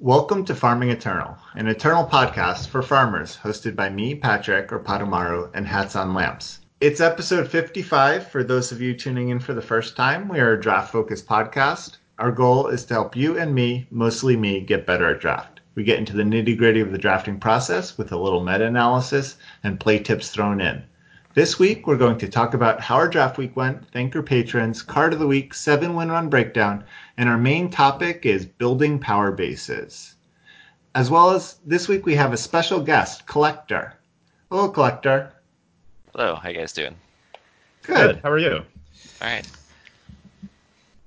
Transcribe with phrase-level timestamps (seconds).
[0.00, 5.50] Welcome to Farming Eternal, an eternal podcast for farmers hosted by me, Patrick, or Patomaru,
[5.54, 6.60] and Hats on Lamps.
[6.80, 10.28] It's episode 55 for those of you tuning in for the first time.
[10.28, 11.96] We are a draft focused podcast.
[12.20, 15.58] Our goal is to help you and me, mostly me, get better at draft.
[15.74, 19.34] We get into the nitty gritty of the drafting process with a little meta analysis
[19.64, 20.84] and play tips thrown in.
[21.38, 24.82] This week, we're going to talk about how our draft week went, thank our patrons,
[24.82, 26.82] card of the week, seven win run breakdown,
[27.16, 30.16] and our main topic is building power bases.
[30.96, 33.94] As well as this week, we have a special guest, Collector.
[34.50, 35.32] Hello, Collector.
[36.12, 36.96] Hello, how you guys doing?
[37.82, 38.18] Good.
[38.24, 38.64] How are you?
[39.22, 39.48] All right.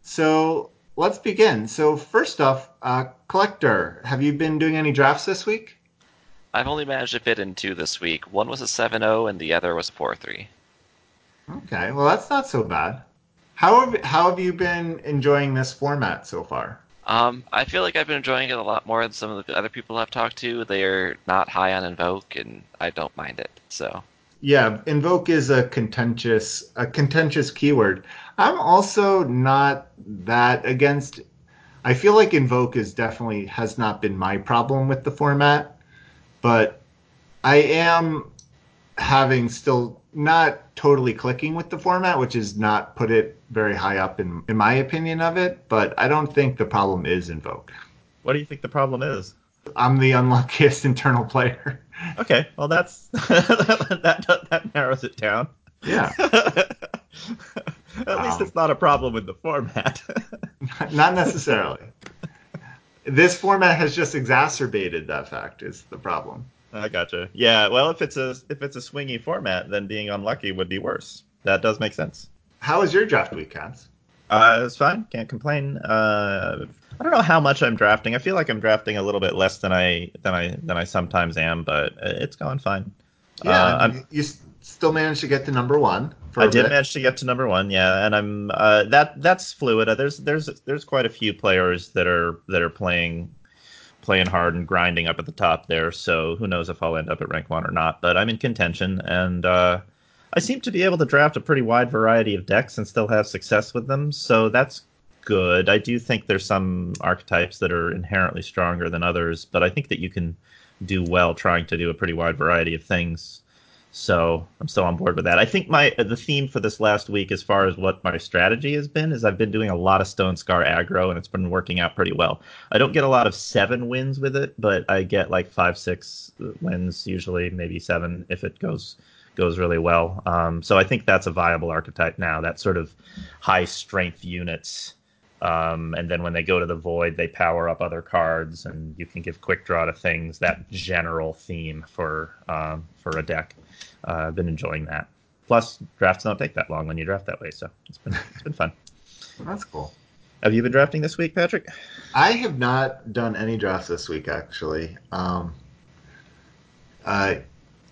[0.02, 1.68] So let's begin.
[1.68, 5.78] So first off, uh, Collector, have you been doing any drafts this week?
[6.54, 8.32] I've only managed to fit in two this week.
[8.32, 10.48] One was a 7-0 and the other was a 4-3.
[11.50, 13.04] Okay, well that's not so bad.
[13.56, 16.80] How have how have you been enjoying this format so far?
[17.06, 19.56] Um, I feel like I've been enjoying it a lot more than some of the
[19.58, 20.66] other people I've talked to.
[20.66, 23.60] They're not high on Invoke, and I don't mind it.
[23.70, 24.04] So
[24.42, 28.06] Yeah, invoke is a contentious a contentious keyword.
[28.38, 31.22] I'm also not that against
[31.86, 35.81] I feel like invoke is definitely has not been my problem with the format,
[36.42, 36.82] but
[37.44, 38.32] I am
[38.98, 43.98] having still not totally clicking with the format, which is not put it very high
[43.98, 47.72] up in in my opinion of it, but I don't think the problem is invoke.
[48.24, 49.36] What do you think the problem is?
[49.76, 51.82] I'm the unluckiest Eternal player.
[52.20, 55.48] Okay, well that's that that narrows it down.
[55.84, 56.12] Yeah.
[58.08, 60.02] At least it's not a problem with the format.
[60.92, 61.82] Not necessarily.
[63.04, 65.64] This format has just exacerbated that fact.
[65.64, 66.46] Is the problem?
[66.74, 67.30] I gotcha.
[67.34, 70.80] Yeah, well if it's a if it's a swingy format, then being unlucky would be
[70.80, 71.24] worse.
[71.44, 72.30] That does make sense.
[72.60, 73.88] How was your draft week, Hats?
[74.30, 75.06] Uh, it's fine.
[75.12, 75.78] Can't complain.
[75.80, 76.66] Uh,
[77.00, 78.14] I don't know how much I'm drafting.
[78.16, 80.84] I feel like I'm drafting a little bit less than I than I than I
[80.86, 82.92] sometimes am, but it's going fine.
[83.44, 86.14] Yeah, Uh, you s- still managed to get to number one.
[86.38, 86.70] I did bit.
[86.70, 89.90] manage to get to number one, yeah, and I'm uh, that that's fluid.
[89.90, 93.34] Uh, There's there's there's quite a few players that are that are playing
[94.02, 95.92] playing hard and grinding up at the top there.
[95.92, 98.02] So who knows if I'll end up at rank one or not?
[98.02, 99.82] But I'm in contention, and uh,
[100.34, 103.08] I seem to be able to draft a pretty wide variety of decks and still
[103.08, 104.12] have success with them.
[104.12, 104.84] So that's
[105.22, 105.70] good.
[105.70, 109.90] I do think there's some archetypes that are inherently stronger than others, but I think
[109.90, 110.36] that you can
[110.86, 113.42] do well trying to do a pretty wide variety of things.
[113.94, 115.38] So I'm still on board with that.
[115.38, 118.74] I think my the theme for this last week, as far as what my strategy
[118.76, 121.82] has been, is I've been doing a lot of Stonescar aggro, and it's been working
[121.82, 122.42] out pretty well.
[122.72, 125.78] I don't get a lot of seven wins with it, but I get like five,
[125.78, 126.32] six
[126.62, 128.96] wins usually, maybe seven if it goes
[129.36, 130.24] goes really well.
[130.26, 132.40] Um, so I think that's a viable archetype now.
[132.40, 132.96] That sort of
[133.42, 134.94] high strength units.
[135.42, 138.96] Um, and then when they go to the void, they power up other cards, and
[138.98, 140.38] you can give quick draw to things.
[140.40, 143.56] That general theme for um, for a deck.
[144.08, 145.08] Uh, I've been enjoying that.
[145.48, 148.44] Plus, drafts don't take that long when you draft that way, so it's been it's
[148.44, 148.72] been fun.
[149.40, 149.94] That's cool.
[150.44, 151.68] Have you been drafting this week, Patrick?
[152.16, 154.98] I have not done any drafts this week, actually.
[155.12, 155.54] Um,
[157.06, 157.44] I,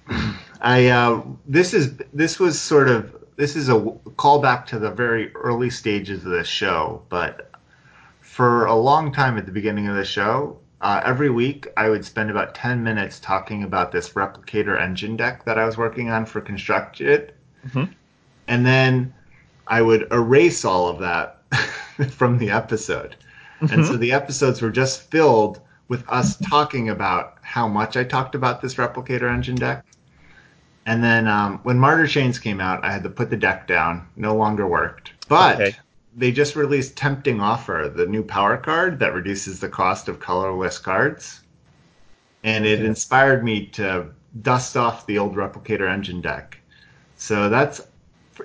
[0.62, 5.34] I uh, this is this was sort of this is a callback to the very
[5.36, 7.52] early stages of this show, but
[8.20, 12.06] for a long time at the beginning of the show, uh, every week I would
[12.06, 16.26] spend about ten minutes talking about this replicator engine deck that I was working on
[16.26, 17.34] for Constructed,
[17.68, 17.90] Mhm.
[18.48, 19.14] and then
[19.68, 21.42] I would erase all of that
[22.12, 23.16] from the episode.
[23.62, 25.60] And so the episodes were just filled
[25.90, 29.84] with us talking about how much I talked about this replicator engine deck.
[30.86, 34.08] And then um, when Martyr Chains came out, I had to put the deck down.
[34.16, 35.12] No longer worked.
[35.28, 35.76] But Okay.
[36.20, 40.78] They just released Tempting Offer, the new power card that reduces the cost of colorless
[40.78, 41.42] cards.
[42.44, 44.08] And it inspired me to
[44.42, 46.60] dust off the old replicator engine deck.
[47.16, 47.82] So that's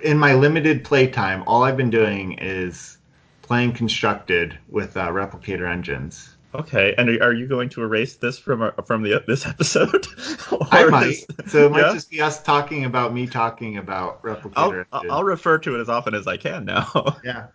[0.03, 1.43] in my limited playtime.
[1.47, 2.97] All I've been doing is
[3.41, 6.29] playing constructed with uh, replicator engines.
[6.53, 10.07] Okay, and are you going to erase this from our, from the this episode?
[10.71, 11.07] I might.
[11.07, 11.93] is- So it might Yeah?
[11.93, 15.11] just be us talking about me talking about replicator I'll.
[15.11, 17.17] I'll refer to it as often as I can now.
[17.25, 17.47] Yeah.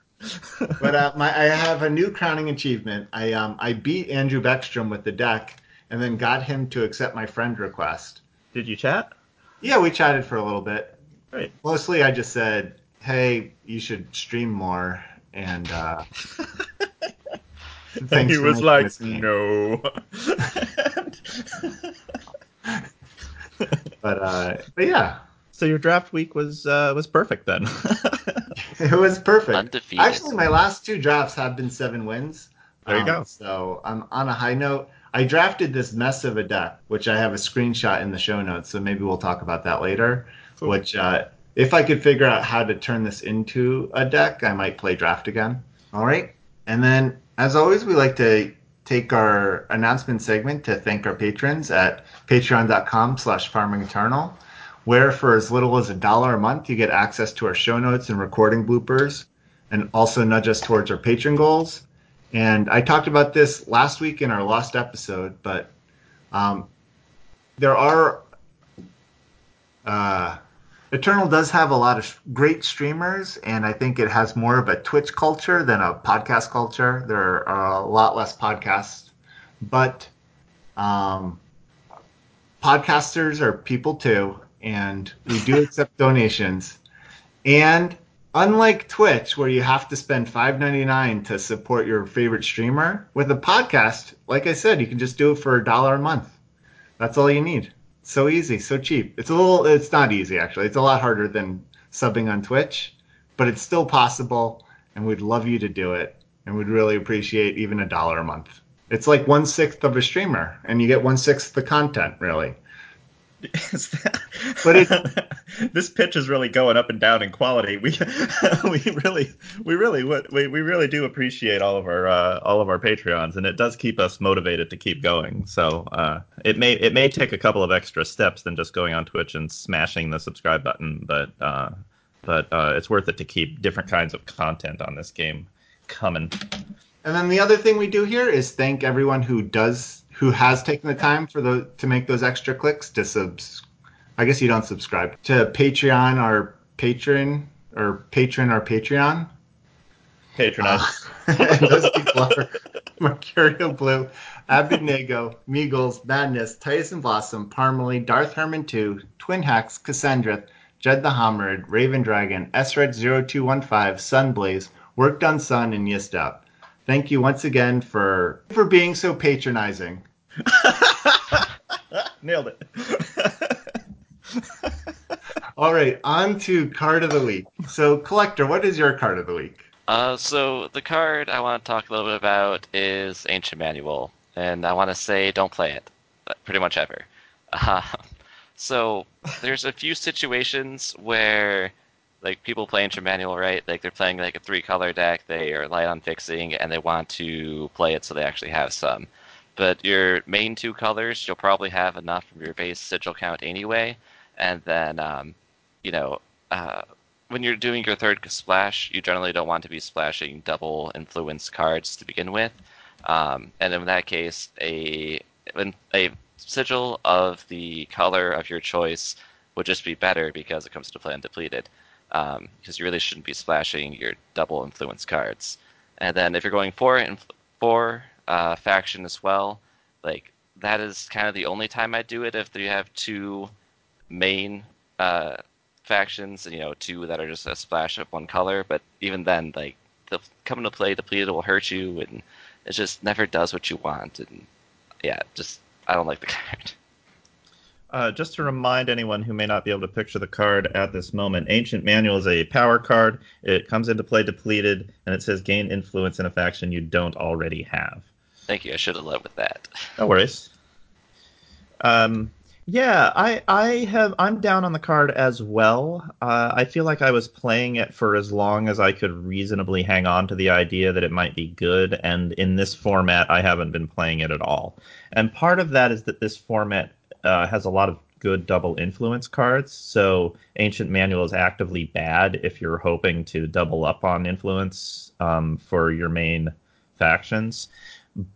[0.81, 3.09] But uh, my I have a new crowning achievement.
[3.13, 5.57] I um I beat Andrew Beckstrom with the deck,
[5.91, 8.21] and then got him to accept my friend request.
[8.53, 9.13] Did you chat?
[9.61, 10.99] Yeah, we chatted for a little bit.
[11.31, 11.53] Great.
[11.65, 15.03] Mostly, I just said, "Hey, you should stream more,"
[15.33, 16.05] and uh,
[18.11, 19.83] And he was like, no.
[24.03, 25.19] But uh, but yeah,
[25.61, 27.65] so your draft week was uh, was perfect then.
[28.81, 29.57] it was perfect.
[29.57, 30.03] Undefeated.
[30.05, 32.49] Actually, my last two drafts have been seven wins.
[32.87, 33.25] There you Um, go.
[33.25, 37.19] So I'm on a high note, I drafted this mess of a deck, which I
[37.19, 38.71] have a screenshot in the show notes.
[38.71, 40.27] So maybe we'll talk about that later.
[40.59, 40.71] Cool.
[40.71, 41.27] Which, uh,
[41.57, 44.95] if I could figure out how to turn this into a deck, I might play
[44.97, 45.63] draft again.
[45.93, 46.35] All right.
[46.67, 48.51] And then, as always, we like to
[48.87, 54.35] take our announcement segment to thank our patrons at patreon.com slash farming eternal
[54.85, 57.79] where for as little as a dollar a month you get access to our show
[57.79, 59.27] notes and recording bloopers
[59.71, 61.83] and also nudge us towards our patron goals.
[62.33, 65.71] And i talked about this last week in our lost episode but
[66.33, 66.69] um,
[67.59, 68.23] there are
[69.85, 70.39] uh,
[70.93, 74.69] eternal does have a lot of great streamers and i think it has more of
[74.69, 77.05] a twitch culture than a podcast culture.
[77.09, 79.11] There are a lot less podcasts
[79.63, 80.09] but
[80.77, 81.39] um,
[82.63, 86.79] podcasters are people too, and we do accept donations.
[87.45, 87.97] And
[88.35, 93.37] unlike Twitch, where you have to spend $5.99 to support your favorite streamer, with a
[93.37, 96.29] podcast, like I said, you can just do it for a dollar a month.
[96.99, 97.73] That's all you need.
[98.03, 99.19] So easy, so cheap.
[99.19, 100.67] It's a little, it's not easy actually.
[100.67, 102.95] It's a lot harder than subbing on Twitch,
[103.37, 106.17] but it's still possible, and we'd love you to do it,
[106.47, 108.61] and we'd really appreciate even a dollar a month.
[108.91, 112.55] It's like one sixth of a streamer, and you get one sixth the content, really.
[114.65, 115.29] But it-
[115.73, 117.77] this pitch is really going up and down in quality.
[117.77, 117.97] We
[118.71, 119.33] we really
[119.65, 123.37] we really we, we really do appreciate all of our uh, all of our Patreons,
[123.37, 125.47] and it does keep us motivated to keep going.
[125.47, 128.95] So uh, it may it may take a couple of extra steps than just going
[128.95, 131.71] on Twitch and smashing the subscribe button, but uh,
[132.23, 135.47] but uh, it's worth it to keep different kinds of content on this game
[135.89, 136.31] coming.
[137.05, 140.63] And then the other thing we do here is thank everyone who does who has
[140.63, 143.63] taken the time for the to make those extra clicks to subs.
[144.19, 149.27] I guess you don't subscribe to Patreon our patron or patron our Patreon.
[150.37, 151.07] Patronize.
[151.27, 152.51] Uh, those people are
[153.01, 154.11] Mercurial Blue,
[154.51, 160.43] Abednego, Meagles, Madness, Titus and Blossom, Parmalee, Darth Herman 2, Twin Hacks, Cassandra,
[160.81, 166.41] Jed the Hommered, Raven Dragon, SRED0215, Sunblaze, Work Done Sun, and Yistap.
[166.85, 170.03] Thank you once again for for being so patronizing.
[172.23, 172.63] Nailed it.
[175.57, 177.47] All right, on to card of the week.
[177.69, 179.59] So, collector, what is your card of the week?
[179.89, 184.13] Uh, so the card I want to talk a little bit about is Ancient Manual,
[184.37, 185.91] and I want to say don't play it,
[186.29, 187.05] uh, pretty much ever.
[187.53, 187.83] Uh,
[188.57, 189.05] so
[189.43, 191.73] there's a few situations where
[192.23, 193.63] like people play Ancient Manual, right?
[193.67, 196.79] Like they're playing like a three color deck, they are light on fixing, and they
[196.79, 199.09] want to play it so they actually have some.
[199.61, 203.97] But your main two colors, you'll probably have enough from your base sigil count anyway,
[204.39, 205.35] and then um,
[205.85, 206.21] you know.
[206.51, 206.83] Uh,
[207.29, 211.49] when you're doing your third splash, you generally don't want to be splashing double influence
[211.51, 212.53] cards to begin with.
[213.05, 215.21] Um, and in that case, a
[215.95, 219.17] a sigil of the color of your choice
[219.55, 221.67] would just be better because it comes into play undepleted.
[222.13, 225.59] Um, because you really shouldn't be splashing your double influence cards.
[225.99, 227.27] And then if you're going for inf-
[227.61, 229.61] for uh, faction as well,
[230.05, 233.49] like that is kind of the only time I do it if you have two
[234.09, 234.63] main
[234.99, 235.37] uh,
[235.85, 239.53] factions you know two that are just a splash of one color but even then
[239.57, 239.75] like
[240.11, 242.23] the coming to play depleted will hurt you and
[242.65, 244.47] it just never does what you want and
[245.03, 246.73] yeah just i don't like the card
[247.91, 250.93] Uh, just to remind anyone who may not be able to picture the card at
[250.93, 253.19] this moment, Ancient Manual is a power card.
[253.43, 257.17] It comes into play depleted, and it says gain influence in a faction you don't
[257.17, 258.01] already have.
[258.47, 259.69] Thank you i should have led with that
[259.99, 260.49] No worries.
[261.83, 262.31] Um,
[262.67, 266.09] yeah, I I have I'm down on the card as well.
[266.23, 269.83] Uh, I feel like I was playing it for as long as I could reasonably
[269.83, 273.43] hang on to the idea that it might be good, and in this format, I
[273.43, 274.77] haven't been playing it at all.
[275.13, 276.93] And part of that is that this format
[277.25, 279.73] uh, has a lot of good double influence cards.
[279.73, 285.57] So Ancient Manual is actively bad if you're hoping to double up on influence um,
[285.57, 286.53] for your main
[286.99, 287.69] factions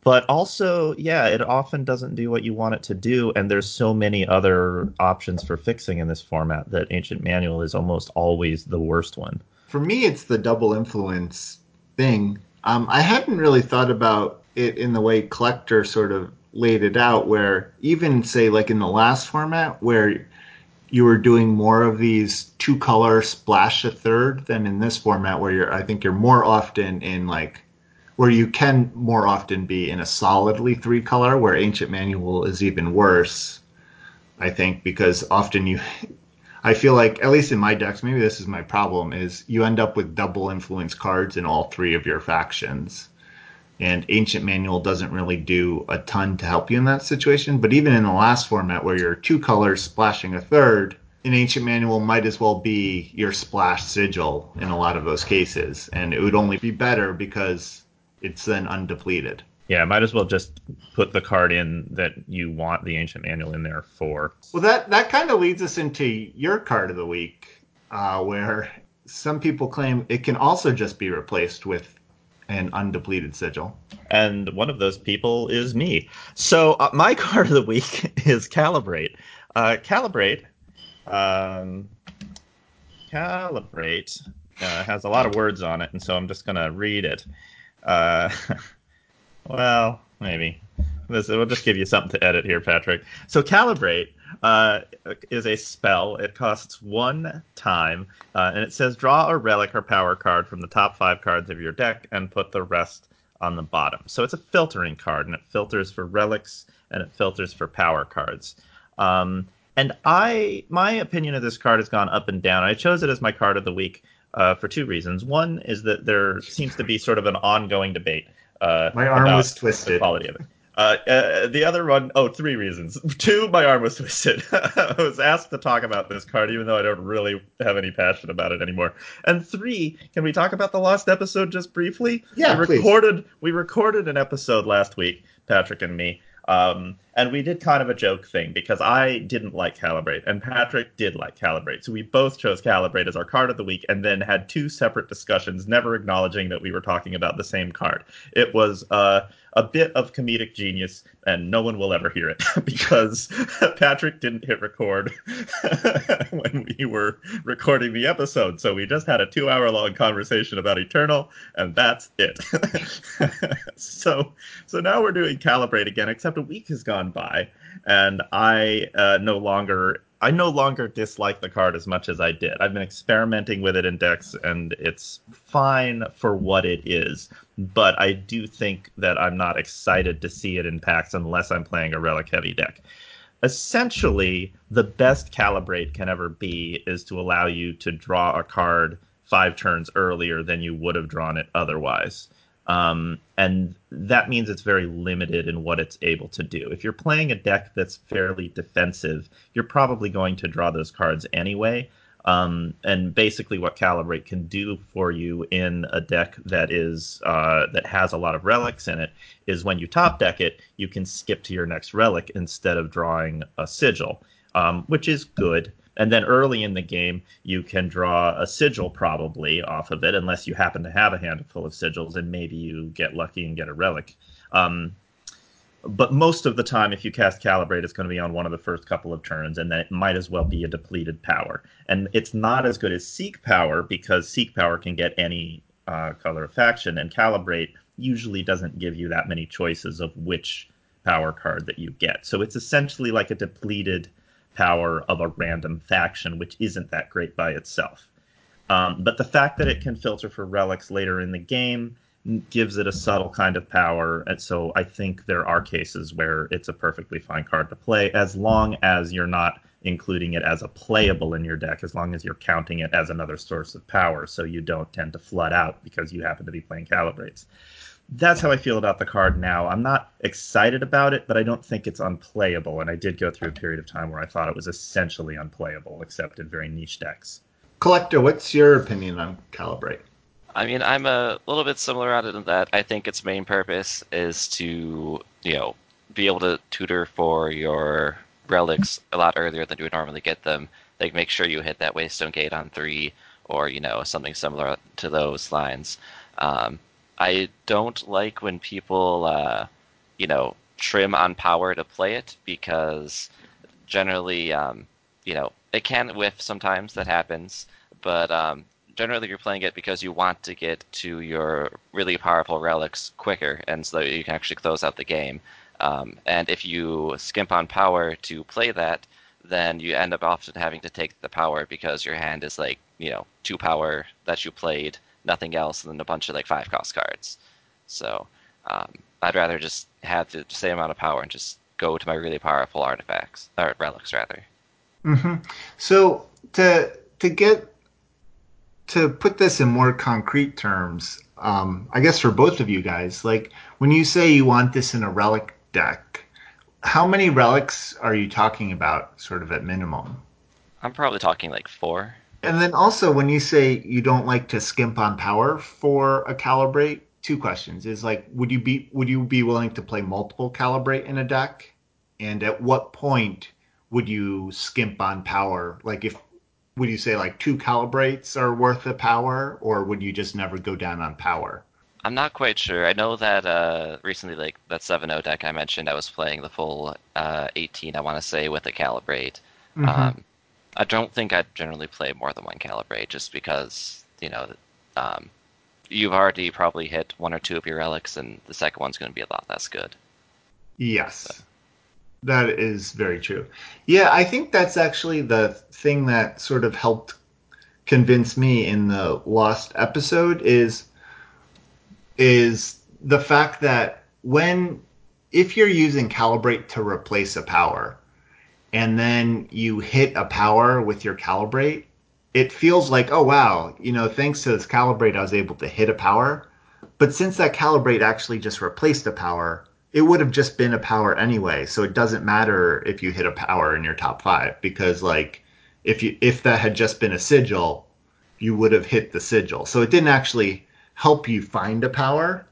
[0.03, 3.69] but also yeah it often doesn't do what you want it to do and there's
[3.69, 8.65] so many other options for fixing in this format that ancient manual is almost always
[8.65, 9.41] the worst one
[9.75, 11.59] For me, it's the double influence
[11.97, 12.39] thing.
[12.63, 16.97] Um, I hadn't really thought about it in the way Collector sort of laid it
[16.97, 20.25] out, where even say like in the last format, where
[20.91, 25.41] you were doing more of these two color splash a third than in this format,
[25.41, 27.61] where you're I think you're more often in like
[28.17, 32.63] where you can more often be in a solidly three color, where Ancient Manual is
[32.63, 33.61] even worse.
[34.39, 35.81] I think because often you
[36.67, 39.65] I feel like, at least in my decks, maybe this is my problem, is you
[39.65, 43.11] end up with double influence cards in all three of your factions.
[43.79, 47.59] and Ancient Manual doesn't really do a ton to help you in that situation.
[47.59, 51.67] But even in the last format where you're two colors splashing a third, an Ancient
[51.67, 56.15] Manual might as well be your splash sigil in a lot of those cases, and
[56.15, 57.84] it would only be better because
[58.25, 59.41] it's then undepleted.
[59.69, 60.61] Yeah, might as well just
[60.95, 64.35] put the card in that you want the ancient manual in there for.
[64.53, 67.49] Well, that that kind of leads us into your card of the week,
[67.91, 68.71] uh, where
[69.07, 71.99] some people claim it can also just be replaced with
[72.49, 73.79] an undepleted sigil.
[74.11, 76.11] And one of those people is me.
[76.35, 79.17] So uh, my card of the week is Calibrate.
[79.57, 80.45] Uh, Calibrate,
[81.07, 81.89] um,
[83.11, 84.29] Calibrate
[84.61, 87.05] uh, has a lot of words on it, and so I'm just going to read
[87.05, 87.25] it.
[87.85, 88.31] Uh,
[89.49, 90.61] well, maybe.
[91.09, 93.03] This, we'll just give you something to edit here, Patrick.
[93.27, 94.09] So Calibrate
[94.43, 94.81] uh,
[95.31, 96.17] is a spell.
[96.17, 100.61] It costs one time, uh, and it says draw a relic or power card from
[100.61, 103.09] the top five cards of your deck and put the rest
[103.41, 104.01] on the bottom.
[104.07, 108.05] So it's a filtering card, and it filters for relics and it filters for power
[108.05, 108.57] cards.
[108.99, 112.63] Um, and I, my opinion of this card has gone up and down.
[112.63, 115.25] I chose it as my card of the week uh, for two reasons.
[115.25, 118.27] One is that there seems to be sort of an ongoing debate.
[118.61, 119.95] Uh, my arm was twisted.
[119.95, 120.43] The quality of it.
[120.77, 122.99] Uh, uh, the other one, oh, three reasons.
[123.19, 124.43] Two, my arm was twisted.
[124.53, 127.93] I was asked to talk about this card, even though I don't really have any
[127.93, 128.93] passion about it anymore.
[129.25, 132.25] And three, can we talk about the last episode just briefly?
[132.35, 132.79] Yeah, we please.
[132.79, 137.83] recorded we recorded an episode last week, Patrick and me, um, and we did kind
[137.83, 141.85] of a joke thing because I didn't like Calibrate and Patrick did like Calibrate.
[141.85, 144.69] So we both chose Calibrate as our card of the week and then had two
[144.69, 148.05] separate discussions, never acknowledging that we were talking about the same card.
[148.33, 152.43] It was uh, a bit of comedic genius, and no one will ever hear it
[152.65, 153.29] because
[153.77, 155.13] Patrick didn't hit record
[156.31, 158.61] when we were recording the episode.
[158.61, 162.39] So we just had a two hour long conversation about Eternal, and that's it.
[163.77, 164.33] so,
[164.67, 167.49] so now we're doing Calibrate again, except a week has gone by,
[167.87, 172.33] and I uh, no longer I no longer dislike the card as much as I
[172.33, 172.57] did.
[172.59, 177.29] I've been experimenting with it in decks, and it's fine for what it is.
[177.59, 181.63] But I do think that I'm not excited to see it in packs unless I'm
[181.63, 182.81] playing a relic heavy deck.
[183.43, 188.97] Essentially, the best calibrate can ever be is to allow you to draw a card
[189.25, 192.29] five turns earlier than you would have drawn it otherwise.
[192.67, 196.69] Um, and that means it's very limited in what it's able to do.
[196.71, 201.27] If you're playing a deck that's fairly defensive, you're probably going to draw those cards
[201.33, 201.91] anyway.
[202.27, 207.67] Um, and basically, what Calibrate can do for you in a deck that is uh,
[207.73, 209.13] that has a lot of relics in it
[209.47, 212.91] is when you top deck it, you can skip to your next relic instead of
[212.91, 214.23] drawing a sigil,
[214.55, 215.71] um, which is good.
[215.97, 220.15] And then early in the game, you can draw a sigil probably off of it,
[220.15, 223.57] unless you happen to have a handful of sigils, and maybe you get lucky and
[223.57, 224.17] get a relic.
[224.53, 224.95] Um,
[225.87, 228.47] but most of the time, if you cast Calibrate, it's going to be on one
[228.47, 231.23] of the first couple of turns, and then it might as well be a depleted
[231.23, 231.63] power.
[231.89, 236.13] And it's not as good as Seek Power because Seek Power can get any uh,
[236.15, 240.69] color of faction, and Calibrate usually doesn't give you that many choices of which
[241.05, 242.25] power card that you get.
[242.25, 244.09] So it's essentially like a depleted
[244.55, 248.09] power of a random faction, which isn't that great by itself.
[248.71, 251.97] Um, but the fact that it can filter for relics later in the game
[252.49, 254.23] gives it a subtle kind of power.
[254.23, 258.11] And so I think there are cases where it's a perfectly fine card to play
[258.13, 262.15] as long as you're not including it as a playable in your deck, as long
[262.15, 265.53] as you're counting it as another source of power so you don't tend to flood
[265.53, 267.45] out because you happen to be playing calibrates
[268.11, 269.67] that's how I feel about the card now.
[269.67, 272.81] I'm not excited about it, but I don't think it's unplayable.
[272.81, 275.37] And I did go through a period of time where I thought it was essentially
[275.37, 277.41] unplayable, except in very niche decks.
[277.81, 280.01] Collector, what's your opinion on Calibrate?
[280.55, 283.45] I mean, I'm a little bit similar on it in that I think its main
[283.45, 285.75] purpose is to, you know,
[286.15, 288.19] be able to tutor for your
[288.49, 290.69] relics a lot earlier than you would normally get them.
[291.01, 293.13] Like, make sure you hit that Waystone Gate on three,
[293.47, 295.99] or you know, something similar to those lines.
[296.39, 296.79] Um,
[297.19, 299.67] I don't like when people, uh,
[300.19, 303.31] you know, trim on power to play it because
[303.87, 304.87] generally, um,
[305.25, 306.95] you know, it can whiff sometimes.
[306.95, 307.67] That happens,
[308.03, 308.65] but um,
[308.97, 313.61] generally you're playing it because you want to get to your really powerful relics quicker,
[313.69, 315.41] and so you can actually close out the game.
[315.81, 319.07] Um, and if you skimp on power to play that,
[319.45, 322.79] then you end up often having to take the power because your hand is like
[322.99, 326.71] you know two power that you played nothing else than a bunch of like five
[326.71, 327.39] cost cards.
[327.87, 328.27] So
[328.67, 332.15] um, I'd rather just have the same amount of power and just go to my
[332.15, 334.45] really powerful artifacts or relics rather.
[335.05, 335.37] Mm-hmm.
[335.79, 337.73] So to to get
[338.89, 343.25] to put this in more concrete terms, um, I guess for both of you guys,
[343.25, 346.25] like when you say you want this in a relic deck,
[346.83, 350.21] how many relics are you talking about, sort of at minimum?
[350.83, 352.15] I'm probably talking like four.
[352.47, 356.35] And then also, when you say you don't like to skimp on power for a
[356.35, 360.51] calibrate, two questions: is like, would you be would you be willing to play multiple
[360.51, 361.73] calibrate in a deck?
[362.21, 363.51] And at what point
[363.91, 365.79] would you skimp on power?
[365.83, 366.17] Like, if
[366.77, 370.59] would you say like two calibrates are worth the power, or would you just never
[370.59, 371.65] go down on power?
[372.05, 372.87] I'm not quite sure.
[372.87, 376.51] I know that uh, recently, like that 7.0 deck I mentioned, I was playing the
[376.51, 377.97] full uh, 18.
[377.97, 379.41] I want to say with a calibrate.
[379.77, 379.89] Mhm.
[379.89, 380.25] Um,
[380.77, 384.53] I don't think I'd generally play more than one calibrate, just because you know
[384.97, 385.31] um,
[385.89, 389.11] you've already probably hit one or two of your relics, and the second one's going
[389.11, 389.95] to be a lot less good.
[390.77, 391.43] Yes.
[392.23, 393.47] That is very true.
[393.87, 397.15] Yeah, I think that's actually the thing that sort of helped
[397.87, 400.85] convince me in the lost episode is
[402.17, 404.81] is the fact that when
[405.33, 407.99] if you're using calibrate to replace a power
[408.75, 411.85] and then you hit a power with your calibrate,
[412.35, 415.69] it feels like, oh wow, you know, thanks to this calibrate I was able to
[415.69, 416.49] hit a power.
[416.99, 420.81] But since that calibrate actually just replaced a power, it would have just been a
[420.81, 421.67] power anyway.
[421.67, 425.45] So it doesn't matter if you hit a power in your top five because like
[425.85, 427.87] if you if that had just been a sigil,
[428.41, 429.67] you would have hit the sigil.
[429.67, 432.45] So it didn't actually help you find a power,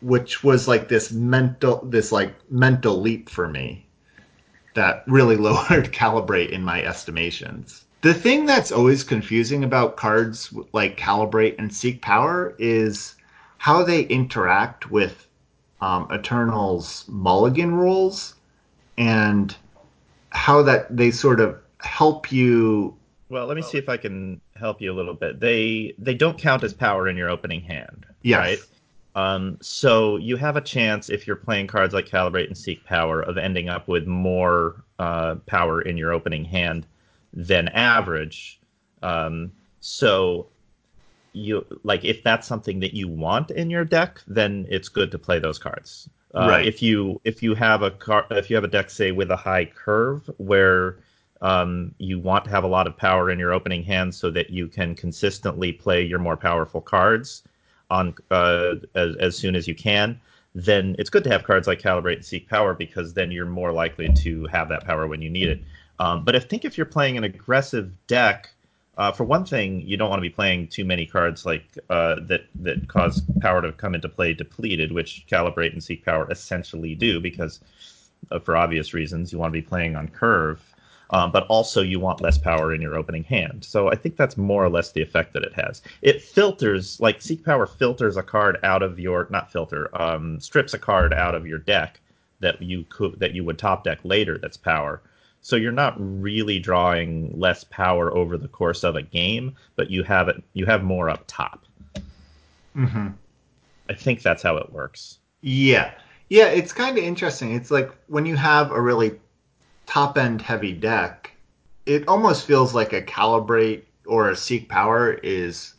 [0.00, 3.85] which was like this mental this like mental leap for me
[4.76, 7.84] that really lowered calibrate in my estimations.
[8.02, 13.16] The thing that's always confusing about cards like calibrate and seek power is
[13.58, 15.26] how they interact with
[15.80, 18.34] um, Eternal's mulligan rules
[18.96, 19.56] and
[20.30, 22.94] how that they sort of help you.
[23.28, 25.40] Well, let me see if I can help you a little bit.
[25.40, 28.38] They they don't count as power in your opening hand, Yes.
[28.38, 28.58] right?
[29.16, 33.22] Um, so you have a chance if you're playing cards like Calibrate and Seek Power
[33.22, 36.86] of ending up with more uh, power in your opening hand
[37.32, 38.60] than average.
[39.02, 40.48] Um, so
[41.32, 45.18] you like if that's something that you want in your deck, then it's good to
[45.18, 46.10] play those cards.
[46.34, 46.66] Uh, Right.
[46.66, 49.36] If you if you have a car if you have a deck say with a
[49.36, 50.98] high curve where
[51.40, 54.50] um, you want to have a lot of power in your opening hand so that
[54.50, 57.42] you can consistently play your more powerful cards
[57.90, 60.20] on uh, as, as soon as you can,
[60.54, 63.72] then it's good to have cards like Calibrate and Seek Power because then you're more
[63.72, 65.62] likely to have that power when you need it.
[65.98, 68.50] Um, but I think if you're playing an aggressive deck,
[68.98, 72.16] uh, for one thing, you don't want to be playing too many cards like uh,
[72.22, 76.94] that that cause power to come into play depleted, which Calibrate and Seek Power essentially
[76.94, 77.60] do because,
[78.30, 80.62] uh, for obvious reasons, you want to be playing on curve.
[81.10, 83.64] Um, but also you want less power in your opening hand.
[83.64, 85.82] So I think that's more or less the effect that it has.
[86.02, 90.74] It filters, like Seek Power filters a card out of your, not filter, um, strips
[90.74, 92.00] a card out of your deck
[92.40, 94.36] that you could that you would top deck later.
[94.38, 95.00] That's power.
[95.42, 100.02] So you're not really drawing less power over the course of a game, but you
[100.02, 101.64] have it, you have more up top.
[102.74, 103.08] hmm
[103.88, 105.18] I think that's how it works.
[105.42, 105.92] Yeah.
[106.28, 107.54] Yeah, it's kind of interesting.
[107.54, 109.20] It's like when you have a really
[109.86, 111.30] top end heavy deck,
[111.86, 115.74] it almost feels like a calibrate or a seek power is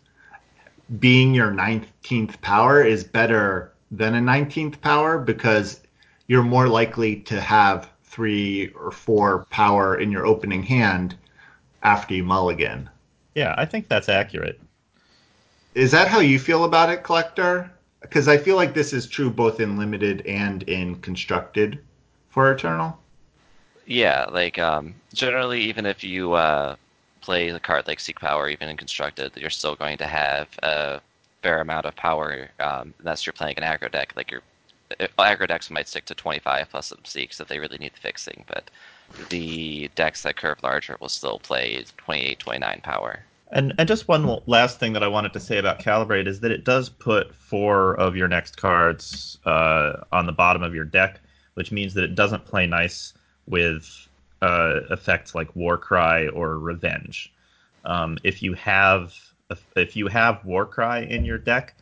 [1.00, 5.82] being your 19th power is better than a 19th power because
[6.28, 11.16] you're more likely to have three or four power in your opening hand
[11.84, 12.90] after you mulligan.
[13.36, 14.60] Yeah, I think that's accurate.
[15.76, 17.72] Is that how you feel about it, Collector?
[18.02, 21.80] Because I feel like this is true both in limited and in constructed
[22.30, 22.98] for Eternal.
[23.88, 26.76] Yeah, like um, generally, even if you uh,
[27.22, 31.00] play the card like Seek Power, even in constructed, you're still going to have a
[31.42, 34.12] fair amount of power um, unless you're playing an aggro deck.
[34.18, 34.42] Like your
[35.00, 38.00] uh, aggro decks might stick to 25 plus some Seeks if they really need the
[38.00, 38.70] fixing, but
[39.30, 43.24] the decks that curve larger will still play 28, 29 power.
[43.54, 46.52] And and just one last thing that I wanted to say about Calibrate is that
[46.52, 51.22] it does put four of your next cards uh, on the bottom of your deck,
[51.54, 53.14] which means that it doesn't play nice
[53.48, 54.08] with
[54.42, 57.34] uh, effects like Warcry or Revenge.
[57.86, 59.14] Um, if you have
[59.76, 61.74] if you have Warcry in your deck,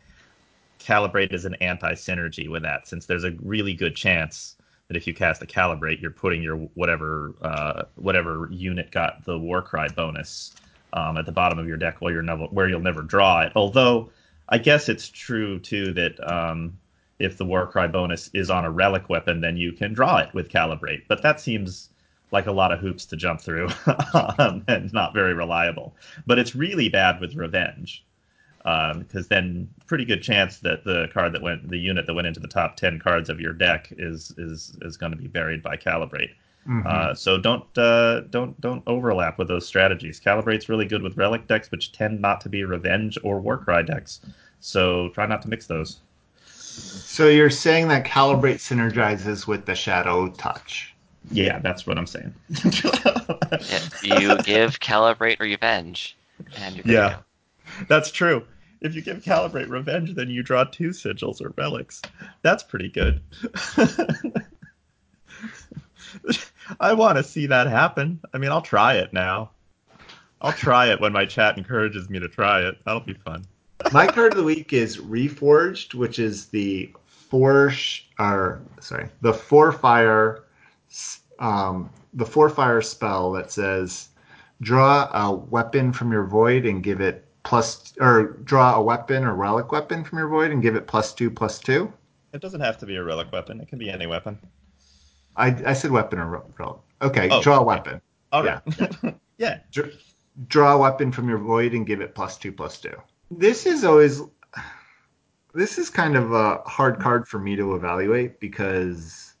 [0.78, 4.54] Calibrate is an anti-synergy with that, since there's a really good chance
[4.88, 9.36] that if you cast a Calibrate, you're putting your whatever uh, whatever unit got the
[9.36, 10.54] Warcry bonus
[10.92, 13.52] um, at the bottom of your deck where you're never where you'll never draw it.
[13.56, 14.10] Although
[14.48, 16.78] I guess it's true too that um,
[17.18, 20.48] if the Warcry bonus is on a relic weapon, then you can draw it with
[20.48, 21.02] Calibrate.
[21.08, 21.88] But that seems
[22.30, 23.68] like a lot of hoops to jump through
[24.38, 25.94] um, and not very reliable.
[26.26, 28.04] But it's really bad with Revenge.
[28.58, 32.26] because um, then pretty good chance that the card that went the unit that went
[32.26, 35.62] into the top 10 cards of your deck is is is going to be buried
[35.62, 36.32] by calibrate
[36.68, 36.82] mm-hmm.
[36.84, 41.46] uh, so don't uh, don't don't overlap with those strategies calibrate's really good with relic
[41.46, 44.20] decks which tend not to be revenge or warcry decks
[44.58, 46.00] so try not to mix those
[46.76, 50.94] so you're saying that calibrate synergizes with the shadow touch
[51.30, 52.34] yeah that's what i'm saying
[54.02, 56.16] you give calibrate revenge
[56.56, 57.18] and you're yeah
[57.88, 58.46] that's true
[58.80, 62.02] if you give Calibrate Revenge, then you draw two sigils or relics.
[62.42, 63.20] That's pretty good.
[66.80, 68.20] I want to see that happen.
[68.32, 69.50] I mean, I'll try it now.
[70.40, 72.76] I'll try it when my chat encourages me to try it.
[72.84, 73.44] That'll be fun.
[73.92, 79.32] My card of the week is Reforged, which is the four sh- or sorry, the
[79.32, 80.44] four fire
[81.38, 84.08] um, the four fire spell that says
[84.62, 89.34] draw a weapon from your void and give it plus or draw a weapon or
[89.34, 91.92] relic weapon from your void and give it plus two plus two?
[92.32, 93.60] It doesn't have to be a relic weapon.
[93.60, 94.38] It can be any weapon.
[95.36, 96.78] I, I said weapon or relic.
[97.02, 98.00] Okay, oh, draw a weapon.
[98.32, 98.60] All right.
[98.78, 99.10] Yeah.
[99.38, 99.58] yeah.
[99.70, 99.92] Dr-
[100.48, 102.94] draw a weapon from your void and give it plus two plus two.
[103.30, 104.22] This is always
[105.54, 109.34] this is kind of a hard card for me to evaluate because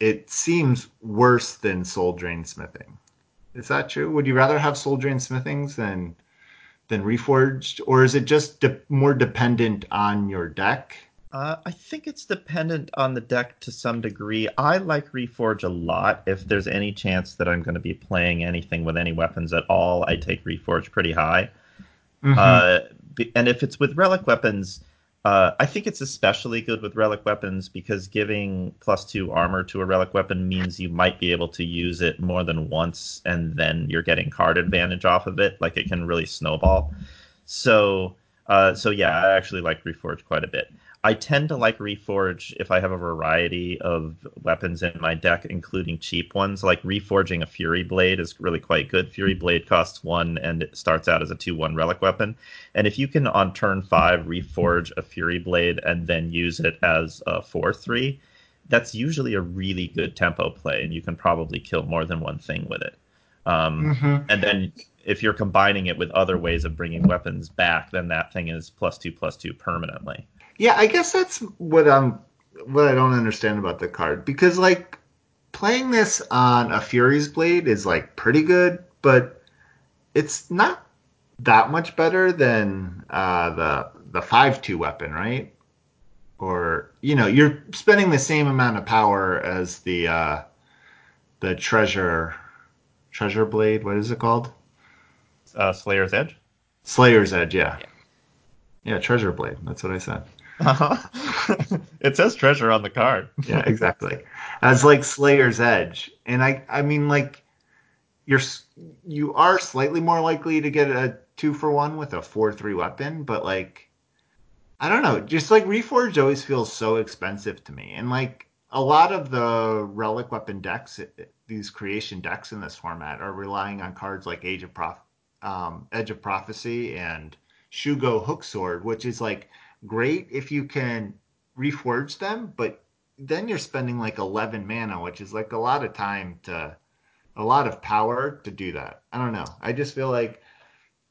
[0.00, 2.98] it seems worse than soul drain smithing.
[3.54, 4.10] Is that true?
[4.10, 6.14] Would you rather have soul drain smithings than
[6.88, 10.96] than Reforged, or is it just de- more dependent on your deck?
[11.32, 14.48] Uh, I think it's dependent on the deck to some degree.
[14.56, 16.22] I like Reforge a lot.
[16.26, 19.64] If there's any chance that I'm going to be playing anything with any weapons at
[19.68, 21.50] all, I take Reforge pretty high.
[22.24, 22.38] Mm-hmm.
[22.38, 22.78] Uh,
[23.34, 24.80] and if it's with relic weapons,
[25.24, 29.80] uh, I think it's especially good with relic weapons because giving plus two armor to
[29.80, 33.54] a relic weapon means you might be able to use it more than once, and
[33.56, 35.60] then you're getting card advantage off of it.
[35.60, 36.94] Like it can really snowball.
[37.46, 38.14] So,
[38.46, 40.72] uh, so yeah, I actually like Reforge quite a bit.
[41.04, 45.44] I tend to like Reforge if I have a variety of weapons in my deck,
[45.44, 46.64] including cheap ones.
[46.64, 49.12] Like Reforging a Fury Blade is really quite good.
[49.12, 52.34] Fury Blade costs one and it starts out as a 2 1 relic weapon.
[52.74, 56.78] And if you can, on turn 5, Reforge a Fury Blade and then use it
[56.82, 58.20] as a 4 3,
[58.68, 62.38] that's usually a really good tempo play, and you can probably kill more than one
[62.38, 62.98] thing with it.
[63.46, 64.16] Um, mm-hmm.
[64.28, 64.72] And then
[65.04, 68.68] if you're combining it with other ways of bringing weapons back, then that thing is
[68.68, 70.26] plus two plus two permanently.
[70.58, 72.18] Yeah, I guess that's what I'm
[72.66, 74.98] what I don't understand about the card because like
[75.52, 79.42] playing this on a Fury's Blade is like pretty good, but
[80.14, 80.84] it's not
[81.40, 85.54] that much better than uh, the the five two weapon, right?
[86.38, 90.42] Or you know, you're spending the same amount of power as the uh,
[91.40, 92.34] the treasure
[93.12, 93.84] treasure blade.
[93.84, 94.50] What is it called?
[95.54, 96.36] Uh, Slayer's Edge.
[96.82, 97.78] Slayer's Edge, yeah.
[97.80, 97.86] yeah.
[98.84, 99.56] Yeah, treasure blade.
[99.64, 100.22] That's what I said.
[100.60, 101.76] Uh-huh.
[102.00, 103.28] it says treasure on the card.
[103.46, 104.18] yeah, exactly.
[104.62, 107.44] As like Slayer's Edge, and I, I mean, like
[108.26, 108.40] you're
[109.06, 112.74] you are slightly more likely to get a two for one with a four three
[112.74, 113.88] weapon, but like
[114.80, 118.82] I don't know, just like Reforged always feels so expensive to me, and like a
[118.82, 121.00] lot of the relic weapon decks,
[121.46, 124.98] these creation decks in this format, are relying on cards like Age of Prof,
[125.42, 127.36] um, Edge of Prophecy and
[127.72, 129.48] Shugo Hook Sword, which is like
[129.86, 131.14] great if you can
[131.58, 132.84] reforge them, but
[133.18, 136.76] then you're spending like 11 mana, which is like a lot of time to,
[137.36, 139.02] a lot of power to do that.
[139.12, 139.46] I don't know.
[139.60, 140.42] I just feel like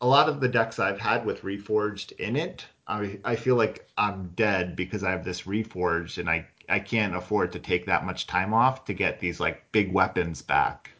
[0.01, 3.87] a lot of the decks I've had with reforged in it, I, I feel like
[3.97, 8.05] I'm dead because I have this reforged and I, I can't afford to take that
[8.05, 10.91] much time off to get these like big weapons back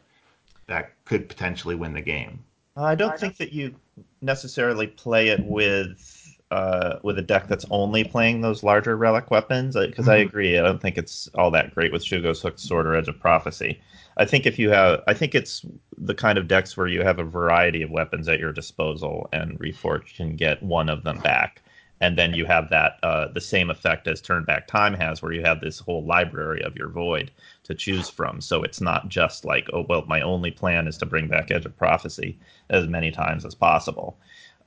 [0.68, 2.44] that could potentially win the game.
[2.76, 3.76] Uh, I don't think that you
[4.22, 6.17] necessarily play it with
[6.52, 10.12] uh, with a deck that's only playing those larger relic weapons because mm-hmm.
[10.12, 10.58] I agree.
[10.58, 13.82] I don't think it's all that great with Shugo's Hook Sword or Edge of Prophecy.
[14.18, 15.66] I think if you have, I think it's
[15.98, 19.60] the kind of decks where you have a variety of weapons at your disposal, and
[19.60, 21.62] Reforged can get one of them back,
[22.02, 25.34] and then you have that uh, the same effect as Turn Back Time has, where
[25.34, 27.30] you have this whole library of your void
[27.64, 28.42] to choose from.
[28.42, 31.66] So it's not just like, oh well, my only plan is to bring back Edge
[31.66, 34.18] of Prophecy as many times as possible.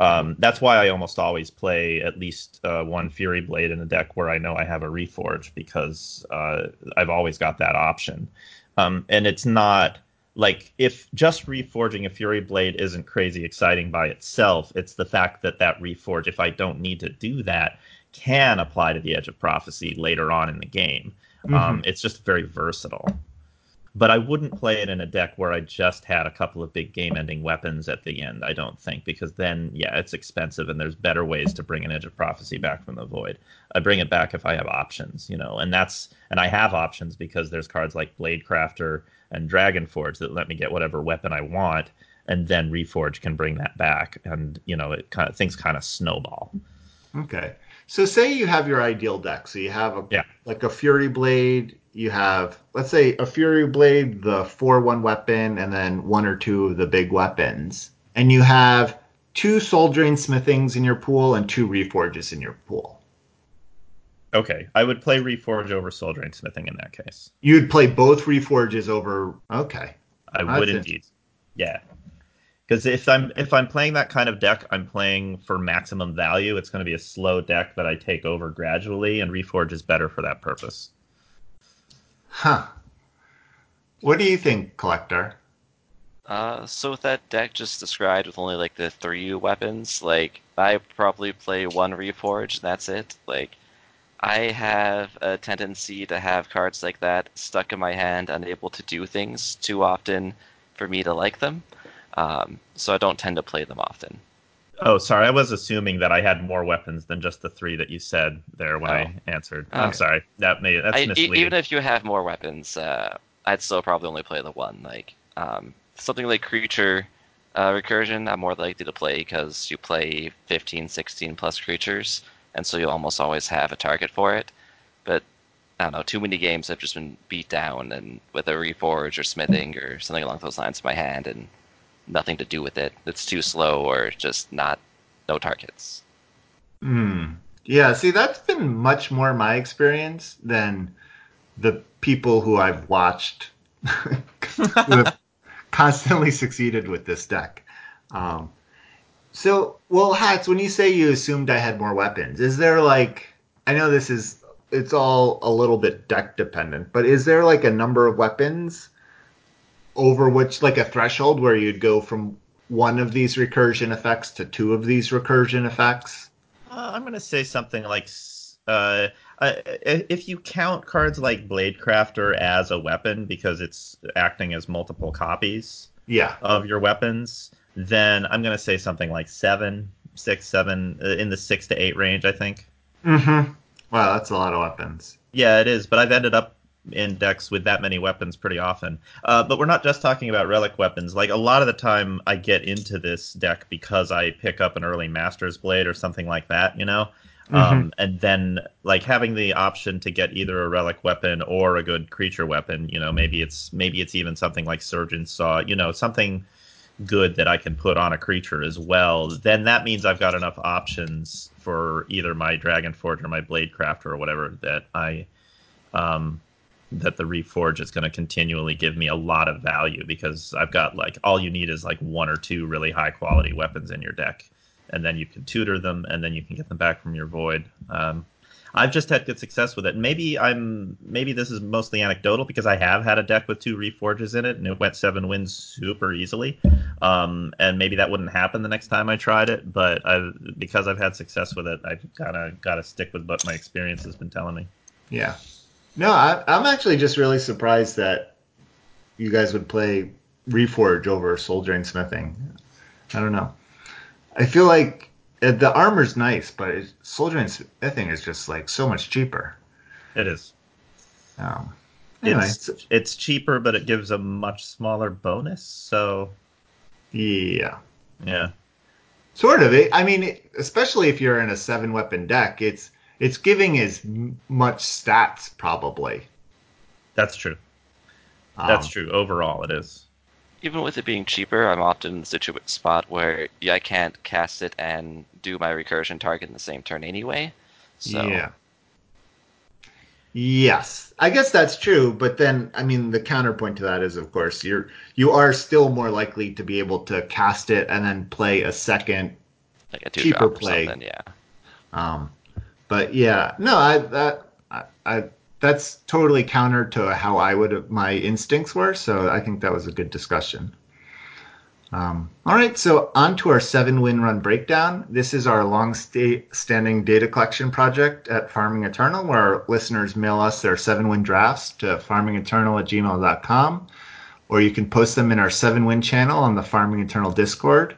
[0.00, 3.84] Um, that's why I almost always play at least uh, one Fury Blade in a
[3.84, 8.26] deck where I know I have a Reforge because uh, I've always got that option.
[8.78, 9.98] Um, and it's not
[10.36, 15.42] like if just reforging a Fury Blade isn't crazy exciting by itself, it's the fact
[15.42, 17.78] that that Reforge, if I don't need to do that,
[18.12, 21.12] can apply to the Edge of Prophecy later on in the game.
[21.44, 21.54] Mm-hmm.
[21.54, 23.06] Um, it's just very versatile.
[23.94, 26.72] But I wouldn't play it in a deck where I just had a couple of
[26.72, 28.44] big game-ending weapons at the end.
[28.44, 31.90] I don't think because then, yeah, it's expensive, and there's better ways to bring an
[31.90, 33.38] Edge of Prophecy back from the void.
[33.74, 36.74] I bring it back if I have options, you know, and that's and I have
[36.74, 41.02] options because there's cards like Blade Crafter and Dragon Forge that let me get whatever
[41.02, 41.90] weapon I want,
[42.26, 45.76] and then Reforge can bring that back, and you know, it kind of things kind
[45.76, 46.52] of snowball.
[47.16, 47.56] Okay.
[47.86, 49.48] So say you have your ideal deck.
[49.48, 50.22] So you have a Yeah.
[50.44, 55.58] like a Fury Blade, you have let's say a Fury Blade, the four one weapon,
[55.58, 57.90] and then one or two of the big weapons.
[58.14, 58.98] And you have
[59.34, 63.00] two Soul Drain Smithings in your pool and two Reforges in your pool.
[64.32, 67.32] Okay, I would play Reforge over Soul Drain Smithing in that case.
[67.40, 69.94] You'd play both Reforges over okay.
[70.32, 71.04] I That's would indeed.
[71.56, 71.80] Yeah.
[72.66, 76.56] Because if I'm if I'm playing that kind of deck, I'm playing for maximum value.
[76.56, 79.82] It's going to be a slow deck that I take over gradually, and Reforge is
[79.82, 80.90] better for that purpose.
[82.30, 82.66] Huh.
[84.00, 85.36] What do you think, Collector?
[86.26, 90.78] Uh, so with that deck just described with only like the three weapons, like I
[90.78, 93.16] probably play one Reforge, and that's it.
[93.26, 93.56] Like
[94.20, 98.82] I have a tendency to have cards like that stuck in my hand, unable to
[98.84, 100.34] do things too often
[100.74, 101.62] for me to like them.
[102.14, 104.20] Um, so I don't tend to play them often.
[104.82, 107.90] Oh, sorry, I was assuming that I had more weapons than just the three that
[107.90, 109.66] you said there when I answered.
[109.72, 110.22] I'm sorry.
[110.38, 111.36] That may that's I, misleading.
[111.36, 114.80] even if you have more weapons, uh, I'd still probably only play the one.
[114.82, 117.06] Like um, something like creature
[117.54, 122.22] uh, recursion, I'm more likely to play because you play 15, 16 plus creatures,
[122.54, 124.50] and so you almost always have a target for it.
[125.04, 125.22] But
[125.78, 129.18] I don't know, too many games have just been beat down and with a reforge
[129.18, 131.48] or smithing or something along those lines in my hand, and
[132.12, 132.92] nothing to do with it.
[133.06, 134.78] It's too slow or just not
[135.28, 136.02] no targets.
[136.82, 137.32] Hmm.
[137.64, 140.92] Yeah, see, that's been much more my experience than
[141.58, 143.50] the people who I've watched
[143.86, 145.18] who have
[145.70, 147.62] constantly succeeded with this deck.
[148.10, 148.50] Um,
[149.32, 153.28] so, well, Hats, when you say you assumed I had more weapons, is there like,
[153.66, 154.42] I know this is,
[154.72, 158.88] it's all a little bit deck dependent, but is there like a number of weapons
[159.96, 162.36] over which, like a threshold where you'd go from
[162.68, 166.30] one of these recursion effects to two of these recursion effects?
[166.70, 168.08] Uh, I'm going to say something like
[168.68, 169.08] uh,
[169.40, 174.68] uh, if you count cards like Blade Crafter as a weapon because it's acting as
[174.68, 176.36] multiple copies Yeah.
[176.42, 181.30] of your weapons, then I'm going to say something like seven, six, seven, uh, in
[181.30, 182.66] the six to eight range, I think.
[183.04, 183.52] Mm-hmm.
[183.90, 185.18] Wow, that's a lot of weapons.
[185.32, 186.54] Yeah, it is, but I've ended up
[186.92, 188.98] in decks with that many weapons pretty often.
[189.24, 191.14] Uh, but we're not just talking about relic weapons.
[191.14, 194.76] Like a lot of the time, I get into this deck because I pick up
[194.76, 197.08] an early Master's Blade or something like that, you know.
[197.52, 201.82] Um, and then like having the option to get either a relic weapon or a
[201.82, 205.74] good creature weapon, you know, maybe it's maybe it's even something like Surgeon Saw, you
[205.74, 206.44] know, something
[207.06, 210.34] good that I can put on a creature as well, then that means I've got
[210.34, 215.26] enough options for either my Dragon Forge or my Blade Crafter or whatever that I
[215.92, 216.40] um
[216.92, 220.72] that the Reforge is going to continually give me a lot of value because I've
[220.72, 224.02] got like all you need is like one or two really high quality weapons in
[224.02, 224.48] your deck,
[224.90, 227.26] and then you can tutor them, and then you can get them back from your
[227.26, 227.64] void.
[227.88, 228.24] Um,
[228.74, 229.96] I've just had good success with it.
[229.96, 233.76] Maybe I'm maybe this is mostly anecdotal because I have had a deck with two
[233.76, 236.58] reforges in it and it went seven wins super easily.
[237.02, 240.86] Um, and maybe that wouldn't happen the next time I tried it, but I because
[240.86, 244.04] I've had success with it, I've kind of got to stick with what my experience
[244.04, 244.68] has been telling me.
[245.08, 245.36] Yeah.
[246.00, 248.36] No, I, I'm actually just really surprised that
[249.18, 250.10] you guys would play
[250.48, 252.34] Reforge over Soul Drain Smithing.
[253.12, 253.52] I don't know.
[254.34, 255.10] I feel like
[255.42, 259.54] uh, the armor's nice, but it, Soul Drain Smithing is just like so much cheaper.
[260.14, 260.54] It is.
[261.36, 261.70] Um,
[262.22, 265.62] anyway, It's it's- it's cheaper, but it gives a much smaller bonus.
[265.62, 266.30] So
[267.12, 267.76] yeah.
[268.24, 268.52] yeah,
[269.34, 269.74] Sort of.
[269.92, 274.02] I mean, especially if you're in a seven weapon deck, it's it's giving as
[274.48, 276.22] much stats probably.
[277.14, 277.56] that's true.
[278.56, 279.10] Um, That's true.
[279.10, 280.04] Overall, it is.
[280.62, 284.20] even with it being cheaper, I'm often in the situ- spot where yeah, I can't
[284.22, 287.52] cast it and do my recursion target in the same turn anyway.
[287.98, 288.50] So Yeah.
[290.32, 292.12] Yes, I guess that's true.
[292.12, 295.88] But then, I mean, the counterpoint to that is, of course, you're you are still
[295.88, 299.36] more likely to be able to cast it and then play a second.
[299.92, 300.84] like a cheaper play.
[301.00, 301.20] yeah.
[301.92, 302.30] Um,
[302.90, 305.24] but yeah, no, I that I, I
[305.60, 308.94] that's totally counter to how I would my instincts were.
[308.94, 310.74] So I think that was a good discussion.
[311.92, 315.06] Um, all right, so on to our seven win run breakdown.
[315.08, 320.16] This is our long sta- standing data collection project at Farming Eternal, where our listeners
[320.16, 323.86] mail us their seven win drafts to farmingeternal at gmail.com,
[324.48, 327.96] or you can post them in our seven win channel on the Farming Eternal Discord,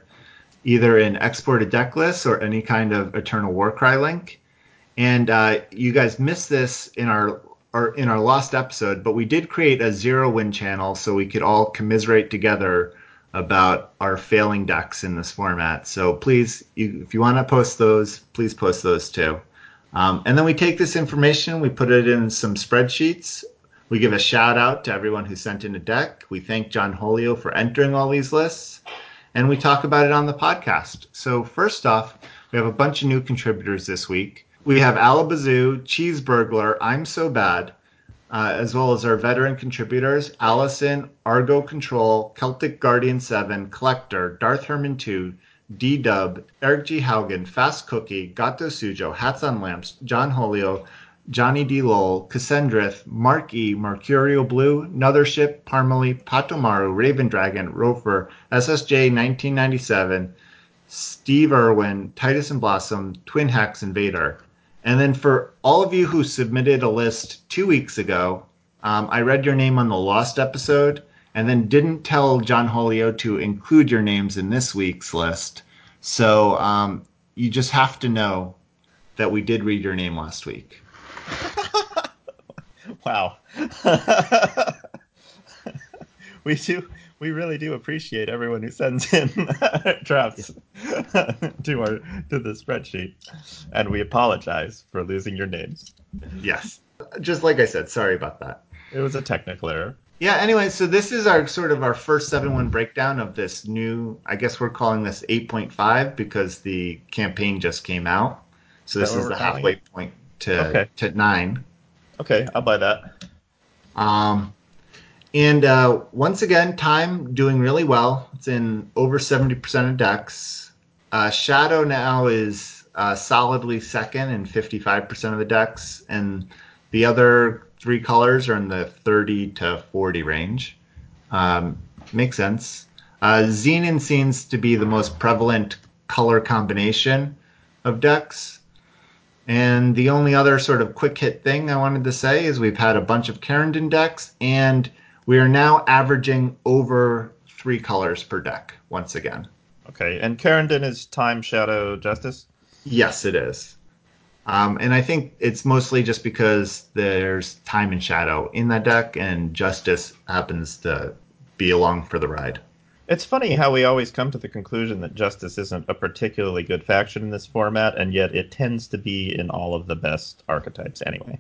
[0.65, 4.41] either in exported deck lists or any kind of Eternal Warcry link.
[4.97, 7.41] And uh, you guys missed this in our
[7.75, 11.27] or in our lost episode, but we did create a zero win channel so we
[11.27, 12.93] could all commiserate together
[13.35, 15.87] about our failing decks in this format.
[15.87, 19.41] So please, you, if you want to post those, please post those too.
[19.95, 23.45] Um, and then we take this information, we put it in some spreadsheets.
[23.89, 26.25] We give a shout out to everyone who sent in a deck.
[26.31, 28.81] We thank John Holio for entering all these lists,
[29.35, 31.09] and we talk about it on the podcast.
[31.13, 32.19] So first off,
[32.51, 34.47] we have a bunch of new contributors this week.
[34.65, 37.73] We have Alabazoo, Cheese Burglar, I'm So Bad,
[38.31, 44.63] uh, as well as our veteran contributors Allison, Argo Control, Celtic Guardian 7, Collector, Darth
[44.63, 45.35] Herman 2,
[45.79, 47.01] D Dub, Eric G.
[47.01, 50.87] Haugen, Fast Cookie, Gato Sujo, Hats on Lamps, John Holio,
[51.29, 51.83] Johnny D.
[51.83, 60.33] Lowell, Cassandrith, Mark E., Mercurio Blue, Nothership, Parmalee, Patomaru, Raven Dragon, Rofer, SSJ 1997,
[60.87, 64.39] Steve Irwin, Titus and Blossom, Twin Hex, and Vader.
[64.85, 68.45] And then for all of you who submitted a list two weeks ago,
[68.83, 71.03] um, I read your name on the Lost episode
[71.35, 75.63] and then didn't tell John Holio to include your names in this week's list.
[76.01, 78.57] So um, you just have to know
[79.17, 80.83] that we did read your name last week.
[83.07, 83.37] wow.
[86.45, 86.89] we do
[87.23, 89.29] we really do appreciate everyone who sends in
[90.03, 90.51] drafts
[91.63, 93.15] to our to the spreadsheet,
[93.73, 95.95] and we apologize for losing your names.
[96.41, 96.81] Yes,
[97.21, 98.65] just like I said, sorry about that.
[98.93, 99.97] It was a technical error.
[100.19, 100.35] Yeah.
[100.39, 104.19] Anyway, so this is our sort of our first seven one breakdown of this new.
[104.27, 108.43] I guess we're calling this eight point five because the campaign just came out.
[108.85, 109.93] So this is the halfway it?
[109.93, 110.91] point to okay.
[110.97, 111.65] to nine.
[112.19, 113.25] Okay, I'll buy that.
[113.95, 114.53] Um,
[115.35, 118.29] and uh, once again, time doing really well.
[118.35, 120.73] It's in over 70% of decks.
[121.11, 126.47] Uh, Shadow now is uh, solidly second in 55% of the decks, and
[126.91, 130.77] the other three colors are in the 30 to 40 range.
[131.31, 131.79] Um,
[132.13, 132.87] makes sense.
[133.23, 135.77] Uh, Xenan seems to be the most prevalent
[136.09, 137.35] color combination
[137.85, 138.59] of decks.
[139.49, 142.77] And the only other sort of quick hit thing I wanted to say is we've
[142.77, 144.91] had a bunch of Kerendon decks and–
[145.27, 149.49] we are now averaging over three colors per deck once again.
[149.89, 152.47] Okay, and Kerendon is Time Shadow Justice?
[152.85, 153.77] Yes, it is.
[154.47, 159.17] Um, and I think it's mostly just because there's Time and Shadow in that deck,
[159.17, 161.15] and Justice happens to
[161.59, 162.61] be along for the ride.
[163.09, 166.83] It's funny how we always come to the conclusion that Justice isn't a particularly good
[166.83, 170.43] faction in this format, and yet it tends to be in all of the best
[170.49, 171.39] archetypes anyway.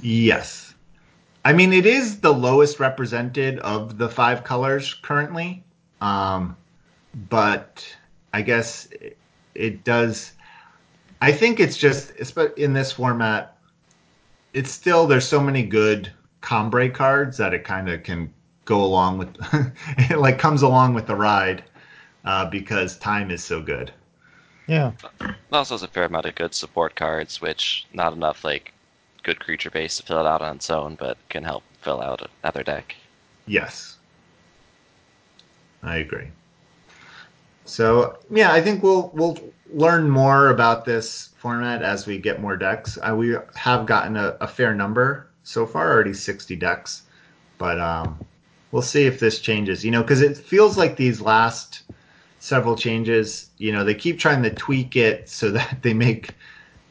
[0.00, 0.71] Yes.
[1.44, 5.64] I mean, it is the lowest represented of the five colors currently,
[6.00, 6.56] um,
[7.28, 7.84] but
[8.32, 9.16] I guess it,
[9.54, 10.32] it does.
[11.20, 12.12] I think it's just
[12.56, 13.56] in this format.
[14.52, 18.32] It's still there's so many good Combrei cards that it kind of can
[18.64, 19.36] go along with,
[19.98, 21.64] it like comes along with the ride
[22.24, 23.92] uh, because time is so good.
[24.66, 24.92] Yeah.
[25.52, 28.72] Also, has a fair amount of good support cards, which not enough like
[29.22, 32.28] good creature base to fill it out on its own, but can help fill out
[32.42, 32.94] another deck.
[33.46, 33.96] Yes,
[35.82, 36.28] I agree.
[37.64, 39.38] So yeah, I think we'll we'll
[39.72, 42.98] learn more about this format as we get more decks.
[42.98, 47.02] Uh, we have gotten a, a, fair number so far, already sixty decks,
[47.58, 48.18] but um,
[48.70, 49.84] we'll see if this changes.
[49.84, 51.82] You know, because it feels like these last
[52.40, 56.30] several changes, you know, they keep trying to tweak it so that they make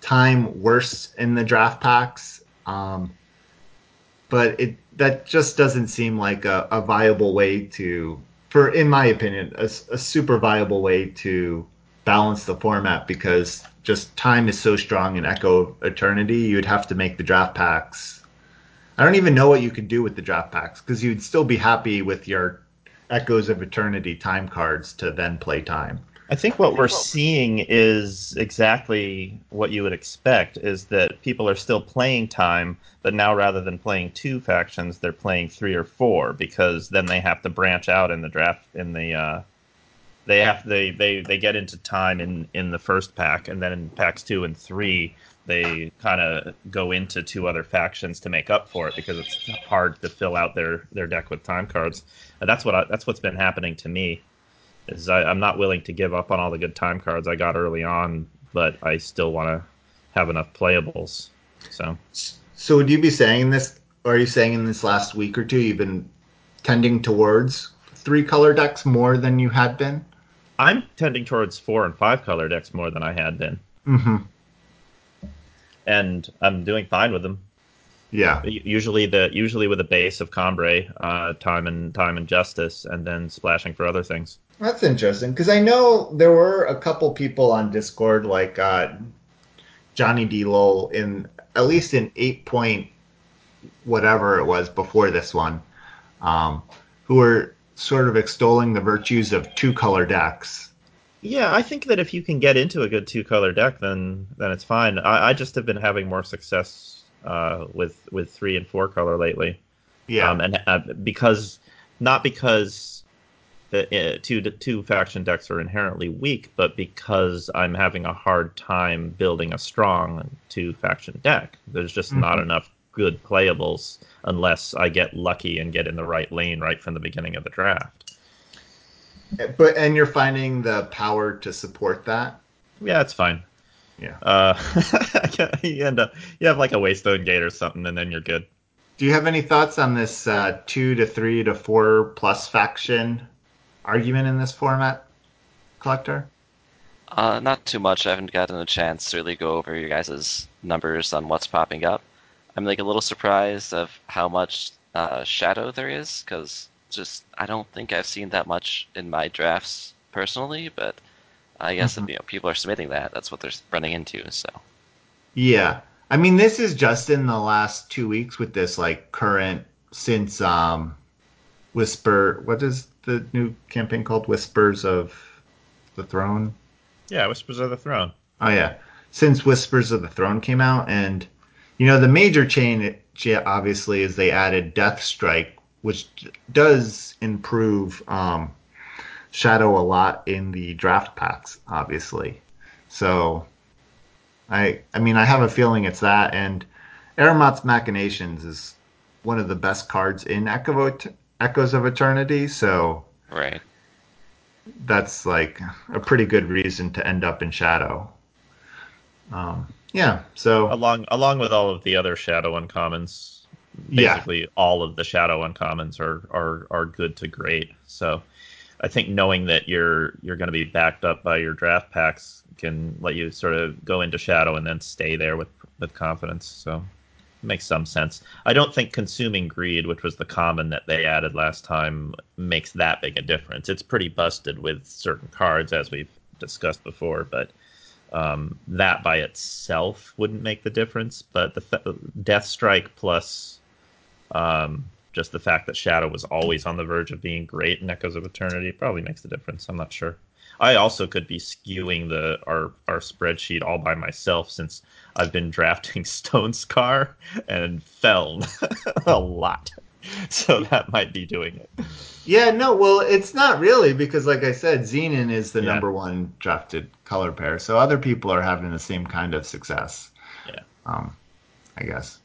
[0.01, 2.43] time worse in the draft packs.
[2.65, 3.11] Um,
[4.29, 9.05] but it that just doesn't seem like a, a viable way to, for in my
[9.05, 11.65] opinion, a, a super viable way to
[12.05, 16.37] balance the format because just time is so strong in Echo Eternity.
[16.37, 18.23] You'd have to make the draft packs.
[18.97, 21.43] I don't even know what you could do with the draft packs because you'd still
[21.43, 22.61] be happy with your
[23.09, 25.99] Echoes of Eternity time cards to then play time.
[26.31, 31.55] I think what we're seeing is exactly what you would expect is that people are
[31.55, 36.31] still playing time, but now rather than playing two factions, they're playing three or four
[36.31, 39.41] because then they have to branch out in the draft in the uh,
[40.25, 43.73] they have they, they they get into time in in the first pack and then
[43.73, 45.13] in packs two and three
[45.47, 49.49] they kind of go into two other factions to make up for it because it's
[49.67, 52.03] hard to fill out their their deck with time cards.
[52.39, 54.21] And that's what I, that's what's been happening to me
[54.93, 57.35] Is I, I'm not willing to give up on all the good time cards I
[57.35, 59.63] got early on, but I still want to
[60.13, 61.29] have enough playables.
[61.69, 61.97] So,
[62.53, 65.45] So would you be saying this, or are you saying in this last week or
[65.45, 66.07] two you've been
[66.63, 70.03] tending towards three color decks more than you had been?
[70.59, 74.17] I'm tending towards four and five color decks more than I had been, Mm-hmm.
[75.87, 77.39] and I'm doing fine with them.
[78.11, 78.43] Yeah.
[78.43, 83.05] Usually the usually with a base of Combrei, uh, time and time and justice, and
[83.07, 84.37] then splashing for other things.
[84.61, 88.89] That's interesting because I know there were a couple people on Discord like uh,
[89.95, 90.45] Johnny D.
[90.45, 92.87] Lowell in at least in eight point
[93.85, 95.63] whatever it was before this one,
[96.21, 96.61] um,
[97.05, 100.69] who were sort of extolling the virtues of two color decks.
[101.21, 104.27] Yeah, I think that if you can get into a good two color deck, then
[104.37, 104.99] then it's fine.
[104.99, 109.17] I, I just have been having more success uh, with with three and four color
[109.17, 109.59] lately.
[110.05, 110.29] Yeah.
[110.29, 111.57] um, and uh, because
[111.99, 113.00] not because
[113.71, 118.55] the uh, two two faction decks are inherently weak, but because I'm having a hard
[118.57, 121.57] time building a strong two faction deck.
[121.67, 122.43] There's just not Mhm.
[122.43, 126.93] enough good playables unless I get lucky and get in the right lane right from
[126.93, 128.11] the beginning of the draft.
[129.57, 132.41] but and you're finding the power to support that.
[132.81, 133.43] Yeah, it's fine.
[133.97, 134.17] Yeah.
[134.21, 134.57] Uh,
[135.63, 138.45] you end up you have like a Waystone Gate or something, and then you're good.
[138.97, 143.27] Do you have any thoughts on this uh, two to three to four plus faction
[143.85, 145.05] argument in this format,
[145.79, 146.31] Collector?
[147.09, 148.07] Uh, not too much.
[148.07, 151.85] I haven't gotten a chance to really go over your guys' numbers on what's popping
[151.85, 152.01] up.
[152.55, 157.45] I'm like a little surprised of how much uh, shadow there is, because just I
[157.45, 160.69] don't think I've seen that much in my drafts personally.
[160.69, 161.01] But
[161.59, 162.03] I guess Mhm.
[162.03, 164.29] if you know, people are submitting that, that's what they're running into.
[164.31, 164.49] So
[165.33, 165.81] Yeah.
[166.09, 170.41] I mean, this is just in the last two weeks with this like current since
[170.41, 170.95] um,
[171.73, 172.41] Whisper.
[172.45, 174.27] What is the new campaign called?
[174.27, 175.13] Whispers of
[175.95, 176.53] the Throne.
[177.09, 178.11] Yeah, Whispers of the Throne.
[178.39, 178.75] Oh yeah,
[179.11, 181.25] since Whispers of the Throne came out, and
[181.77, 182.95] you know the major change
[183.45, 186.07] obviously is they added Death Strike, which
[186.51, 188.51] does improve um,
[189.31, 192.41] Shadow a lot in the draft packs, obviously.
[192.89, 193.45] So,
[194.49, 196.65] I I mean I have a feeling it's that, and
[197.17, 198.75] Aramat's Machinations is
[199.23, 201.07] one of the best cards in of,
[201.41, 202.47] Echoes of Eternity.
[202.47, 203.61] So right.
[204.85, 205.59] that's like
[205.91, 208.09] a pretty good reason to end up in Shadow.
[209.33, 213.39] Um, yeah, so along along with all of the other shadow uncommons
[213.89, 214.13] Yeah.
[214.13, 218.21] basically all of the shadow uncommons are are are good to great so
[218.81, 222.43] i think knowing that you're you're going to be backed up by your draft packs
[222.57, 225.47] can let you sort of go into shadow and then stay there with
[225.79, 227.00] with confidence so it
[227.43, 231.35] makes some sense i don't think consuming greed which was the common that they added
[231.35, 236.09] last time makes that big a difference it's pretty busted with certain cards as we've
[236.39, 237.51] discussed before but
[238.13, 243.59] um, that by itself wouldn't make the difference, but the Death Strike plus
[244.31, 247.89] um, just the fact that Shadow was always on the verge of being great in
[247.89, 249.67] Echoes of Eternity probably makes the difference.
[249.69, 250.17] I'm not sure.
[250.61, 254.81] I also could be skewing the our our spreadsheet all by myself since
[255.17, 257.15] I've been drafting Stonescar
[257.49, 258.47] and Feln
[259.05, 259.73] a lot,
[260.29, 261.69] so that might be doing it.
[262.23, 265.61] yeah, no, well, it's not really because, like I said, Xenan is the Yeah.
[265.61, 270.11] number one drafted color pair, so other people are having the same kind of success.
[270.45, 270.63] Yeah.
[270.85, 271.17] Um,
[271.77, 272.19] I guess.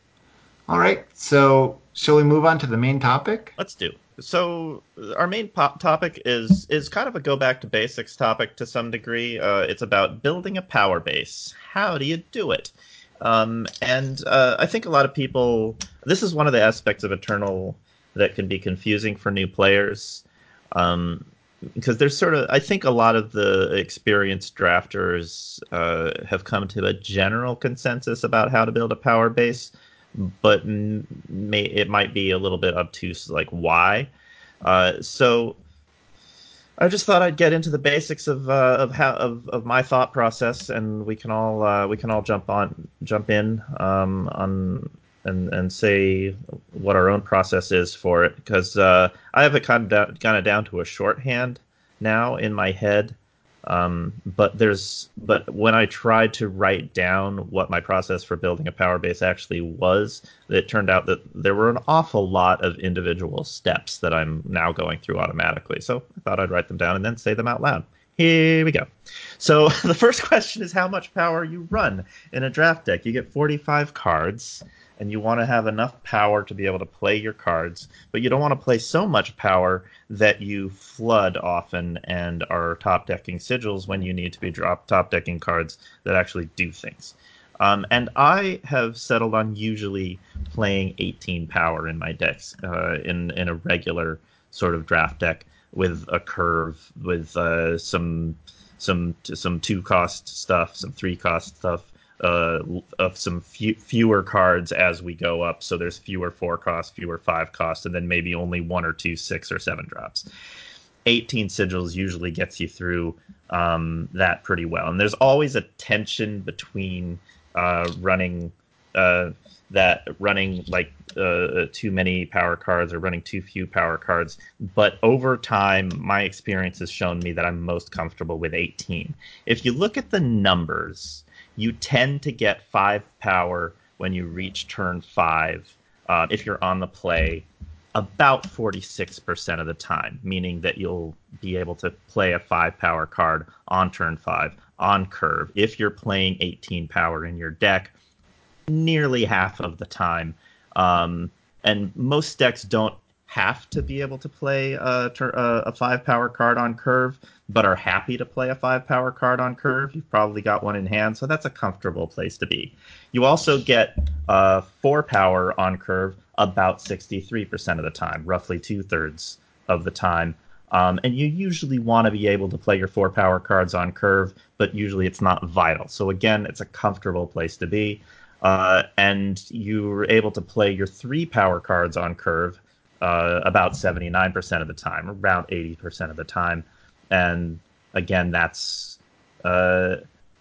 [0.69, 3.53] All right, so shall we move on to the main topic?
[3.59, 3.91] Let's do.
[4.21, 4.83] So
[5.17, 8.67] our main pop topic is is kind of a go back to basics topic to
[8.67, 9.39] some degree.
[9.39, 11.55] Uh, it's about building a power base.
[11.73, 12.71] How do you do it?
[13.21, 15.77] Um, and uh, I think a lot of people.
[16.05, 17.77] This is one of the aspects of Eternal
[18.15, 20.25] that can be confusing for new players.
[20.73, 21.25] Um,
[21.75, 26.69] because there's sort of, I think a lot of the experienced drafters uh, have come
[26.69, 29.73] to a general consensus about how to build a power base
[30.43, 34.09] but may, it might be a little bit obtuse, like why.
[34.63, 35.57] Uh, so
[36.79, 39.83] I just thought I'd get into the basics of uh, of how of, of my
[39.83, 44.29] thought process, and we can all uh, we can all jump on jump in um,
[44.33, 44.89] on
[45.25, 46.35] and and say
[46.73, 50.17] what our own process is for it because uh, I have it kind of down,
[50.19, 51.61] kind of down to a shorthand
[52.01, 53.15] now in my head.
[53.69, 58.69] Um, but there's but when I tried to write down what my process for building
[58.69, 62.79] a power base actually was, it turned out that there were an awful lot of
[62.79, 65.81] individual steps that I'm now going through automatically.
[65.81, 67.85] So I thought I'd write them down and then say them out loud.
[68.17, 68.87] Here we go.
[69.39, 73.05] So the first question is how much power you run in a draft deck.
[73.05, 74.63] You get 45 cards,
[74.99, 78.23] and you want to have enough power to be able to play your cards, but
[78.23, 83.07] you don't want to play so much power that you flood often and are top
[83.07, 87.15] decking sigils when you need to be drop top decking cards that actually do things.
[87.61, 90.19] Um, and I have settled on usually
[90.53, 94.19] playing 18 power in my decks uh, in in a regular
[94.51, 98.37] sort of draft deck with a curve with uh, some
[98.79, 101.93] some some two cost stuff, some three cost stuff,
[102.23, 102.61] uh,
[102.99, 105.63] of some few, fewer cards as we go up.
[105.63, 109.17] So there's fewer four costs, fewer five costs, and then maybe only one or two
[109.17, 110.29] six or seven drops.
[111.07, 113.15] 18 sigils usually gets you through
[113.51, 114.89] um, that pretty well.
[114.89, 117.19] And there's always a tension between
[117.55, 118.53] uh, running
[118.95, 119.31] uh,
[119.71, 124.39] that running like uh, too many power cards or running too few power cards.
[124.75, 129.15] But over time, my experience has shown me that I'm most comfortable with 18.
[129.47, 131.25] If you look at the numbers,
[131.57, 135.75] you tend to get five power when you reach turn five
[136.09, 137.45] uh, if you're on the play
[137.97, 143.07] about 46% of the time, meaning that you'll be able to play a five power
[143.07, 145.51] card on turn five on curve.
[145.55, 147.91] If you're playing 18 power in your deck,
[148.69, 150.35] nearly half of the time.
[150.77, 151.31] Um,
[151.65, 152.95] and most decks don't
[153.27, 157.19] have to be able to play a, a, five power card on curve,
[157.49, 159.95] but are happy to play a five power card on curve.
[159.95, 162.73] You've probably got one in hand, so that's a comfortable place to be.
[163.13, 163.99] You also get
[164.29, 169.91] uh, four power on curve about 63% of the time, roughly two thirds of the
[169.91, 170.35] time.
[170.73, 173.93] Um, and you usually want to be able to play your four power cards on
[173.93, 175.89] curve, but usually it's not vital.
[175.89, 178.01] So again, it's a comfortable place to be.
[178.43, 182.61] Uh, and you're able to play your three power cards on curve
[183.01, 186.65] uh, about 79% of the time, around 80% of the time.
[187.11, 187.59] And
[187.95, 188.99] again, that's
[189.45, 189.97] uh,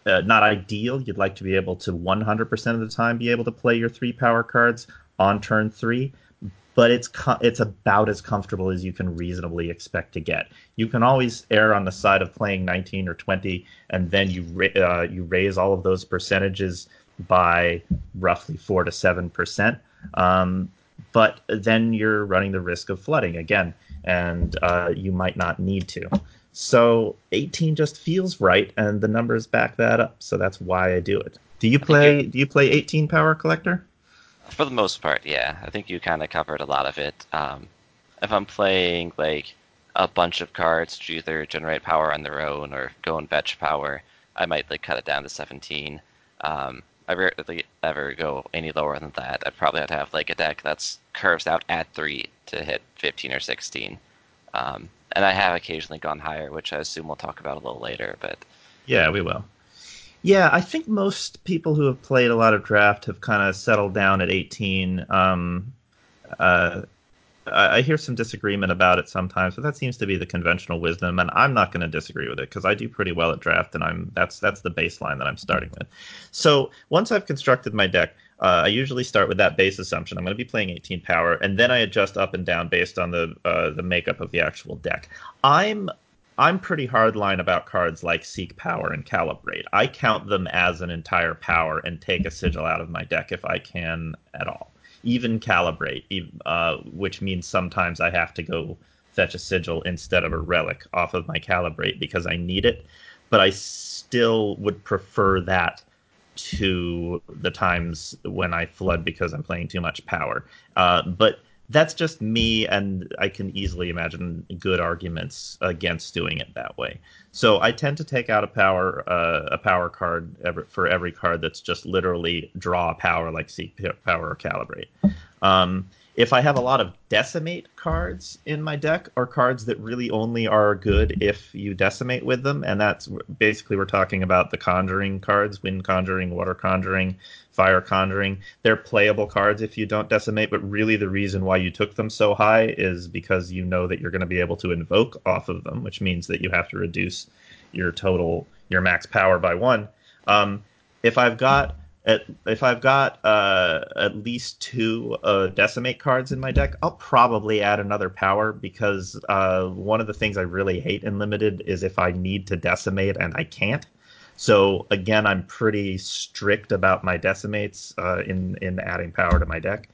[0.06, 1.02] uh, not ideal.
[1.02, 3.90] You'd like to be able to 100% of the time be able to play your
[3.90, 4.88] three power cards
[5.20, 6.14] on turn three,
[6.76, 10.52] but it's co- it's about as comfortable as you can reasonably expect to get.
[10.76, 14.44] You can always err on the side of playing 19 or 20, and then you
[14.54, 16.88] ra- uh, you raise all of those percentages
[17.28, 17.82] by
[18.16, 19.78] roughly four to seven percent.
[20.16, 20.70] Um,
[21.12, 23.74] but then you're running the risk of flooding again,
[24.04, 26.10] and uh, you might not need to.
[26.52, 30.16] So 18 just feels right, and the numbers back that up.
[30.20, 31.38] So that's why I do it.
[31.60, 32.24] Do you play?
[32.24, 33.86] Do you play 18 Power Collector?
[34.50, 35.58] For the most part, yeah.
[35.64, 37.26] I think you kind of covered a lot of it.
[37.34, 37.68] Um,
[38.22, 39.56] if I'm playing like
[39.96, 43.60] a bunch of cards to either generate power on their own or go and fetch
[43.60, 44.04] power,
[44.36, 46.02] I might like cut it down to 17.
[46.42, 49.44] Um, I rarely ever go any lower than that.
[49.46, 52.82] I'd probably have to have like a deck that's curves out at three to hit
[52.96, 53.98] 15 or 16.
[54.54, 57.82] Um, and I have occasionally gone higher, which I assume we'll talk about a little
[57.82, 58.18] later.
[58.20, 58.40] But
[58.86, 59.46] yeah, we will.
[60.24, 63.56] Yeah, I think most people who have played a lot of draft have kind of
[63.56, 65.06] settled down at 18.
[65.10, 65.74] Um,
[66.40, 66.82] uh,
[67.52, 71.20] I, hear some disagreement about it sometimes, but that seems to be the conventional wisdom,
[71.20, 73.76] and I'm not going to disagree with it because I do pretty well at draft,
[73.76, 75.88] and I'm that's that's the baseline that I'm starting with.
[76.32, 80.18] So once I've constructed my deck, uh, I usually start with that base assumption.
[80.18, 82.98] I'm going to be playing 18 power, and then I adjust up and down based
[82.98, 85.10] on the uh, the makeup of the actual deck.
[85.44, 85.90] I'm
[86.38, 89.64] I'm pretty hardline about cards like Seek Power and Calibrate.
[89.72, 93.32] I count them as an entire power and take a sigil out of my deck
[93.32, 94.72] if I can at all
[95.06, 96.04] even calibrate,
[96.46, 98.78] uh, which means sometimes I have to go
[99.14, 102.86] fetch a sigil instead of a relic off of my calibrate because I need it.
[103.30, 105.84] But I still would prefer that
[106.36, 110.46] to the times when I flood because I'm playing too much power.
[110.76, 111.40] Uh, but
[111.70, 117.00] that's just me, and I can easily imagine good arguments against doing it that way.
[117.32, 121.12] So I tend to take out a power uh, a power card every, for every
[121.12, 124.88] card that's just literally draw power, like seek power or calibrate.
[125.42, 129.78] Um, if I have a lot of decimate cards in my deck, or cards that
[129.80, 133.08] really only are good if you decimate with them, and that's
[133.38, 137.18] basically we're talking about the conjuring cards, wind conjuring, water conjuring,
[137.52, 138.40] fire conjuring.
[138.64, 142.10] They're playable cards if you don't decimate, but really the reason why you took them
[142.10, 145.50] so high is because you know that you're going to be able to invoke off
[145.50, 147.28] of them, which means that you have to reduce
[147.74, 149.90] your total, your max power by one.
[150.28, 150.64] Um,
[151.04, 151.76] if I've got
[152.06, 156.92] at, if I've got uh, at least two uh, decimate cards in my deck, I'll
[156.92, 161.64] probably add another power because uh, one of the things I really hate in limited
[161.66, 163.86] is if I need to decimate and I can't.
[164.38, 169.60] So again, I'm pretty strict about my decimates uh, in in adding power to my
[169.60, 169.88] deck.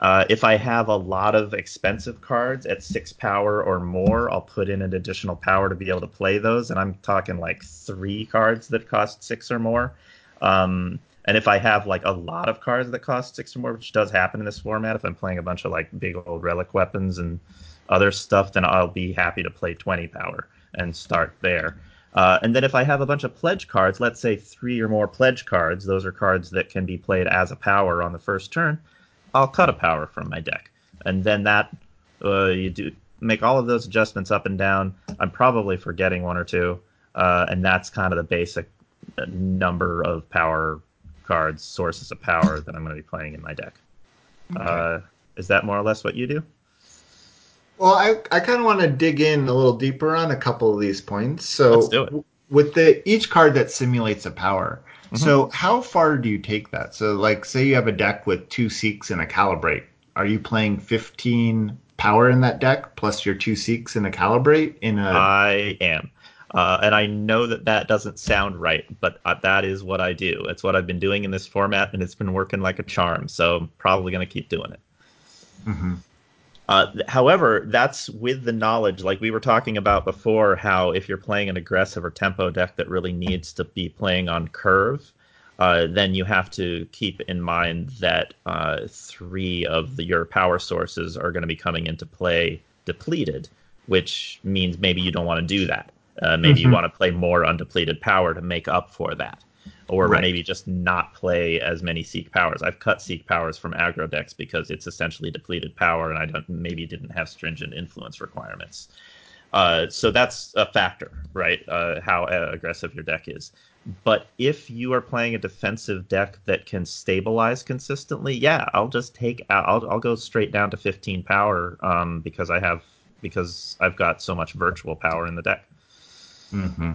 [0.00, 4.40] Uh, if I have a lot of expensive cards at six power or more, I'll
[4.40, 6.70] put in an additional power to be able to play those.
[6.70, 9.92] And I'm talking like three cards that cost six or more.
[10.40, 10.98] Um,
[11.30, 13.92] And if I have like a lot of cards that cost six or more, which
[13.92, 16.74] does happen in this format, if I'm playing a bunch of like big old relic
[16.74, 17.38] weapons and
[17.88, 21.76] other stuff, then I'll be happy to play 20 power and start there.
[22.14, 24.88] Uh, and then if I have a bunch of pledge cards, let's say three or
[24.88, 28.18] more pledge cards, those are cards that can be played as a power on the
[28.18, 28.76] first turn.
[29.32, 30.72] I'll cut a power from my deck,
[31.06, 31.70] and then that
[32.24, 34.96] uh, you do make all of those adjustments up and down.
[35.20, 36.80] I'm probably forgetting one or two,
[37.14, 38.68] uh, and that's kind of the basic
[39.16, 40.80] uh, number of power
[41.30, 43.74] cards, sources of power that I'm going to be playing in my deck.
[44.56, 44.64] Okay.
[44.64, 45.00] Uh,
[45.36, 46.42] is that more or less what you do?
[47.78, 50.74] Well, I, I kind of want to dig in a little deeper on a couple
[50.74, 51.48] of these points.
[51.48, 52.24] So, Let's do it.
[52.50, 55.18] with the each card that simulates a power, mm-hmm.
[55.18, 56.96] so how far do you take that?
[56.96, 59.84] So, like, say you have a deck with two Seeks and a Calibrate.
[60.16, 64.74] Are you playing 15 power in that deck plus your two Seeks and a Calibrate
[64.80, 65.10] in a?
[65.10, 66.10] I am.
[66.52, 70.12] Uh, and I know that that doesn't sound right, but uh, that is what I
[70.12, 70.44] do.
[70.48, 73.28] It's what I've been doing in this format, and it's been working like a charm.
[73.28, 74.80] So I'm probably going to keep doing it.
[75.66, 75.94] Mm-hmm.
[76.68, 81.18] Uh, however, that's with the knowledge, like we were talking about before, how if you're
[81.18, 85.12] playing an aggressive or tempo deck that really needs to be playing on curve,
[85.58, 90.58] uh, then you have to keep in mind that uh, three of the, your power
[90.58, 93.48] sources are going to be coming into play depleted,
[93.86, 95.90] which means maybe you don't want to do that.
[96.22, 96.68] Uh, maybe mm-hmm.
[96.68, 99.42] you want to play more undepleted power to make up for that
[99.90, 100.20] or right.
[100.20, 102.62] maybe just not play as many seek powers.
[102.62, 106.48] I've cut seek powers from aggro decks because it's essentially depleted power, and I don't
[106.48, 108.88] maybe didn't have stringent influence requirements.
[109.52, 111.68] Uh, so that's a factor, right?
[111.68, 113.52] Uh, how uh, aggressive your deck is.
[114.04, 119.14] But if you are playing a defensive deck that can stabilize consistently, yeah, I'll just
[119.14, 122.84] take I'll I'll go straight down to 15 power um, because I have
[123.22, 125.64] because I've got so much virtual power in the deck.
[126.52, 126.92] Mm-hmm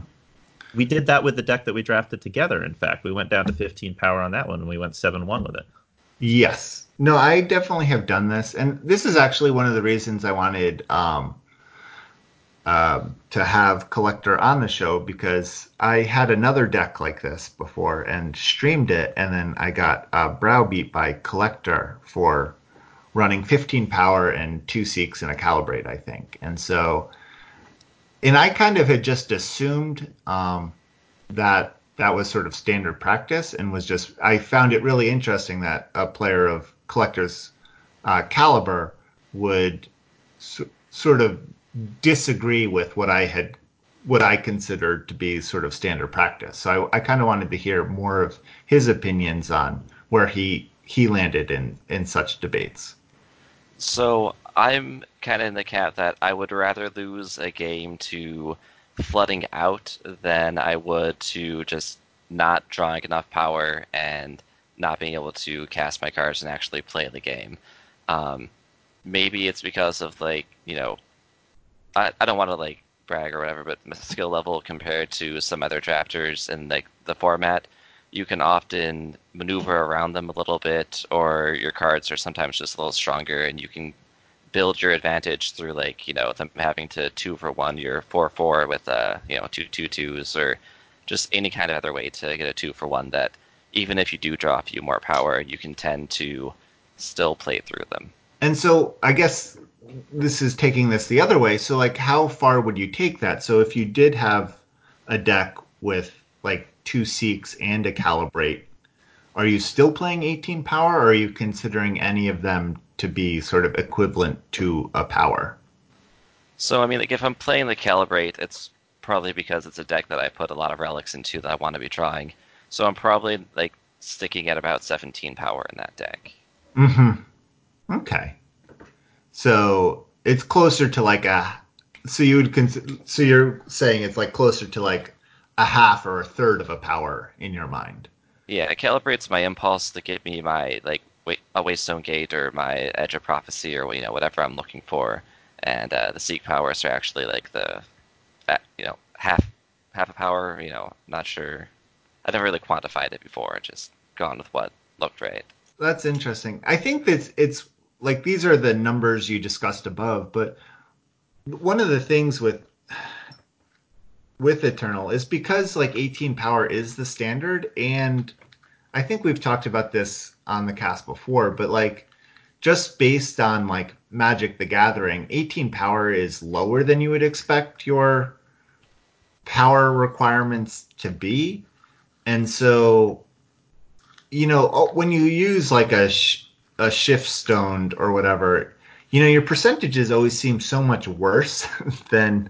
[0.75, 2.63] we did that with the deck that we drafted together.
[2.63, 5.25] In fact, we went down to 15 power on that one, and we went seven
[5.25, 5.65] one with it.
[6.19, 6.87] Yes.
[6.99, 10.31] No, I definitely have done this, and this is actually one of the reasons I
[10.31, 11.35] wanted um,
[12.65, 18.03] uh, to have Collector on the show because I had another deck like this before
[18.03, 22.55] and streamed it, and then I got uh, browbeat by Collector for
[23.13, 27.09] running 15 power and two Seeks and a Calibrate, I think, and so
[28.25, 30.73] and I kind of had just assumed um,
[31.29, 35.61] that that was sort of standard practice, and was just I found it really interesting
[35.61, 37.51] that a player of collector's
[38.03, 38.95] uh, caliber
[39.33, 39.87] would
[40.39, 41.39] so, sort of
[42.01, 43.57] disagree with what I had
[44.05, 46.57] what I considered to be sort of standard practice.
[46.57, 50.71] So I, I kind of wanted to hear more of his opinions on where he
[50.83, 52.95] he landed in in such debates.
[53.77, 58.57] So I'm kind of in the camp that I would rather lose a game to
[59.01, 61.99] flooding out than I would to just
[62.29, 64.41] not drawing enough power and
[64.77, 67.57] not being able to cast my cards and actually play the game.
[68.07, 68.49] Um,
[69.03, 70.97] maybe it's because of like you know,
[71.95, 75.63] I, I don't want to like brag or whatever, but skill level compared to some
[75.63, 77.67] other drafters in like the format,
[78.11, 82.75] you can often maneuver around them a little bit, or your cards are sometimes just
[82.75, 83.93] a little stronger, and you can
[84.55, 88.29] build your advantage through like you know them having to two for one your four
[88.29, 90.57] four with uh you know two two twos or
[91.05, 93.33] just any kind of other way to get a two for one that
[93.73, 96.53] even if you do draw a few more power you can tend to
[96.95, 98.09] still play through them.
[98.39, 99.57] And so i guess
[100.13, 101.57] this is taking this the other way.
[101.57, 103.43] So like how far would you take that?
[103.43, 104.57] So if you did have
[105.07, 108.61] a deck with like two seeks and a calibrate
[109.35, 113.41] are you still playing 18 power or are you considering any of them to be
[113.41, 115.57] sort of equivalent to a power.
[116.57, 118.69] So I mean, like if I'm playing the calibrate, it's
[119.01, 121.55] probably because it's a deck that I put a lot of relics into that I
[121.55, 122.33] want to be trying.
[122.69, 126.31] So I'm probably like sticking at about 17 power in that deck.
[126.75, 127.93] Mm-hmm.
[127.93, 128.33] Okay.
[129.31, 131.61] So it's closer to like a.
[132.07, 132.93] So you would consider.
[133.05, 135.13] So you're saying it's like closer to like
[135.57, 138.07] a half or a third of a power in your mind.
[138.47, 141.01] Yeah, it calibrates my impulse to get me my like
[141.55, 145.23] a Waystone Gate or my Edge of Prophecy or you know whatever I'm looking for,
[145.63, 147.81] and uh, the Seek powers are actually like the,
[148.77, 149.45] you know half
[149.93, 150.59] half a power.
[150.61, 151.67] You know, not sure.
[152.25, 153.59] I never really quantified it before.
[153.61, 155.45] Just gone with what looked right.
[155.79, 156.63] That's interesting.
[156.65, 157.67] I think that it's
[157.99, 160.57] like these are the numbers you discussed above, but
[161.45, 162.61] one of the things with
[164.39, 168.33] with Eternal is because like 18 power is the standard, and
[168.93, 172.07] I think we've talked about this on the cast before, but like
[172.61, 177.85] just based on like Magic the Gathering, 18 power is lower than you would expect
[177.85, 178.37] your
[179.45, 181.63] power requirements to be.
[182.25, 183.25] And so
[184.31, 188.75] you know, oh, when you use like a sh- a shift stoned or whatever,
[189.09, 191.67] you know, your percentages always seem so much worse
[192.09, 192.49] than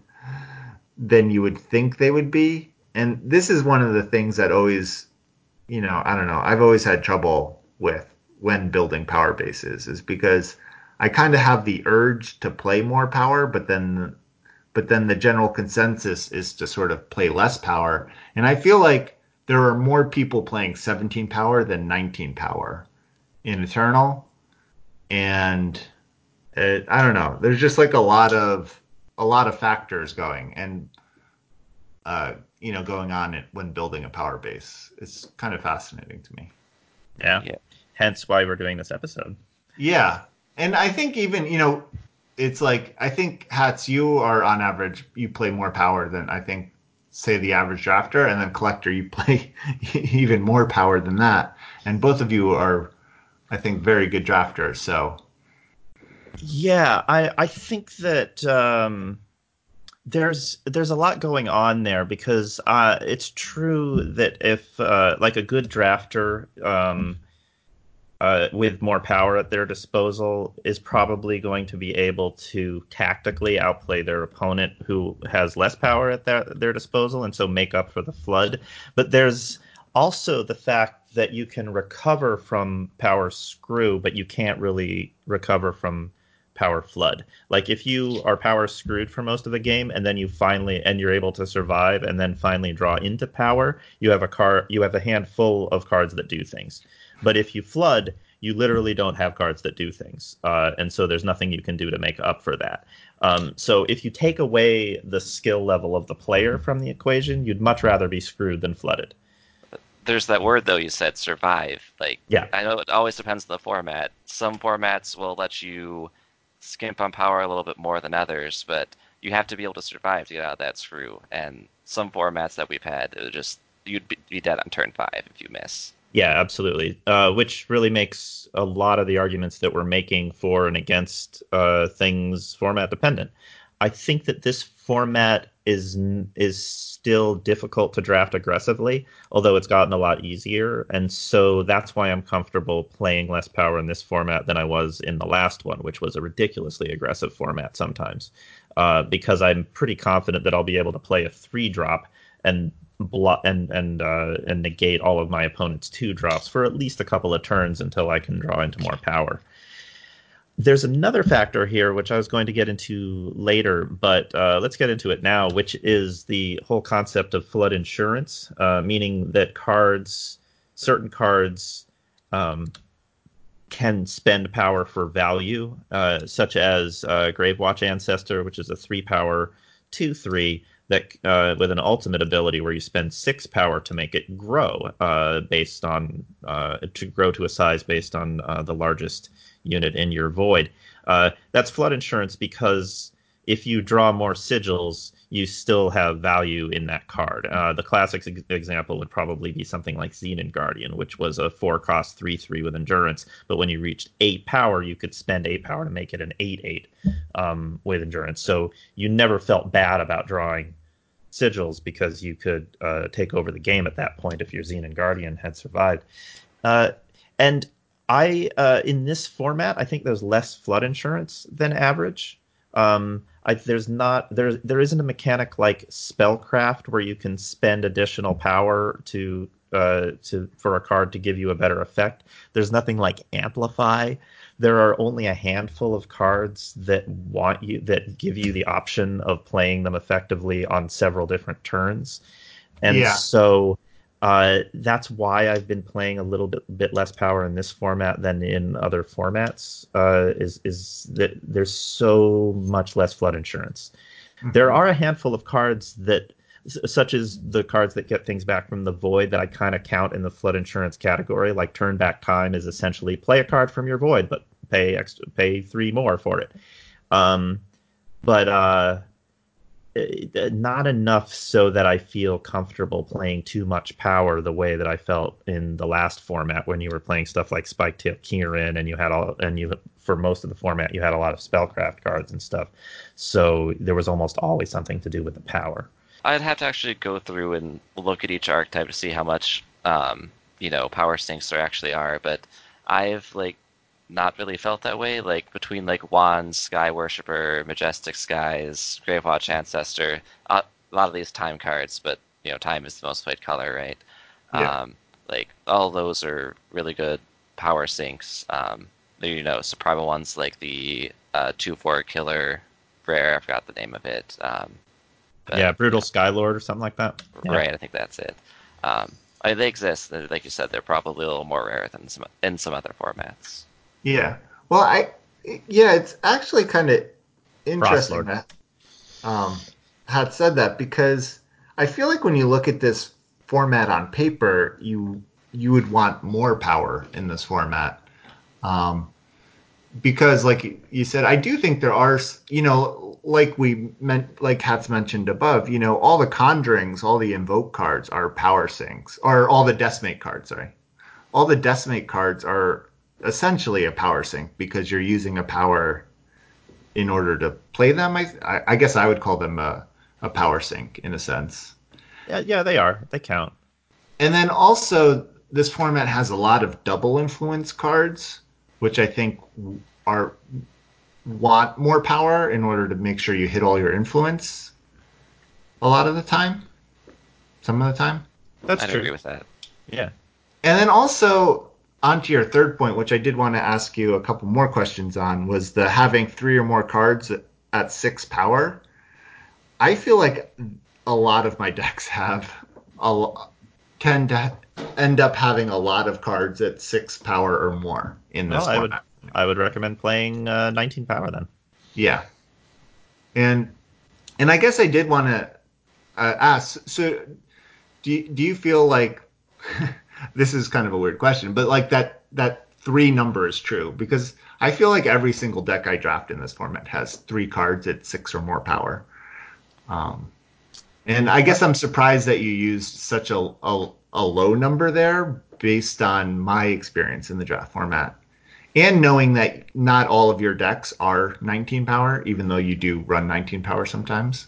[0.98, 2.72] than you would think they would be.
[2.96, 5.08] And this is one of the things that always,
[5.68, 8.07] you know, I don't know, I've always had trouble with
[8.39, 10.57] when building power bases is because
[10.99, 14.15] I kind of have the urge to play more power, but then
[14.73, 18.11] but then the general consensus is to sort of play less power.
[18.36, 22.86] And I feel like there are more people playing 17 power than 19 power
[23.45, 24.28] in Eternal.
[25.09, 25.82] And
[26.57, 27.38] it, I don't know.
[27.41, 28.82] There's just like a lot of
[29.17, 30.89] a lot of factors going and
[32.05, 34.91] uh, you know going on when building a power base.
[34.97, 36.51] It's kind of fascinating to me.
[37.20, 37.41] Yeah.
[37.45, 37.55] yeah.
[37.93, 39.36] Hence why we're doing this episode.
[39.78, 40.22] Yeah.
[40.57, 41.84] And I think even, you know,
[42.38, 46.39] it's like I think hats you are on average you play more power than I
[46.41, 46.72] think
[47.11, 49.53] say the average drafter and then collector you play
[49.93, 51.55] even more power than that.
[51.86, 52.91] And both of you are
[53.49, 55.18] I think very good drafters, so
[56.39, 59.20] yeah, I I think that um,
[60.06, 65.36] there's there's a lot going on there because uh, it's true that if uh, like
[65.36, 67.18] a good drafter um,
[68.22, 73.60] uh, with more power at their disposal is probably going to be able to tactically
[73.60, 77.91] outplay their opponent who has less power at their, their disposal and so make up
[77.91, 78.60] for the flood.
[78.93, 79.60] But there's
[79.95, 85.74] also the fact that you can recover from power screw, but you can't really recover
[85.74, 86.12] from
[86.56, 87.24] power flood.
[87.49, 90.82] Like if you are power screwed for most of the game and then you finally
[90.84, 94.66] and you're able to survive and then finally draw into power, you have a car
[94.70, 96.82] you have a handful of cards that do things.
[97.22, 101.08] But if you flood, you literally don't have cards that do things, uh, and so
[101.08, 102.86] there's nothing you can do to make up for that.
[103.22, 107.45] Um, so if you take away the skill level of the player from the equation,
[107.45, 109.16] you'd much rather be screwed than flooded
[110.06, 113.56] there's that word though you said survive like yeah i know it always depends on
[113.56, 116.10] the format some formats will let you
[116.66, 118.88] skimp on power a little bit more than others but
[119.22, 122.11] you have to be able to survive to get out of that screw and some
[122.11, 125.93] formats that we've had it just you'd be, dead on turn five if you miss
[126.16, 126.97] yeah, absolutely.
[127.07, 131.43] Uh, which really makes a lot of the arguments that we're making for and against
[131.51, 133.32] uh, things format dependent.
[133.82, 135.97] I think that this format is
[136.36, 141.95] is still difficult to draft aggressively, although it's gotten a lot easier, and so that's
[141.95, 145.66] why I'm comfortable playing less power in this format than I was in the last
[145.66, 148.32] one, which was a ridiculously aggressive format sometimes.
[148.78, 152.07] Uh, because I'm pretty confident that I'll be able to play a three drop
[152.43, 156.76] and block and and uh, and negate all of my opponent's two drops for at
[156.76, 159.41] least a couple of turns until I can draw into more power.
[160.58, 164.78] There's another factor here which I was going to get into later, but uh, let's
[164.78, 169.53] get into it now, which is the whole concept of flood insurance, uh, meaning that
[169.53, 170.39] cards,
[170.76, 171.88] certain cards,
[172.32, 172.68] um,
[173.70, 179.01] can spend power for value, uh, such as uh, Gravewatch Ancestor, which is a three
[179.01, 179.51] power
[179.91, 184.16] two three that uh, with an ultimate ability where you spend six power to make
[184.16, 186.24] it grow uh, based on
[186.93, 189.30] to grow to a size based on the largest
[189.66, 190.70] unit in your void.
[191.07, 193.11] Uh, that's flood insurance because
[193.47, 197.45] if you draw more sigils, you still have value in that card.
[197.47, 201.49] Uh, the classic ex- example would probably be something like Xenan Guardian, which was a
[201.49, 205.45] four cost three three with endurance, but when you reached eight power, you could spend
[205.45, 206.88] eight power to make it an eight eight
[207.36, 208.41] um, with endurance.
[208.41, 210.74] So you never felt bad about drawing
[211.32, 214.95] sigils because you could uh, take over the game at that point if your Xenan
[214.95, 216.03] Guardian had survived.
[216.63, 216.91] Uh,
[217.38, 217.68] and
[218.10, 222.39] I uh, in this format, I think there's less flood insurance than average.
[222.74, 227.86] Um, I, there's not there there isn't a mechanic like spellcraft where you can spend
[227.86, 232.24] additional power to uh, to for a card to give you a better effect.
[232.53, 234.16] There's nothing like amplify.
[234.58, 239.22] There are only a handful of cards that want you that give you the option
[239.22, 242.22] of playing them effectively on several different turns,
[242.82, 243.14] and yeah.
[243.14, 243.78] so
[244.22, 248.22] uh, that's why I've been playing a little bit bit less power in this format
[248.22, 249.86] than in other formats.
[249.93, 253.91] Uh, is is that there's so much less flood insurance.
[254.38, 254.51] Mm-hmm.
[254.51, 256.34] There are a handful of cards that,
[256.86, 259.84] such as the cards that get things back from the void, that I kind of
[259.84, 261.51] count in the flood insurance category.
[261.51, 265.28] Like turn back time is essentially play a card from your void, but pay extra,
[265.32, 266.51] pay three more for it.
[267.11, 267.59] Um,
[268.24, 269.01] but uh, uh,
[269.96, 274.98] not enough so that I feel comfortable playing too much power the way that I
[274.98, 278.98] felt in the last format when you were playing stuff like Spiketail Kirin and you
[278.98, 282.04] had all and you for most of the format you had a lot of spellcraft
[282.04, 282.68] cards and stuff.
[283.16, 285.89] So there was almost always something to do with the power.
[286.26, 289.64] I'd have to actually go through and look at each archetype to see how much
[289.86, 290.30] um,
[290.60, 292.46] you know power sinks there actually are, but
[292.88, 293.56] I've like
[294.10, 295.22] not really felt that way.
[295.22, 301.32] Like between like Wands, Sky Worshipper, Majestic Skies, Gravewatch Ancestor, uh, a lot of these
[301.32, 303.97] time cards, but you know time is the most played color, right?
[304.53, 304.70] Yeah.
[304.70, 304.95] Um,
[305.28, 307.20] like all those are really good
[307.56, 308.45] power sinks.
[308.49, 308.88] Um,
[309.22, 312.62] you know, some primal ones like the uh, two four killer
[313.08, 313.36] rare.
[313.36, 314.38] I forgot the name of it.
[314.41, 314.72] Um,
[315.45, 317.22] but- yeah, brutal Skylord or something like that.
[317.43, 317.51] Yeah.
[317.56, 318.36] Right, I think that's it.
[318.84, 320.12] Um, I mean, they exist.
[320.12, 323.64] Like you said, they're probably a little more rare than some in some other formats.
[324.06, 324.38] Yeah.
[324.70, 325.10] Well, I
[325.68, 327.03] yeah, it's actually kind of
[327.66, 328.26] interesting Frostlord.
[328.28, 328.53] that
[329.24, 329.60] um,
[330.06, 331.39] had said that because
[331.78, 333.12] I feel like when you look at this
[333.47, 338.01] format on paper, you you would want more power in this format.
[338.64, 339.10] Um,
[340.01, 344.62] because like you said, I do think there are, you know, like we meant, like
[344.62, 349.18] Hats mentioned above, you know, all the conjurings, all the invoke cards are power sinks,
[349.24, 350.68] or all the decimate cards, sorry.
[351.34, 352.89] All the decimate cards are
[353.24, 356.05] essentially a power sink because you're using a power
[356.95, 358.16] in order to play them.
[358.18, 359.86] I, I, I guess I would call them a,
[360.22, 361.76] a power sink in a sense.
[362.28, 362.99] Yeah, yeah, they are.
[363.11, 363.53] They count.
[364.20, 368.41] And then also, this format has a lot of double influence cards,
[368.80, 369.39] which I think
[370.07, 370.34] are
[371.26, 374.72] want more power in order to make sure you hit all your influence.
[375.82, 376.63] A lot of the time,
[377.61, 378.26] some of the time,
[378.63, 378.99] That's I'd true.
[378.99, 379.45] agree with that.
[379.89, 380.09] Yeah.
[380.63, 381.70] and then also
[382.06, 385.18] onto your third point, which I did want to ask you a couple more questions
[385.18, 387.32] on, was the having three or more cards
[387.74, 388.80] at six power.
[389.80, 390.56] I feel like
[391.08, 392.53] a lot of my decks have
[392.99, 393.34] a
[393.99, 394.56] tend to
[394.97, 398.70] end up having a lot of cards at six power or more in this Well,
[398.70, 398.93] I would.
[399.34, 401.47] I would recommend playing uh, 19 power then.
[401.95, 402.26] Yeah,
[403.34, 403.74] and
[404.38, 405.49] and I guess I did want to
[406.16, 406.88] uh, ask.
[406.88, 407.20] So,
[408.03, 409.24] do do you feel like
[410.34, 413.91] this is kind of a weird question, but like that that three number is true
[413.91, 417.88] because I feel like every single deck I draft in this format has three cards
[417.88, 419.03] at six or more power.
[419.89, 420.32] Um,
[421.05, 425.41] and I guess I'm surprised that you used such a, a a low number there
[425.59, 428.15] based on my experience in the draft format
[428.76, 432.99] and knowing that not all of your decks are 19 power, even though you do
[433.01, 434.47] run 19 power sometimes.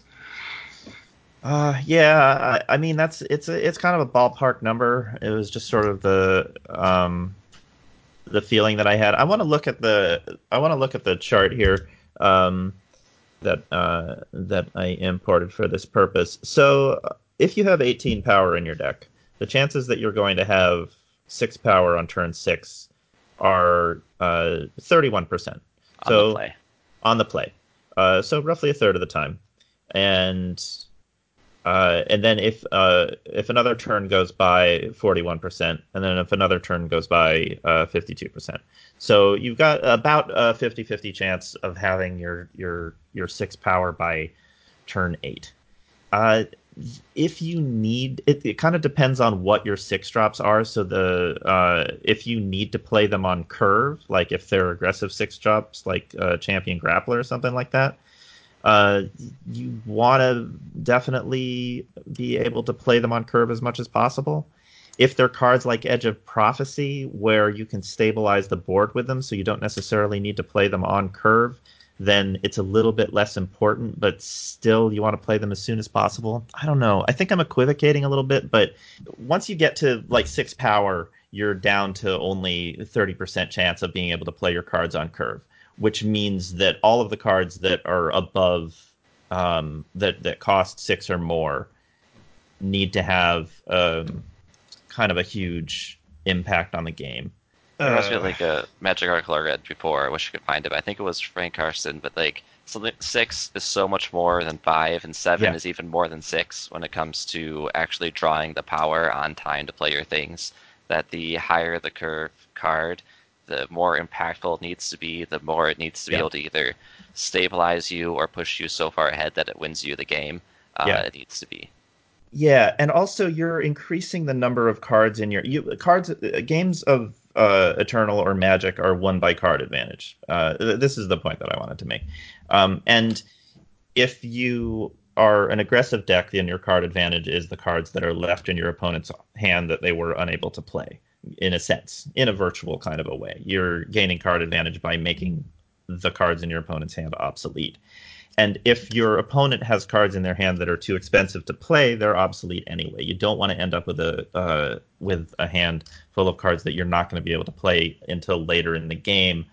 [1.48, 5.16] Uh, yeah, I, I mean that's it's a, it's kind of a ballpark number.
[5.22, 7.34] It was just sort of the um,
[8.26, 9.14] the feeling that I had.
[9.14, 11.88] I want to look at the I want to look at the chart here
[12.20, 12.74] um,
[13.40, 16.38] that uh, that I imported for this purpose.
[16.42, 17.00] So
[17.38, 20.92] if you have 18 power in your deck, the chances that you're going to have
[21.28, 22.90] six power on turn six
[23.40, 25.48] are uh, 31%.
[25.48, 25.60] On
[26.06, 26.54] so the play.
[27.04, 27.54] on the play.
[27.96, 29.38] Uh, so roughly a third of the time,
[29.92, 30.62] and
[31.68, 36.16] uh, and then if uh, if another turn goes by, forty one percent, and then
[36.16, 37.58] if another turn goes by,
[38.16, 38.60] two percent.
[38.98, 44.30] So you've got about a 50-50 chance of having your your your six power by
[44.86, 45.52] turn eight.
[46.10, 46.44] Uh,
[47.14, 50.64] if you need it, it kind of depends on what your six drops are.
[50.64, 55.12] So the uh, if you need to play them on curve, like if they're aggressive
[55.12, 57.98] six drops, like uh, Champion Grappler or something like that,
[58.64, 59.02] uh,
[59.50, 60.50] you want to
[60.82, 61.86] definitely
[62.16, 64.46] be able to play them on curve as much as possible.
[64.98, 69.22] If they're cards like Edge of Prophecy, where you can stabilize the board with them,
[69.22, 71.60] so you don't necessarily need to play them on curve,
[72.00, 75.60] then it's a little bit less important, but still you want to play them as
[75.60, 76.44] soon as possible.
[76.60, 77.04] I don't know.
[77.08, 78.74] I think I'm equivocating a little bit, but
[79.18, 84.10] once you get to like six power, you're down to only 30% chance of being
[84.10, 85.42] able to play your cards on curve,
[85.78, 88.76] which means that all of the cards that are above
[89.30, 91.70] um, that that cost six or more
[92.60, 94.24] need to have um,
[94.88, 97.32] kind of a huge impact on the game.
[97.82, 100.06] There must be Uh, like a Magic article I read before.
[100.06, 100.68] I wish I could find it.
[100.68, 104.44] But I think it was Frank Karsten, but like something six is so much more
[104.44, 105.56] than five, and seven Yeah.
[105.56, 109.66] is even more than six when it comes to actually drawing the power on time
[109.66, 110.52] to play your things.
[110.88, 113.02] That the higher the curve card,
[113.48, 115.24] the more impactful it needs to be.
[115.24, 116.20] The more it needs to be Yeah.
[116.20, 116.74] able to either
[117.14, 120.40] stabilize you or push you so far ahead that it wins you the game.
[120.76, 121.00] Uh, Yeah.
[121.00, 121.68] It needs to be.
[122.32, 126.10] Yeah, and also you're increasing the number of cards in your you, cards.
[126.10, 130.16] uh, Games of uh, Eternal or Magic are won by card advantage.
[130.28, 132.02] Uh, th- this is the point that I wanted to make.
[132.50, 133.22] Um, and
[133.94, 138.12] if you are an aggressive deck, then your card advantage is the cards that are
[138.14, 141.00] left in your opponent's hand that they were unable to play.
[141.38, 144.96] In a sense, in a virtual kind of a way, you're gaining card advantage by
[144.96, 145.44] making
[145.88, 147.78] the cards in your opponent's hand obsolete.
[148.38, 151.96] and if your opponent has cards in their hand that are too expensive to play,
[151.96, 153.02] they're obsolete anyway.
[153.02, 156.62] You don't want to end up with a uh, with a hand full of cards
[156.62, 159.44] that you're not going to be able to play until later in the game.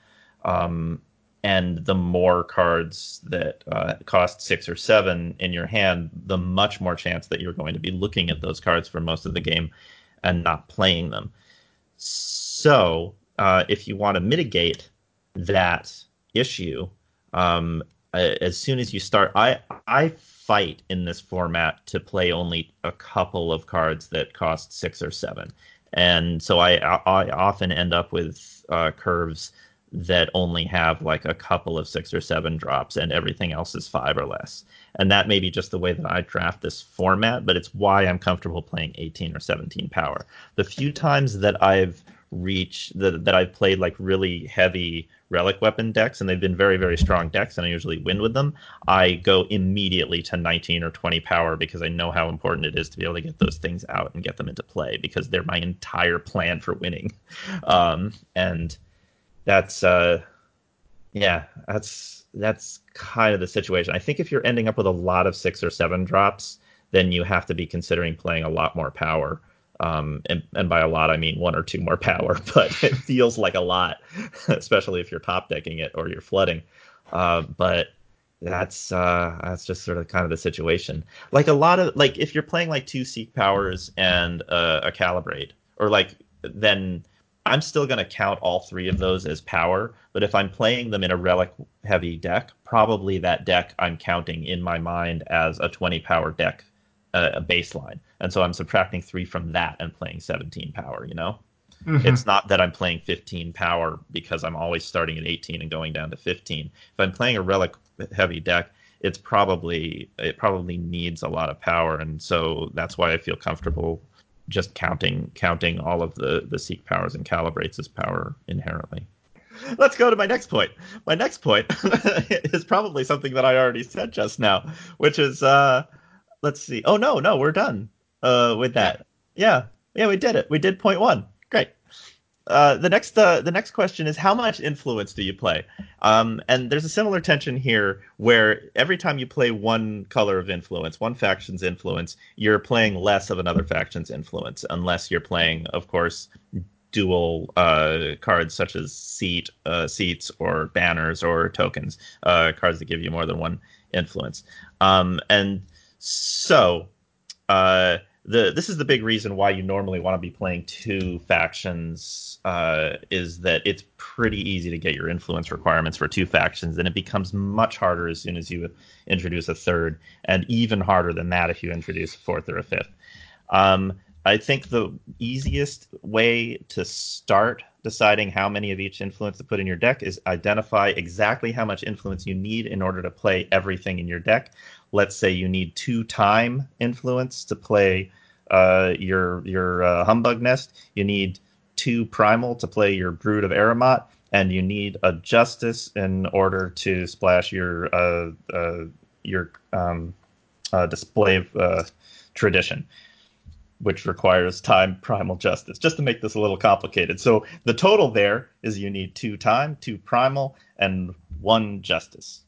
[0.45, 1.01] Um,
[1.43, 6.80] and the more cards that uh, cost six or seven in your hand, the much
[6.80, 9.41] more chance that you're going to be looking at those cards for most of the
[9.41, 9.71] game
[10.23, 11.32] and not playing them.
[11.98, 14.89] So, uh, if you want to mitigate
[15.36, 15.93] that
[16.34, 16.88] issue,
[17.34, 17.84] um,
[18.14, 22.91] as soon as you start, I I fight in this format to play only a
[22.91, 25.52] couple of cards that cost six or seven,
[25.93, 29.52] and so I I often end up with uh, curves
[29.91, 33.88] that only have like a couple of six or seven drops and everything else is
[33.88, 34.66] five or less.
[34.98, 38.06] And that may be just the way that I draft this format, but it's why
[38.06, 40.26] I'm comfortable playing 18 or 17 power.
[40.56, 45.91] The few times that I've reached that that I've played like really heavy relic weapon
[45.91, 48.54] decks and they've been very very strong decks and I usually win with them,
[48.88, 52.89] I go immediately to 19 or 20 power because I know how important it is
[52.89, 55.43] to be able to get those things out and get them into play because they're
[55.43, 57.12] my entire plan for winning.
[57.64, 58.78] Um, and
[59.46, 60.22] that's uh,
[61.16, 63.95] yeah, that's that's kind of the situation.
[63.95, 66.59] I think if you're ending up with a lot of six or seven drops,
[66.91, 69.41] then you have to be considering playing a lot more power.
[69.80, 72.95] Um, and, and by a lot, I mean one or two more power, but it
[72.95, 73.97] feels like a lot,
[74.49, 76.61] especially if you're top decking it or you're flooding.
[77.13, 77.88] Uh, but
[78.41, 81.05] that's uh, that's just sort of kind of the situation.
[81.32, 84.91] Like a lot of like if you're playing like two seek powers and uh, a
[84.91, 87.05] calibrate, or like then
[87.46, 90.89] I'm still going to count all three of those as power, but if I'm playing
[90.89, 95.60] them in a relic heavy deck, probably that deck I'm counting in my mind as
[95.60, 96.64] a 20 power deck,
[97.14, 98.00] uh, a baseline.
[98.20, 101.38] And so I'm subtracting three from that and playing 17 power, you know?
[101.86, 102.08] Mm-hmm.
[102.08, 105.93] It's not that I'm playing 15 power because I'm always starting at 18 and going
[105.93, 106.66] down to 15.
[106.66, 107.76] If I'm playing a relic
[108.16, 108.72] heavy deck,
[109.02, 113.36] it's probably it probably needs a lot of power and so that's why I feel
[113.36, 114.02] comfortable
[114.50, 119.08] just counting counting all of the the seek powers and calibrates as power inherently.
[119.78, 120.72] Let's go to my next point.
[121.06, 121.66] My next point
[122.30, 125.84] is probably something that I already said just now, which is uh
[126.41, 126.84] let's see.
[126.86, 127.89] Oh no, no, we're done
[128.22, 129.06] uh with that.
[129.36, 129.66] Yeah.
[129.96, 130.48] Yeah, we did it.
[130.50, 131.26] We did point 1.
[131.50, 131.70] Great.
[132.48, 135.66] Uh, the next uh, the next question is how much influence do you play?
[136.04, 140.50] Um, and there's a similar tension here where every time you play one color of
[140.50, 145.88] influence, one faction's influence, you're playing less of another faction's influence, unless you're playing, of
[145.88, 146.30] course,
[146.91, 152.86] dual uh, cards such as seat uh, seats or banners or tokens, uh, cards that
[152.86, 153.60] give you more than one
[153.91, 154.43] influence.
[154.82, 155.64] Um, and
[155.98, 156.88] so
[158.28, 162.39] the this is the big reason why you normally want to be playing two factions
[162.43, 166.88] uh, is that it's pretty easy to get your influence requirements for two factions and
[166.88, 168.67] it becomes much harder as soon as you
[169.07, 172.63] introduce a third and even harder than that if you introduce a fourth or a
[172.63, 172.89] fifth.
[173.51, 173.93] Um,
[174.26, 179.59] i think the easiest way to start deciding how many of each influence to put
[179.59, 183.47] in your deck is identify exactly how much influence you need in order to play
[183.51, 184.51] everything in your deck
[184.96, 188.12] let's say you need two time influence to play
[188.50, 190.76] uh, your your uh, humbug nest.
[190.96, 191.39] You need
[191.76, 196.70] two primal to play your brood of Aramot, and you need a justice in order
[196.70, 198.86] to splash your uh, uh
[199.24, 200.14] your um,
[200.72, 201.84] uh, display of uh,
[202.34, 202.88] tradition
[203.80, 208.10] which requires time primal justice just to make this a little complicated so the total
[208.10, 212.45] there is you need two time two primal and one justice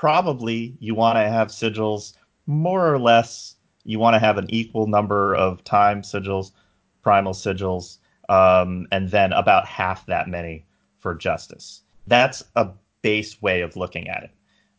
[0.00, 2.14] probably you want to have sigils
[2.46, 3.56] more or less.
[3.84, 6.52] You want to have an equal number of time sigils,
[7.02, 7.98] primal sigils,
[8.30, 10.64] um, and then about half that many
[11.00, 11.82] for justice.
[12.06, 12.70] That's a
[13.02, 14.30] base way of looking at it.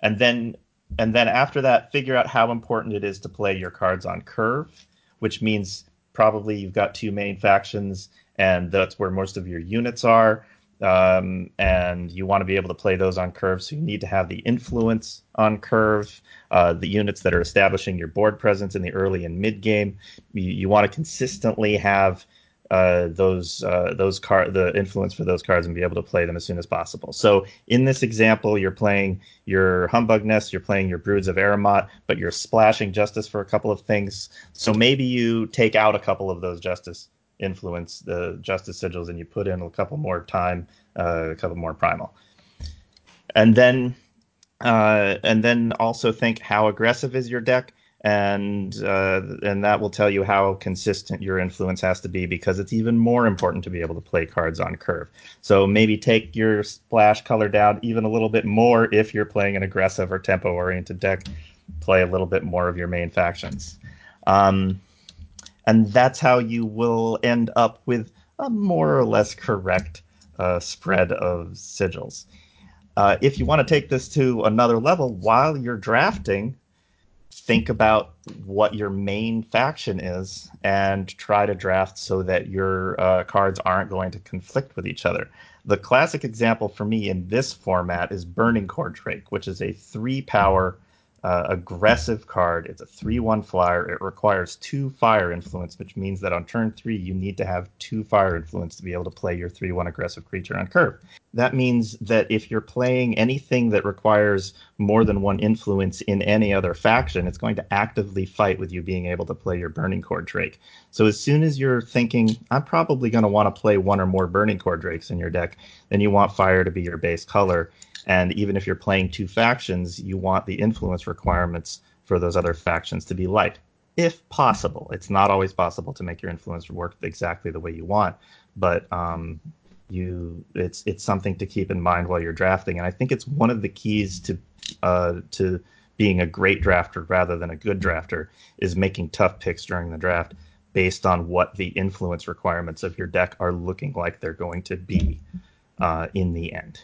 [0.02, 0.56] And then
[0.98, 4.24] and then after that, figure out how important it is to play your cards on
[4.24, 4.88] curve,
[5.20, 10.04] which means probably you've got two main factions, and that's where most of your units
[10.04, 10.44] are
[10.82, 13.62] um, and you want to be able to play those on curve.
[13.62, 17.98] So you need to have the influence on curve, uh, the units that are establishing
[17.98, 19.98] your board presence in the early and mid game.
[20.34, 22.26] You, you want to consistently have
[22.72, 26.26] uh, those uh, those card the influence for those cards and be able to play
[26.26, 27.12] them as soon as possible.
[27.12, 31.90] So in this example, you're playing your Humbug Nest, you're playing your Broods of Aramot,
[32.08, 34.30] but you're splashing Justice for a couple of things.
[34.54, 37.10] So maybe you take out a couple of those Justice
[37.42, 40.68] influence the justice sigils and you put in a couple more time
[40.98, 42.14] uh, a couple more primal
[43.36, 43.96] and then
[44.62, 47.74] uh, and then also think how aggressive is your deck
[48.04, 52.58] and uh, and that will tell you how consistent your influence has to be because
[52.58, 55.08] it's even more important to be able to play cards on curve.
[55.42, 59.56] So maybe take your splash color down even a little bit more if you're playing
[59.56, 61.26] an aggressive or tempo oriented deck.
[61.80, 63.78] Play a little bit more of your main factions,
[64.28, 64.82] um,
[65.66, 70.02] and that's how you will end up with a more or less correct
[70.40, 72.26] uh, spread of sigils.
[72.98, 76.56] Uh, if you want to take this to another level while you're drafting,
[77.32, 78.14] think about
[78.46, 83.90] what your main faction is and try to draft so that your uh, cards aren't
[83.90, 85.30] going to conflict with each other.
[85.66, 89.74] The classic example for me in this format is Burning Core Drake, which is a
[89.74, 90.78] three power
[91.24, 92.66] uh, aggressive card.
[92.66, 93.88] It's a 3 1 flyer.
[93.90, 97.70] It requires two fire influence, which means that on turn three, you need to have
[97.78, 101.00] two fire influence to be able to play your 3 1 aggressive creature on curve.
[101.34, 106.54] That means that if you're playing anything that requires more than one influence in any
[106.54, 110.02] other faction, it's going to actively fight with you being able to play your Burning
[110.02, 110.60] Core Drake.
[110.90, 114.08] So as soon as you're thinking, I'm probably going to want to play one or
[114.08, 115.58] more Burning Core Drakes in your deck,
[115.90, 117.70] then you want fire to be your base color
[118.08, 122.54] and even if you're playing two factions, you want the influence requirements for those other
[122.54, 123.60] factions to be light,
[123.98, 124.90] if possible.
[124.92, 128.16] It's not always possible to make your influence work exactly the way you want,
[128.56, 129.40] but um,
[129.90, 132.78] you it's it's something to keep in mind while you're drafting.
[132.78, 134.38] And I think it's one of the keys to
[134.84, 135.60] uh, to
[135.98, 138.28] being a great drafter rather than a good drafter
[138.58, 140.34] is making tough picks during the draft
[140.74, 144.78] based on what the influence requirements of your deck are looking like they're going to
[144.78, 145.20] be
[145.80, 146.80] uh, in the end.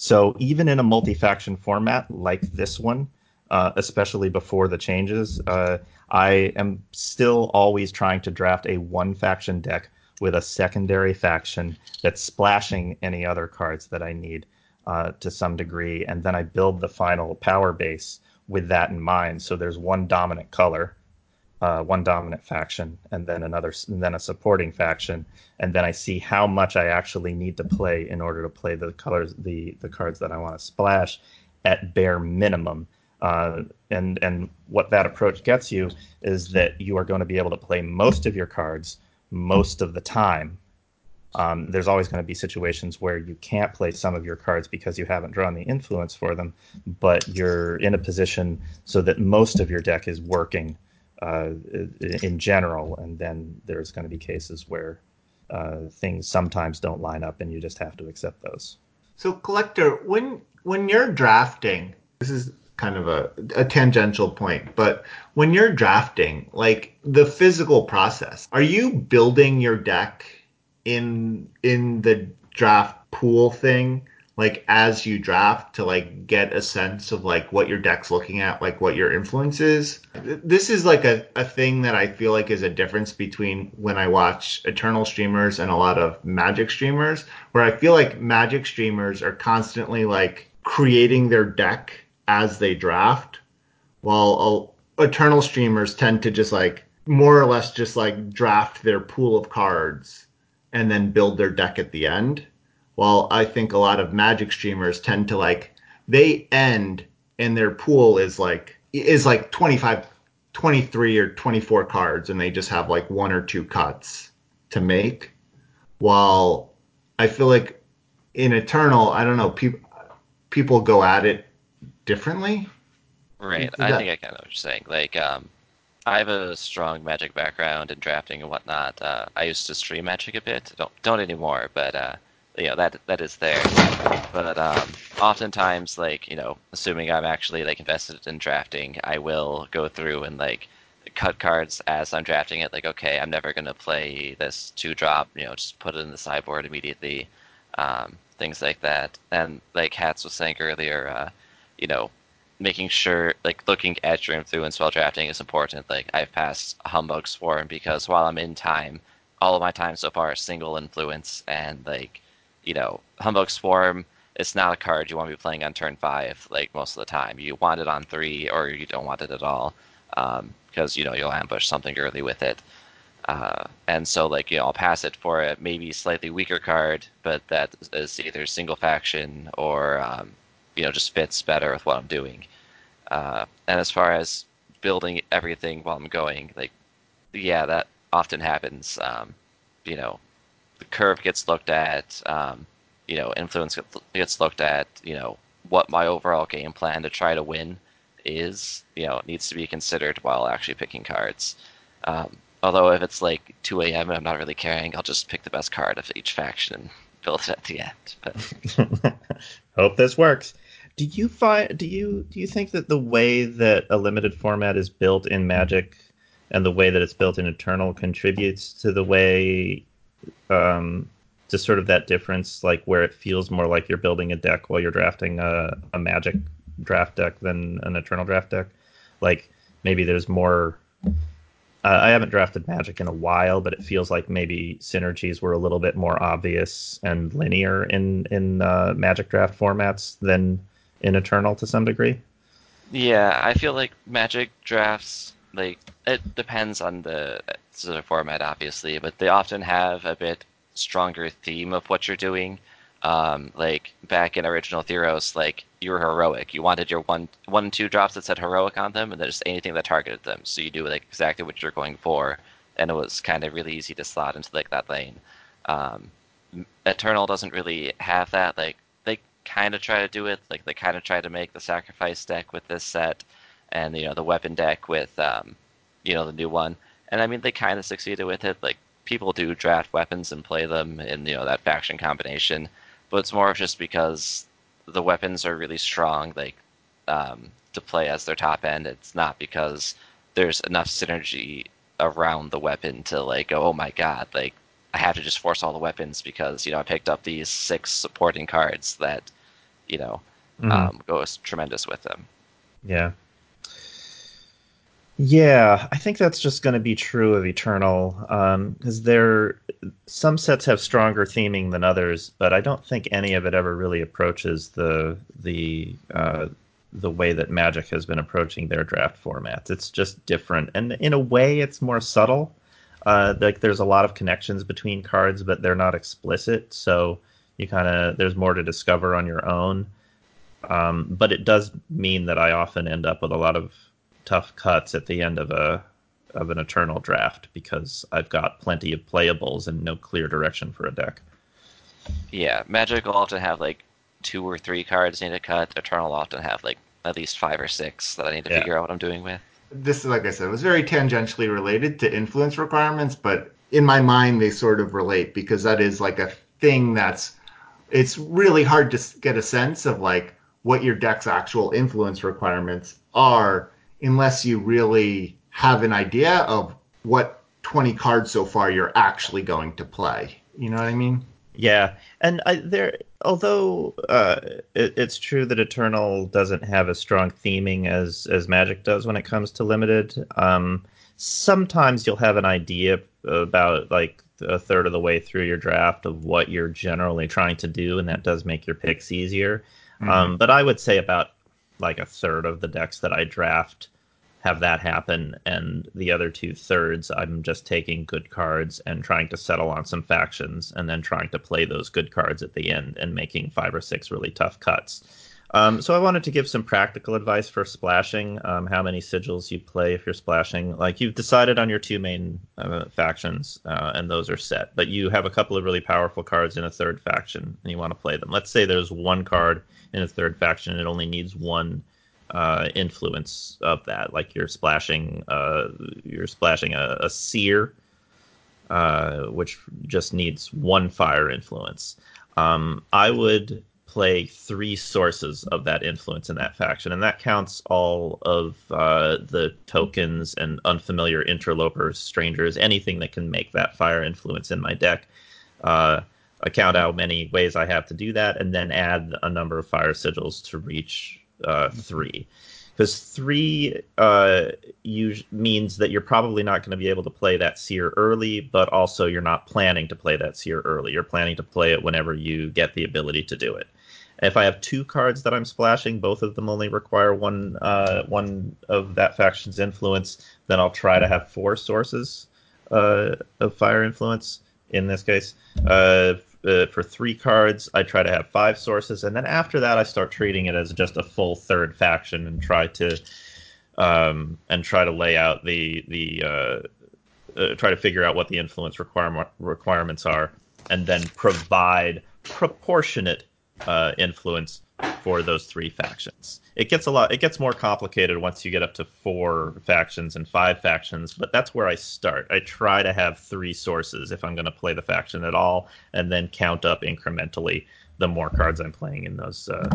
[0.00, 3.06] So even in a multi-faction format like this one,
[3.50, 5.76] uh, especially before the changes, uh,
[6.10, 9.90] I am still always trying to draft a one-faction deck
[10.22, 14.46] with a secondary faction that's splashing any other cards that I need
[14.86, 19.00] uh, to some degree, and then I build the final power base with that in
[19.00, 19.42] mind.
[19.42, 20.96] So there's one dominant color
[21.60, 25.26] uh, one dominant faction and then another and then a supporting faction.
[25.58, 28.74] And then I see how much I actually need to play in order to play
[28.76, 31.20] the colors the the cards that I want to splash
[31.64, 32.86] at bare minimum.
[33.20, 35.90] Uh, and and what that approach gets you
[36.22, 38.96] is that you are going to be able to play most of your cards
[39.30, 40.56] most of the time.
[41.36, 44.66] Um, there's always going to be situations where you can't play some of your cards
[44.66, 46.52] because you haven't drawn the influence for them,
[46.98, 50.76] but you're in a position so that most of your deck is working
[51.22, 51.50] uh,
[52.22, 55.00] in general, and then there's going to be cases where
[55.50, 58.78] uh, things sometimes don't line up, and you just have to accept those.
[59.16, 65.04] So, collector, when when you're drafting, this is kind of a, a tangential point, but
[65.34, 70.24] when you're drafting, like the physical process, are you building your deck
[70.84, 74.06] in in the draft pool thing?
[74.40, 78.40] Like as you draft to like get a sense of like what your deck's looking
[78.40, 80.00] at, like what your influence is.
[80.14, 83.98] This is like a, a thing that I feel like is a difference between when
[83.98, 88.64] I watch Eternal streamers and a lot of Magic streamers, where I feel like Magic
[88.64, 91.92] streamers are constantly like creating their deck
[92.26, 93.40] as they draft,
[94.00, 99.00] while uh, Eternal streamers tend to just like more or less just like draft their
[99.00, 100.28] pool of cards
[100.72, 102.46] and then build their deck at the end
[103.00, 105.74] while I think a lot of Magic streamers tend to like
[106.06, 107.02] they end
[107.38, 110.06] and their pool is like is like 25
[110.52, 114.32] 23 or 24 cards and they just have like one or two cuts
[114.68, 115.30] to make
[116.00, 116.74] while
[117.18, 117.82] I feel like
[118.34, 119.80] in Eternal, I don't know, people
[120.50, 121.46] people go at it
[122.04, 122.68] differently.
[123.38, 123.70] Right.
[123.78, 124.84] I think I kind of know what you're saying.
[124.88, 125.48] Like, um,
[126.04, 129.00] I have a strong Magic background in drafting and whatnot.
[129.00, 130.74] Uh, I used to stream Magic a bit.
[130.76, 132.16] Don't don't anymore, but uh,
[132.58, 133.72] you know that that is there.
[134.32, 139.68] But um, oftentimes like you know assuming i'm actually like invested in drafting i will
[139.70, 140.68] go through and like
[141.14, 144.94] cut cards as i'm drafting it like okay i'm never going to play this two
[144.94, 147.28] drop you know just put it in the sideboard immediately
[147.78, 149.18] um, things like that.
[149.30, 151.30] And like hats was saying earlier uh,
[151.78, 152.10] you know
[152.58, 155.88] making sure like looking at your influence while drafting is important.
[155.90, 159.00] Like i've passed humbug swarm because while i'm in time
[159.40, 162.20] all of my time so far is single influence and like
[162.64, 164.04] you know, Humbug Swarm,
[164.36, 167.00] it's not a card you want to be playing on turn five, like most of
[167.00, 167.38] the time.
[167.38, 169.74] You want it on three, or you don't want it at all,
[170.08, 172.62] because um, you know you'll ambush something early with it.
[173.28, 177.06] Uh, and so, like, you know, I'll pass it for a maybe slightly weaker card,
[177.22, 180.32] but that is either single faction or, um,
[180.74, 182.44] you know, just fits better with what I'm doing.
[183.10, 184.46] Uh, and as far as
[184.80, 186.72] building everything while I'm going, like,
[187.32, 188.98] yeah, that often happens.
[189.02, 189.34] Um,
[189.84, 190.18] you know,
[190.80, 192.66] the curve gets looked at, um,
[193.06, 193.78] you know, influence
[194.12, 195.38] gets looked at, you know,
[195.68, 197.78] what my overall game plan to try to win
[198.24, 201.56] is, you know, needs to be considered while actually picking cards.
[202.04, 204.08] Um, although if it's like 2 a.m.
[204.10, 206.90] and I'm not really caring, I'll just pick the best card of each faction and
[207.24, 208.16] build it at the end.
[208.22, 209.16] But
[209.76, 210.54] Hope this works.
[210.96, 214.76] Do you find do you do you think that the way that a limited format
[214.76, 215.96] is built in Magic
[216.50, 219.84] and the way that it's built in Eternal contributes to the way
[220.48, 221.08] um,
[221.48, 224.70] to sort of that difference, like where it feels more like you're building a deck
[224.70, 226.36] while you're drafting a, a Magic
[226.82, 228.66] draft deck than an Eternal draft deck?
[229.20, 229.50] Like
[229.84, 230.78] maybe there's more.
[231.82, 235.52] Uh, I haven't drafted Magic in a while, but it feels like maybe synergies were
[235.52, 240.60] a little bit more obvious and linear in in uh, Magic draft formats than
[241.00, 242.20] in Eternal to some degree.
[242.92, 247.40] Yeah, I feel like Magic drafts like it depends on the
[247.72, 250.44] sort of format, obviously, but they often have a bit
[250.74, 252.58] stronger theme of what you're doing.
[253.02, 256.52] Um, like back in original Theros, like you were heroic.
[256.52, 259.74] You wanted your one two drops that said heroic on them, and then just anything
[259.74, 260.40] that targeted them.
[260.44, 262.38] So you do like exactly what you're going for,
[262.76, 265.16] and it was kind of really easy to slot into like that lane.
[265.66, 266.10] Um,
[266.84, 268.58] Eternal doesn't really have that.
[268.58, 270.40] Like they kind of try to do it.
[270.50, 273.24] Like they kind of try to make the sacrifice deck with this set,
[273.72, 275.56] and you know the weapon deck with um,
[276.04, 276.76] you know the new one.
[277.08, 278.56] And I mean they kind of succeeded with it.
[278.62, 282.68] Like people do draft weapons and play them in you know that faction combination,
[283.10, 284.46] but it's more just because
[284.86, 286.56] the weapons are really strong, like
[287.08, 288.86] um, to play as their top end.
[288.86, 289.94] It's not because
[290.34, 291.66] there's enough synergy
[292.00, 294.54] around the weapon to like go, oh my god, like
[294.94, 297.48] I have to just force all the weapons because you know I picked up these
[297.48, 299.30] six supporting cards that
[299.88, 300.20] you know
[300.60, 300.90] Mhm.
[300.90, 302.28] um, goes tremendous with them.
[302.84, 303.12] Yeah.
[305.22, 308.16] Yeah, I think that's just going to be true of Eternal
[308.78, 309.60] because there
[310.06, 313.76] some sets have stronger theming than others, but I don't think any of it ever
[313.76, 316.46] really approaches the the uh,
[316.94, 319.70] the way that Magic has been approaching their draft formats.
[319.70, 322.50] It's just different, and in a way, it's more subtle.
[323.04, 327.18] Uh, like there's a lot of connections between cards, but they're not explicit, so
[327.58, 329.86] you kind of there's more to discover on your own.
[330.64, 333.70] Um, but it does mean that I often end up with a lot of
[334.24, 335.82] tough cuts at the end of a
[336.34, 340.86] of an eternal draft because I've got plenty of playables and no clear direction for
[340.86, 341.20] a deck.
[342.30, 343.82] Yeah, Magic will often have like
[344.22, 345.72] two or three cards I need to cut.
[345.76, 348.58] Eternal will often have like at least five or six that I need to Yeah.
[348.60, 349.40] figure out what I'm doing with.
[349.72, 354.40] This, like I said, was very tangentially related to influence requirements, but in my mind,
[354.40, 357.32] they sort of relate because that is like a thing that's.
[357.90, 362.96] It's really hard to get a sense of like what your deck's actual influence requirements
[363.14, 363.70] are
[364.02, 369.74] unless you really have an idea of what 20 cards so far you're actually going
[369.76, 370.40] to play.
[370.56, 371.24] You know what I mean?
[371.54, 374.40] Yeah, and I, there, although uh,
[374.74, 379.16] it, it's true that Eternal doesn't have as strong theming as as Magic does when
[379.16, 380.14] it comes to limited.
[380.36, 380.84] Um,
[381.16, 386.06] sometimes you'll have an idea about like a third of the way through your draft
[386.06, 389.62] of what you're generally trying to do, and that does make your picks easier.
[390.00, 391.32] Um, but I would say about
[391.80, 393.88] like a third of the decks that I draft
[394.40, 399.28] have that happen, and the other two thirds, I'm just taking good cards and trying
[399.28, 402.70] to settle on some factions, and then trying to play those good cards at the
[402.70, 405.04] end and making five or six really tough cuts.
[405.52, 408.38] Um, so I wanted to give some practical advice for splashing.
[408.44, 410.76] Um, how many sigils you play if you're splashing?
[410.76, 414.74] Like you've decided on your two main uh, factions, uh, and those are set.
[414.76, 417.78] But you have a couple of really powerful cards in a third faction, and you
[417.78, 418.30] want to play them.
[418.30, 421.82] Let's say there's one card in a third faction, and it only needs one
[422.30, 424.12] uh, influence of that.
[424.12, 425.68] Like you're splashing, uh,
[426.04, 427.74] you're splashing a, a seer,
[428.70, 429.58] uh, which
[429.88, 431.96] just needs one fire influence.
[432.36, 437.60] Um, I would play three sources of that influence in that faction, and that counts
[437.66, 444.04] all of uh, the tokens and unfamiliar interlopers, strangers, anything that can make that fire
[444.04, 445.08] influence in my deck.
[445.64, 446.02] Uh,
[446.40, 449.58] I count how many ways I have to do that, and then add a number
[449.58, 452.28] of fire sigils to reach uh, three.
[452.76, 454.52] Because three uh,
[454.84, 458.40] us- means that you're probably not going to be able to play that seer early,
[458.40, 460.92] but also you're not planning to play that seer early.
[460.92, 463.66] You're planning to play it whenever you get the ability to do it.
[464.22, 468.04] If I have two cards that I'm splashing, both of them only require one uh,
[468.04, 470.24] one of that faction's influence.
[470.46, 472.26] Then I'll try to have four sources
[472.70, 474.40] uh, of fire influence.
[474.70, 475.34] In this case,
[475.66, 476.14] uh,
[476.44, 479.82] uh, for three cards, I try to have five sources, and then after that, I
[479.82, 482.98] start treating it as just a full third faction and try to
[483.78, 488.28] um, and try to lay out the the uh, uh, try to figure out what
[488.28, 490.30] the influence requirement requirements are,
[490.68, 493.24] and then provide proportionate
[493.66, 494.62] uh, influence
[495.02, 496.40] for those three factions.
[496.56, 497.12] It gets a lot.
[497.12, 501.32] It gets more complicated once you get up to four factions and five factions, but
[501.32, 502.26] that's where I start.
[502.30, 505.68] I try to have three sources if I'm going to play the faction at all,
[505.94, 507.66] and then count up incrementally
[507.98, 509.70] the more cards I'm playing in those uh,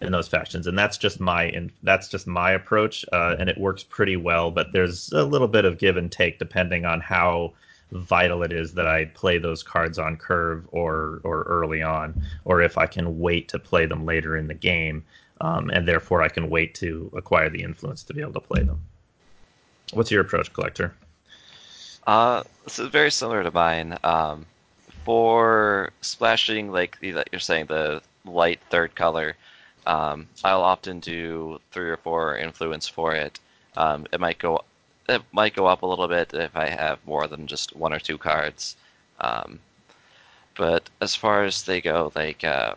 [0.00, 3.58] in those factions, and that's just my in, that's just my approach, uh, and it
[3.58, 4.50] works pretty well.
[4.50, 7.52] But there's a little bit of give and take depending on how
[7.92, 12.62] vital it is that I play those cards on curve or or early on, or
[12.62, 15.04] if I can wait to play them later in the game,
[15.40, 18.62] um, and therefore I can wait to acquire the influence to be able to play
[18.62, 18.80] them.
[19.92, 20.94] What's your approach, collector?
[22.06, 23.98] Uh, this is very similar to mine.
[24.04, 24.46] Um,
[25.04, 29.36] for splashing, like you're saying, the light third color,
[29.86, 33.40] um, I'll often do three or four influence for it.
[33.76, 34.62] Um, it might go
[35.10, 37.98] it might go up a little bit if I have more than just one or
[37.98, 38.76] two cards.
[39.20, 39.60] Um,
[40.56, 42.74] but as far as they go, like uh,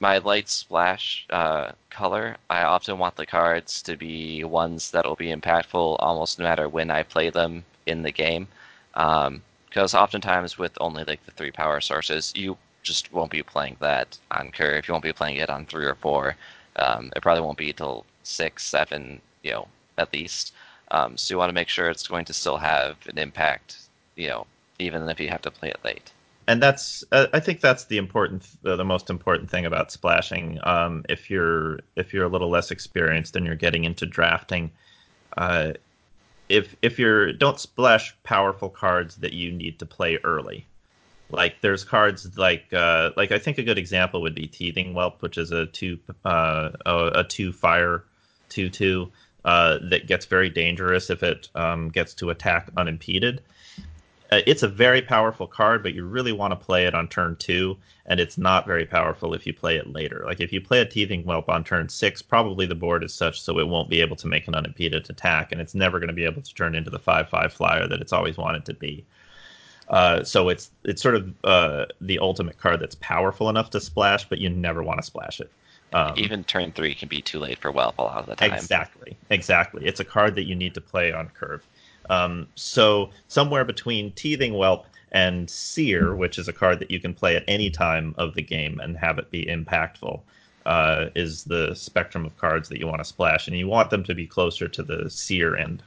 [0.00, 5.16] my light splash uh, color, I often want the cards to be ones that will
[5.16, 8.48] be impactful almost no matter when I play them in the game.
[8.92, 13.76] Because um, oftentimes with only like the three power sources, you just won't be playing
[13.80, 14.86] that on curve.
[14.88, 16.36] You won't be playing it on three or four.
[16.76, 19.68] Um, it probably won't be till six, seven, you know,
[19.98, 20.52] at least.
[20.92, 23.78] Um, so you want to make sure it's going to still have an impact,
[24.14, 24.46] you know,
[24.78, 26.12] even if you have to play it late.
[26.46, 30.58] And that's, uh, I think that's the important, uh, the most important thing about splashing.
[30.64, 34.70] Um, if you're if you're a little less experienced and you're getting into drafting,
[35.36, 35.72] uh,
[36.48, 40.66] if if you're don't splash powerful cards that you need to play early.
[41.30, 45.22] Like there's cards like uh, like I think a good example would be Teething Whelp,
[45.22, 48.04] which is a two uh, a, a two fire
[48.50, 49.10] two two
[49.44, 53.42] uh, that gets very dangerous if it um, gets to attack unimpeded.
[54.30, 57.36] Uh, it's a very powerful card, but you really want to play it on turn
[57.36, 60.22] two, and it's not very powerful if you play it later.
[60.24, 63.42] Like if you play a Teething Whelp on turn six, probably the board is such
[63.42, 66.14] so it won't be able to make an unimpeded attack, and it's never going to
[66.14, 69.04] be able to turn into the five five flyer that it's always wanted to be.
[69.88, 74.26] Uh, so it's it's sort of uh, the ultimate card that's powerful enough to splash,
[74.26, 75.50] but you never want to splash it.
[75.94, 78.52] Um, Even turn three can be too late for Whelp a lot of the time.
[78.52, 79.84] Exactly, exactly.
[79.84, 81.66] It's a card that you need to play on curve.
[82.10, 87.14] Um, so somewhere between Teething Whelp and Seer, which is a card that you can
[87.14, 90.20] play at any time of the game and have it be impactful,
[90.64, 94.04] uh, is the spectrum of cards that you want to splash, and you want them
[94.04, 95.82] to be closer to the Seer end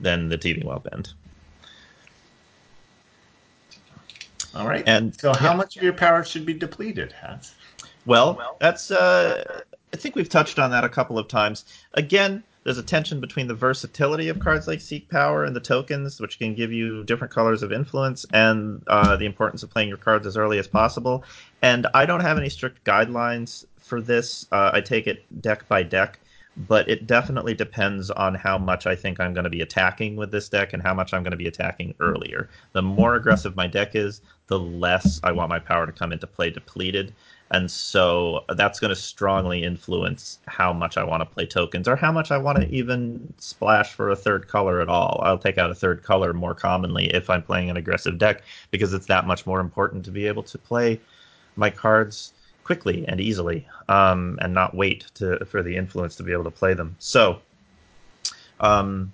[0.00, 1.12] than the Teething Whelp end.
[4.54, 4.82] All right.
[4.86, 5.56] And so, how yeah.
[5.56, 7.54] much of your power should be depleted, Hats?
[8.08, 8.90] Well, that's.
[8.90, 9.62] Uh,
[9.92, 11.66] I think we've touched on that a couple of times.
[11.92, 16.18] Again, there's a tension between the versatility of cards like Seek Power and the tokens,
[16.18, 19.98] which can give you different colors of influence, and uh, the importance of playing your
[19.98, 21.22] cards as early as possible.
[21.60, 24.46] And I don't have any strict guidelines for this.
[24.52, 26.18] Uh, I take it deck by deck,
[26.66, 30.30] but it definitely depends on how much I think I'm going to be attacking with
[30.30, 32.48] this deck and how much I'm going to be attacking earlier.
[32.72, 36.26] The more aggressive my deck is, the less I want my power to come into
[36.26, 37.12] play depleted
[37.50, 41.96] and so that's going to strongly influence how much I want to play tokens or
[41.96, 45.20] how much I want to even splash for a third color at all.
[45.24, 48.92] I'll take out a third color more commonly if I'm playing an aggressive deck because
[48.92, 51.00] it's that much more important to be able to play
[51.56, 52.32] my cards
[52.64, 56.50] quickly and easily um, and not wait to for the influence to be able to
[56.50, 56.94] play them.
[56.98, 57.40] So
[58.60, 59.10] um,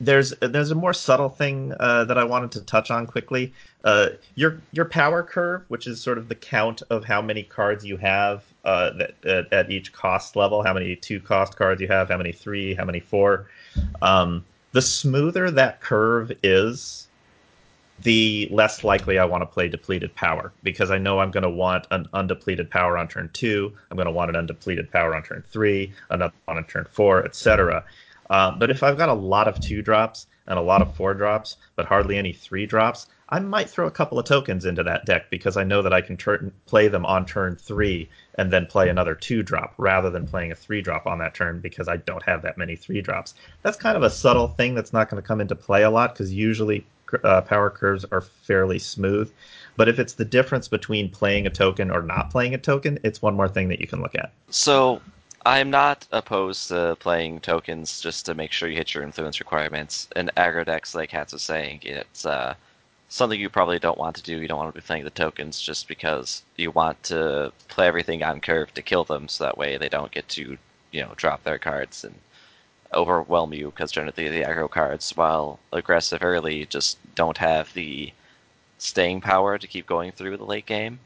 [0.00, 3.52] there's there's a more subtle thing uh, that I wanted to touch on quickly.
[3.84, 7.84] Uh, your your power curve, which is sort of the count of how many cards
[7.84, 8.90] you have uh,
[9.22, 12.74] that, at, each cost level, how many two cost cards you have, how many three,
[12.74, 13.46] how many four.
[14.02, 17.06] Um, the smoother that curve is,
[18.02, 21.50] the less likely I want to play depleted power because I know I'm going to
[21.50, 23.72] want an undepleted power on turn two.
[23.90, 27.84] I'm going to want an undepleted power on turn three, another on turn four, etc.
[28.34, 31.14] Uh, but if I've got a lot of two drops and a lot of four
[31.14, 35.06] drops, but hardly any three drops, I might throw a couple of tokens into that
[35.06, 38.66] deck because I know that I can turn, play them on turn three and then
[38.66, 41.98] play another two drop rather than playing a three drop on that turn because I
[41.98, 43.34] don't have that many three drops.
[43.62, 46.12] That's kind of a subtle thing that's not going to come into play a lot
[46.12, 46.84] because usually
[47.22, 49.30] uh, power curves are fairly smooth.
[49.76, 53.22] But if it's the difference between playing a token or not playing a token, it's
[53.22, 54.32] one more thing that you can look at.
[54.50, 55.00] So
[55.46, 60.08] I'm not opposed to playing tokens just to make sure you hit your influence requirements.
[60.16, 62.54] In aggro decks, like Hats was saying, it's uh,
[63.08, 64.40] something you probably don't want to do.
[64.40, 68.22] You don't want to be playing the tokens just because you want to play everything
[68.22, 70.56] on curve to kill them, so that way they don't get to,
[70.92, 72.14] you know, drop their cards and
[72.94, 73.66] overwhelm you.
[73.66, 78.12] Because generally the aggro cards, while aggressive early, just don't have the
[78.78, 81.00] staying power to keep going through the late game.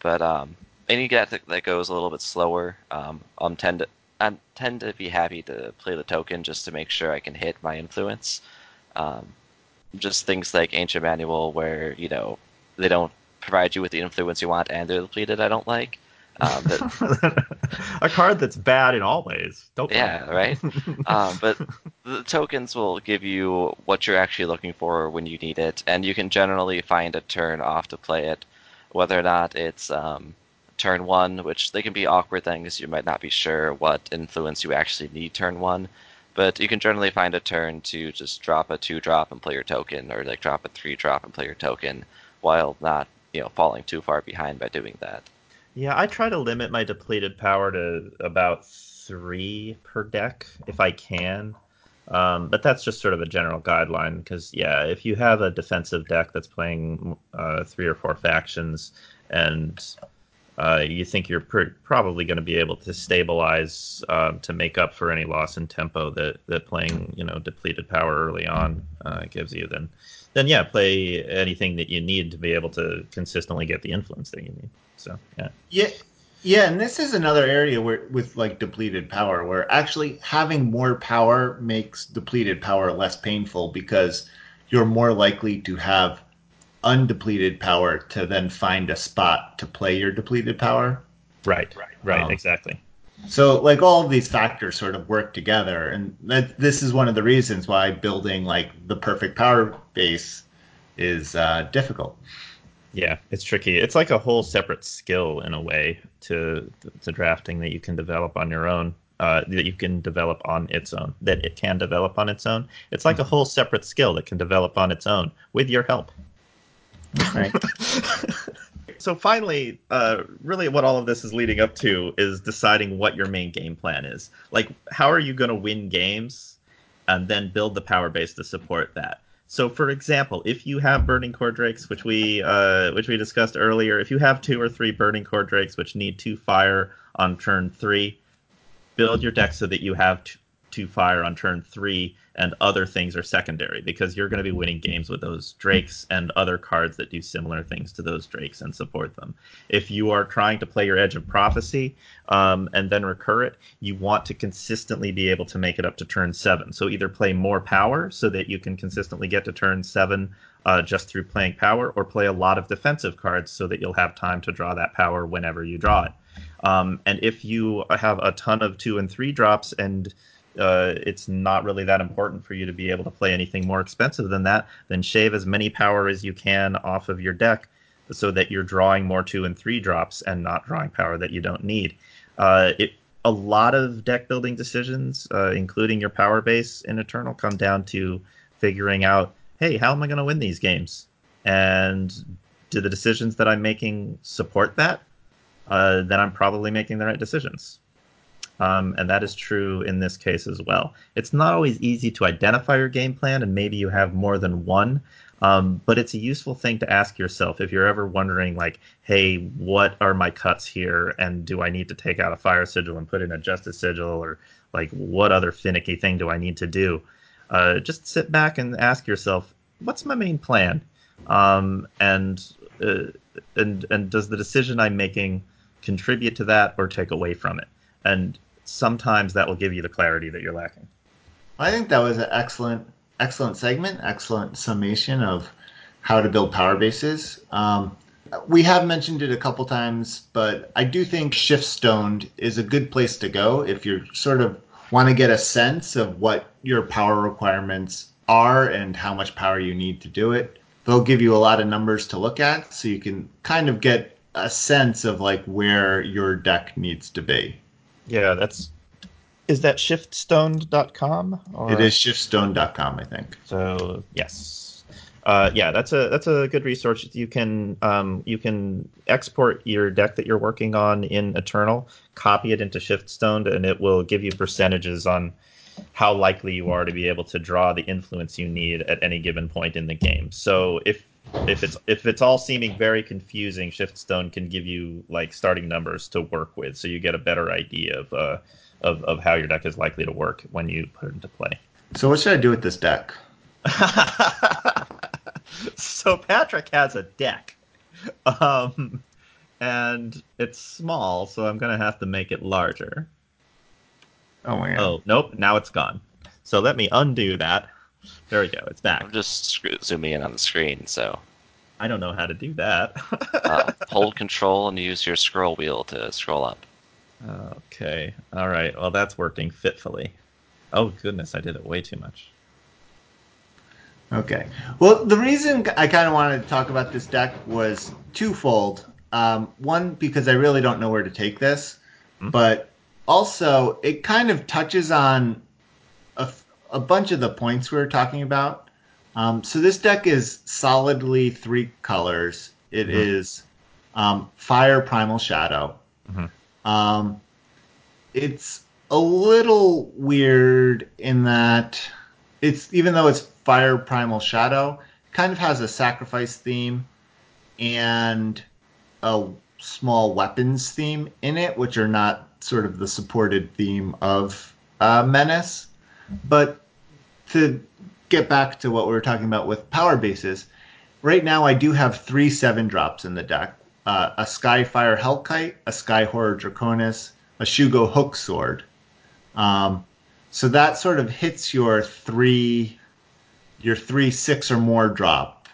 [0.00, 0.56] But um,
[0.92, 3.88] any deck that, that goes a little bit slower, um, I'm tend to
[4.20, 7.34] I tend to be happy to play the token just to make sure I can
[7.34, 8.40] hit my influence.
[8.94, 9.26] Um,
[9.96, 12.38] just things like Ancient Manual, where you know
[12.76, 15.40] they don't provide you with the influence you want and they're depleted.
[15.40, 15.98] I don't like.
[16.40, 17.46] Um, but,
[18.02, 19.66] a card that's bad in all ways.
[19.74, 20.58] Don't yeah, right.
[21.06, 21.58] um, but
[22.04, 26.04] the tokens will give you what you're actually looking for when you need it, and
[26.04, 28.44] you can generally find a turn off to play it,
[28.92, 30.34] whether or not it's um,
[30.78, 32.80] turn one, which they can be awkward things.
[32.80, 35.88] You might not be sure what influence you actually need turn one,
[36.34, 39.54] but you can generally find a turn to just drop a two drop and play
[39.54, 42.04] your token, or like drop a three drop and play your token,
[42.40, 45.22] while not you know falling too far behind by doing that.
[45.74, 50.90] Yeah, I try to limit my depleted power to about three per deck if I
[50.90, 51.54] can.
[52.08, 55.50] Um, but that's just sort of a general guideline because, yeah, if you have a
[55.50, 58.92] defensive deck that's playing uh, three or four factions
[59.30, 59.96] and
[60.58, 64.78] uh, you think you're pr- probably going to be able to stabilize uh, to make
[64.78, 68.86] up for any loss in tempo that, that playing you know depleted power early on
[69.04, 69.88] uh, gives you, then
[70.34, 74.30] then yeah, play anything that you need to be able to consistently get the influence
[74.30, 74.70] that you need.
[74.96, 75.48] So yeah.
[75.70, 75.88] Yeah.
[76.44, 80.96] Yeah, and this is another area where with like depleted power where actually having more
[80.96, 84.28] power makes depleted power less painful because
[84.68, 86.20] you're more likely to have
[86.84, 91.02] undepleted power to then find a spot to play your depleted power.
[91.44, 92.80] Right, right, right, um, exactly.
[93.28, 97.08] So like all of these factors sort of work together, and that, this is one
[97.08, 100.42] of the reasons why building like the perfect power base
[100.96, 102.16] is uh, difficult.
[102.92, 103.78] Yeah, it's tricky.
[103.78, 107.96] It's like a whole separate skill in a way to to drafting that you can
[107.96, 108.94] develop on your own.
[109.20, 111.14] Uh, that you can develop on its own.
[111.22, 112.66] That it can develop on its own.
[112.90, 116.10] It's like a whole separate skill that can develop on its own with your help.
[117.34, 117.52] Right.
[118.98, 123.16] so finally, uh, really, what all of this is leading up to is deciding what
[123.16, 124.30] your main game plan is.
[124.50, 126.58] Like, how are you going to win games,
[127.08, 129.20] and then build the power base to support that.
[129.46, 133.54] So, for example, if you have burning core drakes, which we uh, which we discussed
[133.58, 137.36] earlier, if you have two or three burning core drakes which need two fire on
[137.36, 138.18] turn three,
[138.96, 140.38] build your deck so that you have two,
[140.70, 144.52] two fire on turn three, and other things are secondary because you're going to be
[144.52, 148.60] winning games with those drakes and other cards that do similar things to those drakes
[148.60, 149.34] and support them.
[149.68, 151.94] If you are trying to play your Edge of Prophecy
[152.28, 155.96] um, and then recur it, you want to consistently be able to make it up
[155.98, 156.72] to turn seven.
[156.72, 160.34] So either play more power so that you can consistently get to turn seven
[160.64, 163.92] uh, just through playing power, or play a lot of defensive cards so that you'll
[163.92, 166.12] have time to draw that power whenever you draw it.
[166.62, 170.14] Um, and if you have a ton of two and three drops and
[170.58, 173.80] uh, it's not really that important for you to be able to play anything more
[173.80, 177.68] expensive than that, then shave as many power as you can off of your deck
[178.10, 181.40] so that you're drawing more two and three drops and not drawing power that you
[181.40, 181.94] don't need.
[182.38, 182.92] Uh, it
[183.24, 187.84] a lot of deck building decisions, uh, including your power base in Eternal, come down
[187.84, 188.20] to
[188.58, 191.06] figuring out, hey, how am I going to win these games?
[191.44, 192.12] And
[192.70, 195.02] do the decisions that I'm making support that?
[195.68, 197.78] Uh, then I'm probably making the right decisions.
[198.62, 200.94] Um, and that is true in this case as well.
[201.16, 204.64] It's not always easy to identify your game plan, and maybe you have more than
[204.64, 205.00] one.
[205.40, 209.38] Um, but it's a useful thing to ask yourself if you're ever wondering, like, hey,
[209.58, 211.12] what are my cuts here?
[211.18, 213.80] And do I need to take out a fire sigil and put in a justice
[213.80, 214.06] sigil?
[214.06, 214.38] Or,
[214.72, 217.02] like, what other finicky thing do I need to do?
[217.50, 220.80] Uh, just sit back and ask yourself, what's my main plan?
[221.26, 222.40] Um, and,
[222.80, 223.10] uh,
[223.56, 225.42] and, and does the decision I'm making
[225.82, 227.66] contribute to that or take away from it?
[228.04, 230.86] And sometimes that will give you the clarity that you're lacking.
[231.58, 232.86] I think that was an excellent,
[233.20, 235.48] excellent segment, excellent summation of
[236.00, 237.40] how to build power bases.
[237.52, 237.96] Um,
[238.48, 242.62] we have mentioned it a couple times, but I do think Shift Stoned is a
[242.62, 244.58] good place to go if you sort of
[244.90, 249.58] want to get a sense of what your power requirements are and how much power
[249.58, 250.58] you need to do it.
[250.84, 253.80] They'll give you a lot of numbers to look at so you can kind of
[253.80, 257.58] get a sense of like where your deck needs to be.
[258.06, 258.70] Yeah, that's
[259.48, 261.72] is that shiftstoned.com or?
[261.72, 263.36] It is shiftstone.com, I think.
[263.44, 264.84] So, yes.
[265.24, 267.08] Uh, yeah, that's a that's a good resource.
[267.12, 272.50] You can um, you can export your deck that you're working on in Eternal, copy
[272.52, 275.32] it into Shiftstone, and it will give you percentages on
[275.92, 279.20] how likely you are to be able to draw the influence you need at any
[279.20, 280.32] given point in the game.
[280.32, 281.06] So if
[281.48, 286.08] if it's if it's all seeming very confusing, Shiftstone can give you like starting numbers
[286.08, 288.38] to work with, so you get a better idea of uh,
[288.82, 291.58] of of how your deck is likely to work when you put it into play.
[291.94, 293.14] So what should I do with this deck?
[295.76, 297.56] so Patrick has a deck,
[298.40, 299.02] um,
[299.60, 303.08] and it's small, so I'm gonna have to make it larger.
[304.44, 304.80] Oh my god.
[304.80, 306.00] Oh, nope, now it's gone.
[306.44, 307.68] So let me undo that.
[308.30, 309.02] There we go, it's back.
[309.02, 311.18] I'm just screw- zooming in on the screen, so
[311.80, 312.94] I don't know how to do that.
[313.44, 316.58] uh, hold control and use your scroll wheel to scroll up.
[317.56, 318.74] okay, all right.
[318.78, 320.12] Well, that's working fitfully.
[320.72, 322.28] Oh goodness, I did it way too much.
[324.12, 324.46] Okay.
[324.78, 328.86] Well, the reason I kind of wanted to talk about this deck was twofold.
[329.12, 331.78] Um, one, because I really don't know where to take this,
[332.18, 332.30] Hmm.
[332.30, 332.70] but
[333.08, 335.40] also it kind of touches on
[336.16, 336.41] a, f-
[336.72, 338.68] a bunch of the points we were talking about.
[339.14, 342.50] Um, so this deck is solidly three colors.
[342.70, 342.94] It Mhm.
[342.94, 343.42] is
[343.94, 345.74] um, Fire Primal Shadow.
[346.10, 346.30] Mhm.
[346.64, 347.20] Um,
[348.14, 351.78] it's a little weird in that
[352.40, 354.78] it's even though it's Fire Primal Shadow,
[355.12, 356.86] kind of has a sacrifice theme
[357.58, 358.42] and
[359.02, 359.24] a
[359.58, 365.02] small weapons theme in it, which are not sort of the supported theme of uh,
[365.04, 365.66] Menace.
[366.24, 366.60] But
[367.30, 367.62] to
[368.08, 370.46] get back to what we were talking about with power bases,
[371.02, 373.56] right now I do have three seven drops in the deck:
[373.86, 378.64] uh, a Skyfire Hellkite, a Sky Horror Draconis, a Shugo Hook Sword.
[379.34, 379.84] Um,
[380.30, 382.78] so that sort of hits your three,
[383.60, 385.48] your three six or more drop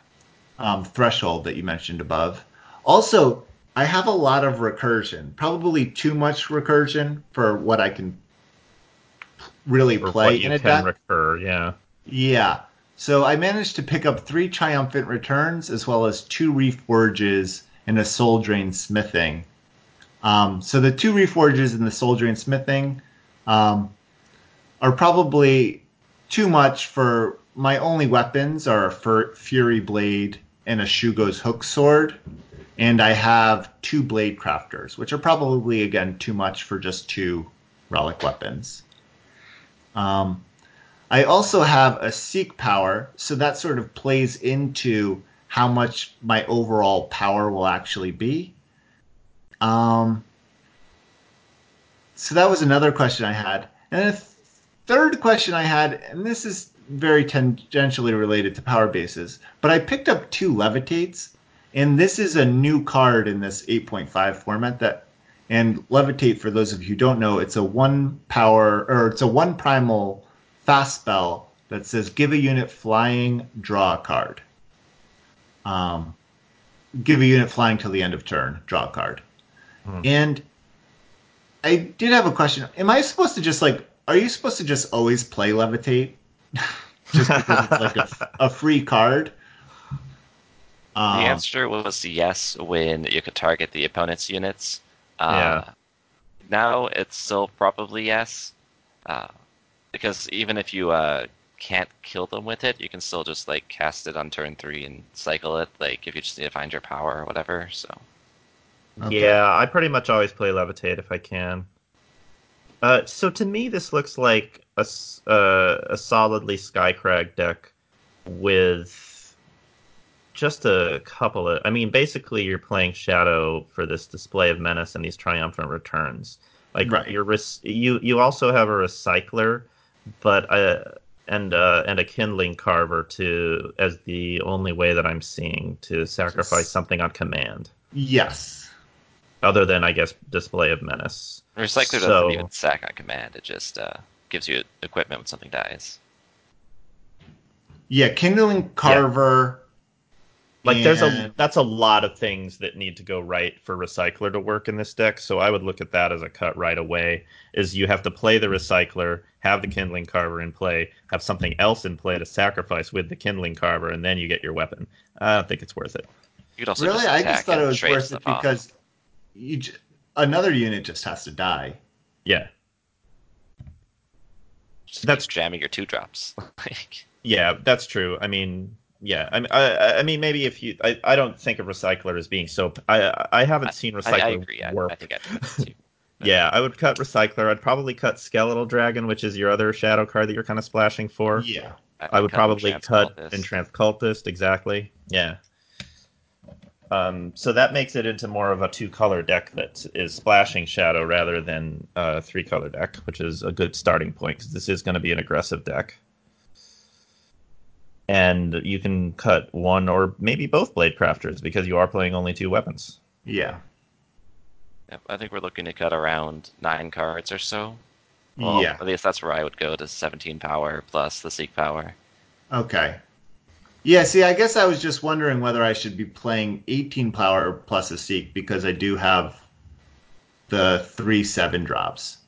[0.59, 2.45] um, threshold that you mentioned above.
[2.85, 3.45] Also,
[3.77, 8.19] I have a lot of recursion, probably too much recursion for what I can
[9.69, 10.97] really Or play in a can deck.
[11.09, 11.73] recur, yeah.
[12.07, 12.61] Yeah.
[12.97, 17.99] So I managed to pick up three triumphant returns as well as two reforges and
[17.99, 19.45] a soul drain smithing.
[20.23, 23.01] Um, so the two reforges and the soul drain smithing
[23.47, 23.91] um,
[24.83, 25.83] are probably
[26.29, 31.65] too much for my only weapons are a Fur- fury blade and a Shugo's hook
[31.65, 32.15] sword,
[32.79, 37.47] and I have two blade crafters, which are probably again too much for just two
[37.91, 38.83] relic weapons.
[39.99, 40.45] Um,
[41.11, 46.47] I also have a seek power, so that sort of plays into how much my
[46.47, 48.55] overall power will actually be.
[49.61, 50.23] Um,
[52.15, 53.67] so that was another question I had.
[53.91, 54.23] And a th-
[54.87, 59.81] third question I had, and this is very tangentially related to power bases, but I
[59.81, 61.31] picked up two levitates,
[61.75, 65.08] and this is a new card in this 8.5 format that
[65.51, 69.23] and levitate for those of you who don't know, it's a one power or it's
[69.23, 70.27] a one primal
[70.65, 74.43] fast spell that says give a unit flying, draw a card.
[75.65, 76.15] Um,
[77.05, 79.23] give a unit flying till the end of turn, draw a card.
[79.85, 80.01] Hmm.
[80.05, 80.43] And
[81.65, 82.69] I did have a question.
[82.77, 83.87] Am I supposed to just like?
[84.07, 86.13] Are you supposed to just always play levitate?
[87.13, 89.33] just because it's like a, a free card?
[90.95, 94.81] The Um, answer was yes when you could target the opponent's units.
[95.19, 95.73] Uh, Yeah.
[96.51, 98.55] Now it's still probably yes,
[99.07, 99.29] uh,
[99.93, 101.27] because even if you uh,
[101.59, 104.85] can't kill them with it, you can still just like cast it on turn three
[104.85, 105.69] and cycle it.
[105.81, 107.69] Like if you just need to find your power or whatever.
[107.73, 107.91] So
[109.03, 109.11] Okay.
[109.11, 111.67] Yeah, I pretty much always play levitate if I can.
[112.83, 117.73] Uh, so to me, this looks like a s- uh, a solidly Skycrag deck
[118.25, 118.93] with
[120.39, 121.61] just a couple of.
[121.65, 126.39] I mean, basically, you're playing Shadow for this display of menace and these triumphant returns.
[126.75, 127.11] Like Right.
[127.11, 129.63] you're res- you you also have a recycler,
[130.21, 130.85] but uh,
[131.27, 136.07] and uh, and a kindling carver to as the only way that I'm seeing to
[136.07, 138.71] sacrifice Just- something on command yes.
[139.43, 141.43] other than I guess display of menace.
[141.57, 143.35] Recycler So- doesn't even sack on command.
[143.35, 143.95] It just uh,
[144.29, 145.99] gives you equipment when something dies.
[147.89, 149.63] Yeah, kindling carver.
[150.69, 154.33] Like there's a that's a lot of things that need to go right for recycler
[154.33, 155.19] to work in this deck.
[155.19, 157.25] So I would look at that as a cut right away.
[157.55, 161.55] Is you have to play the recycler, have the kindling carver in play, have something
[161.59, 164.87] else in play to sacrifice with the kindling carver, and then you get your weapon.
[165.19, 166.07] I don't think it's worth it.
[166.57, 168.73] You could also really, just I just thought it was worth it because
[169.35, 169.73] you j-
[170.17, 171.77] another unit just has to die.
[172.25, 172.49] Yeah,
[174.87, 176.35] Just that's- jamming your two drops.
[176.59, 178.19] like, yeah, that's true.
[178.21, 181.59] I mean, yeah, I mean, I, I mean, maybe if you, I, I don't think
[181.59, 182.73] of recycler as being so.
[182.89, 184.63] I, I haven't seen recycler I agree.
[184.73, 185.73] Work I think I too.
[186.21, 187.49] Yeah, I would cut Recycler.
[187.49, 190.65] I'd probably cut Skeletal Dragon, which is your other shadow card that you're kind of
[190.65, 191.43] splashing for.
[191.45, 191.73] Yeah.
[192.01, 193.35] I would cut probably cut Cultist.
[193.35, 194.93] Entranced Cultist, exactly.
[195.09, 195.37] Yeah.
[196.91, 200.65] Um, so that makes it into more of a two color deck that is splashing
[200.65, 204.69] shadow rather than a three color deck, which is a good starting point because this
[204.69, 205.99] is going to be an aggressive deck.
[208.09, 212.33] And you can cut one or maybe both Blade Crafters because you are playing only
[212.33, 213.01] two weapons.
[213.25, 213.59] Yeah.
[214.91, 217.77] Yep, I think we're looking to cut around nine cards or so.
[218.39, 218.75] Well, yeah.
[218.75, 221.95] At least that's where I would go to 17 power plus the Seek power.
[222.51, 222.97] Okay.
[223.83, 227.53] Yeah, see, I guess I was just wondering whether I should be playing 18 power
[227.53, 229.41] plus a seek because I do have
[230.49, 232.19] the three seven drops.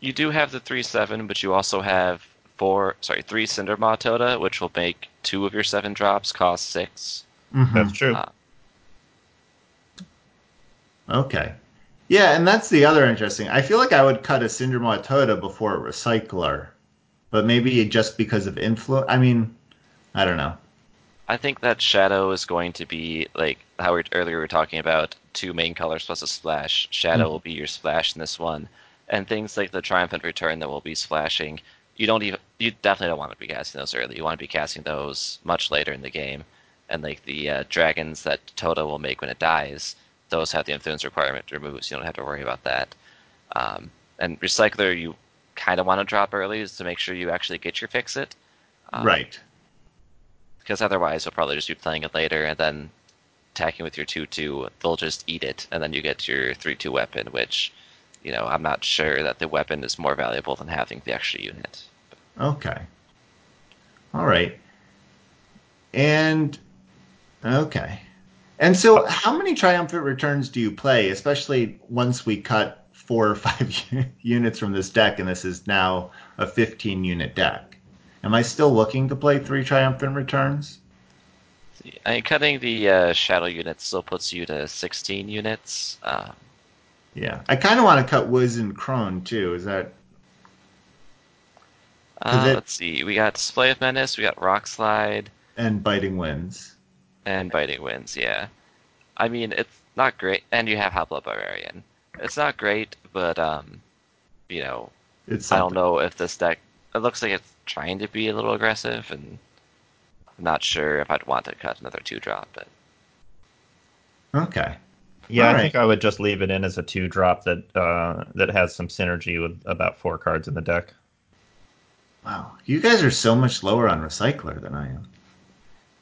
[0.00, 2.26] You do have the 3 7, but you also have
[2.60, 6.68] four, sorry, three Cinder Maw Toda, which will make two of your seven drops cost
[6.68, 7.24] six.
[7.54, 7.72] Mhm.
[7.72, 8.14] That's true.
[8.14, 8.28] Uh,
[11.08, 11.54] Okay.
[12.08, 13.48] Yeah, and that's the other interesting.
[13.48, 16.66] I feel like I would cut a Cindermaw Toda before a Recycler,
[17.30, 19.06] but maybe just because of influence.
[19.08, 19.54] I mean,
[20.14, 20.52] I don't know.
[21.28, 24.80] I think that Shadow is going to be like how we earlier we were talking
[24.80, 26.88] about two main colors plus a splash.
[26.90, 27.30] Shadow Mhm.
[27.30, 28.68] will be your splash in this one,
[29.08, 31.60] and things like the Triumphant Return that will be splashing.
[32.00, 34.16] You don't even you definitely don't want to be casting those early.
[34.16, 36.44] You want to be casting those much later in the game,
[36.88, 39.96] and like the uh, dragons that Toda will make when it dies.
[40.30, 42.94] Those have the influence requirement removed, so you don't have to worry about that.
[43.56, 45.14] Um, and Recycler, you
[45.56, 48.16] kind of want to drop early is to make sure you actually get your fix
[48.16, 48.34] it.
[48.92, 49.38] Um, right.
[50.60, 52.90] because otherwise you'll probably just be playing it later and then
[53.54, 57.26] attacking with your 2-2 they'll just eat it and then you get your 3-2 weapon
[57.28, 57.72] which
[58.22, 61.40] you know i'm not sure that the weapon is more valuable than having the extra
[61.40, 61.84] unit
[62.40, 62.82] Okay.
[64.14, 64.58] All right.
[65.92, 66.58] And
[67.44, 68.00] okay.
[68.58, 73.34] And so, how many triumphant returns do you play, especially once we cut four or
[73.36, 73.74] five
[74.22, 77.76] units from this deck, and this is now a 15 unit deck?
[78.22, 80.78] Am I still looking to play three triumphant returns?
[82.04, 86.32] I mean, cutting the uh, shadow unit still puts you to 16 units um,
[87.14, 87.40] Yeah.
[87.48, 89.54] I kind of want to cut Wiz and Crone too.
[89.54, 89.94] Is that
[92.22, 96.16] uh, it- let's see we got display of menace we got rock slide and Biting
[96.16, 96.74] Winds?
[97.24, 98.48] and biting winds yeah
[99.18, 101.84] i mean it's not great and you have Howlblood barbarian
[102.18, 103.82] it's not great but um
[104.48, 104.90] you know
[105.26, 106.60] It's I don't know if this deck.
[106.94, 109.38] It looks like it's trying to be a little aggressive, and
[110.38, 112.48] I'm not sure if I'd want to cut another two drop.
[112.54, 112.68] But
[114.34, 114.76] Okay.
[115.28, 115.60] Yeah, All I right.
[115.60, 118.74] think I would just leave it in as a two drop that uh, that has
[118.74, 120.94] some synergy with about four cards in the deck.
[122.24, 122.52] Wow.
[122.66, 125.06] You guys are so much lower on Recycler than I am.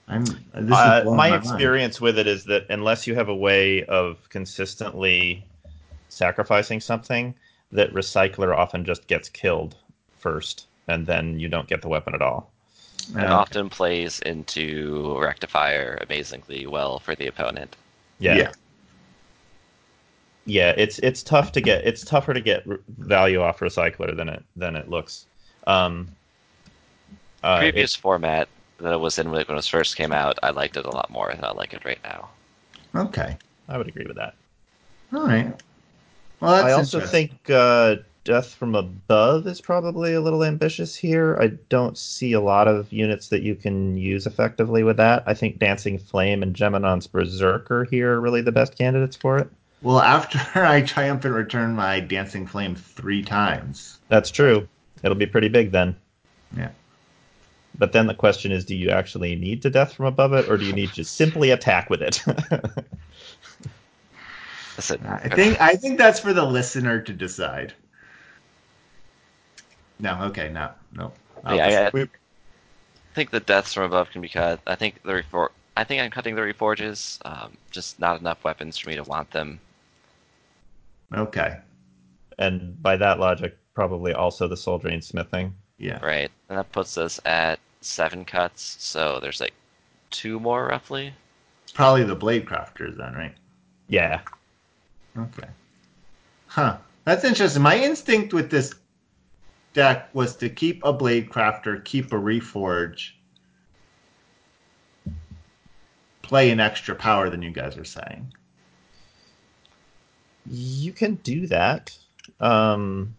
[0.08, 0.24] I'm.
[0.24, 1.42] This Uh, blowing my mind.
[1.44, 5.44] experience with it is that unless you have a way of consistently
[6.08, 7.34] sacrificing something,
[7.72, 9.76] that recycler often just gets killed
[10.18, 12.50] first, and then you don't get the weapon at all.
[13.10, 13.32] it Yeah.
[13.34, 17.76] often plays into rectifier amazingly well for the opponent.
[18.18, 18.36] Yeah.
[18.36, 18.52] Yeah.
[20.46, 21.86] Yeah, it's it's tough to get.
[21.86, 22.64] It's tougher to get
[22.98, 25.26] value off recycler than it than it looks.
[25.68, 26.08] Um,
[27.44, 30.76] uh, Previous it- format that it was in when it first came out, I liked
[30.76, 32.28] it a lot more than I like it right now.
[32.94, 33.36] Okay.
[33.68, 34.34] I would agree with that.
[35.12, 35.52] All right.
[36.40, 41.36] Well, that's I also think uh, Death from Above is probably a little ambitious here.
[41.40, 45.24] I don't see a lot of units that you can use effectively with that.
[45.26, 49.50] I think Dancing Flame and Geminon's Berserker here are really the best candidates for it.
[49.82, 53.98] Well, after I triumphant return my dancing flame three times.
[54.08, 54.68] That's true.
[55.02, 55.96] It'll be pretty big then.
[56.56, 56.70] Yeah.
[57.78, 60.56] But then the question is, do you actually need to Death from Above it, or
[60.56, 62.24] do you need to simply attack with it?
[64.76, 67.74] Listen, I think I think that's for the listener to decide.
[70.00, 70.20] No.
[70.24, 70.48] Okay.
[70.50, 70.70] No.
[70.92, 71.12] No.
[71.44, 72.08] I'll Yeah, I, I
[73.14, 74.60] think the deaths from above can be cut.
[74.66, 77.18] I think the refor- I think I'm cutting the reforges.
[77.24, 79.60] Um, just not enough weapons for me to want them.
[81.14, 81.58] Okay.
[82.38, 85.54] and by that logic, probably also the Soul Drain Smithing.
[85.78, 86.04] Yeah.
[86.04, 88.76] Right, and that puts us at seven cuts.
[88.80, 89.52] So there's like
[90.10, 91.14] two more roughly.
[91.62, 93.36] It's probably the blade crafters then, right?
[93.86, 94.22] Yeah.
[95.16, 95.46] Okay.
[96.48, 96.78] Huh.
[97.04, 97.62] That's interesting.
[97.62, 98.74] My instinct with this
[99.74, 103.10] deck was to keep a blade crafter, keep a reforge,
[106.22, 108.32] play an extra power than you guys are saying.
[110.50, 111.96] You can do that.
[112.40, 113.14] Um,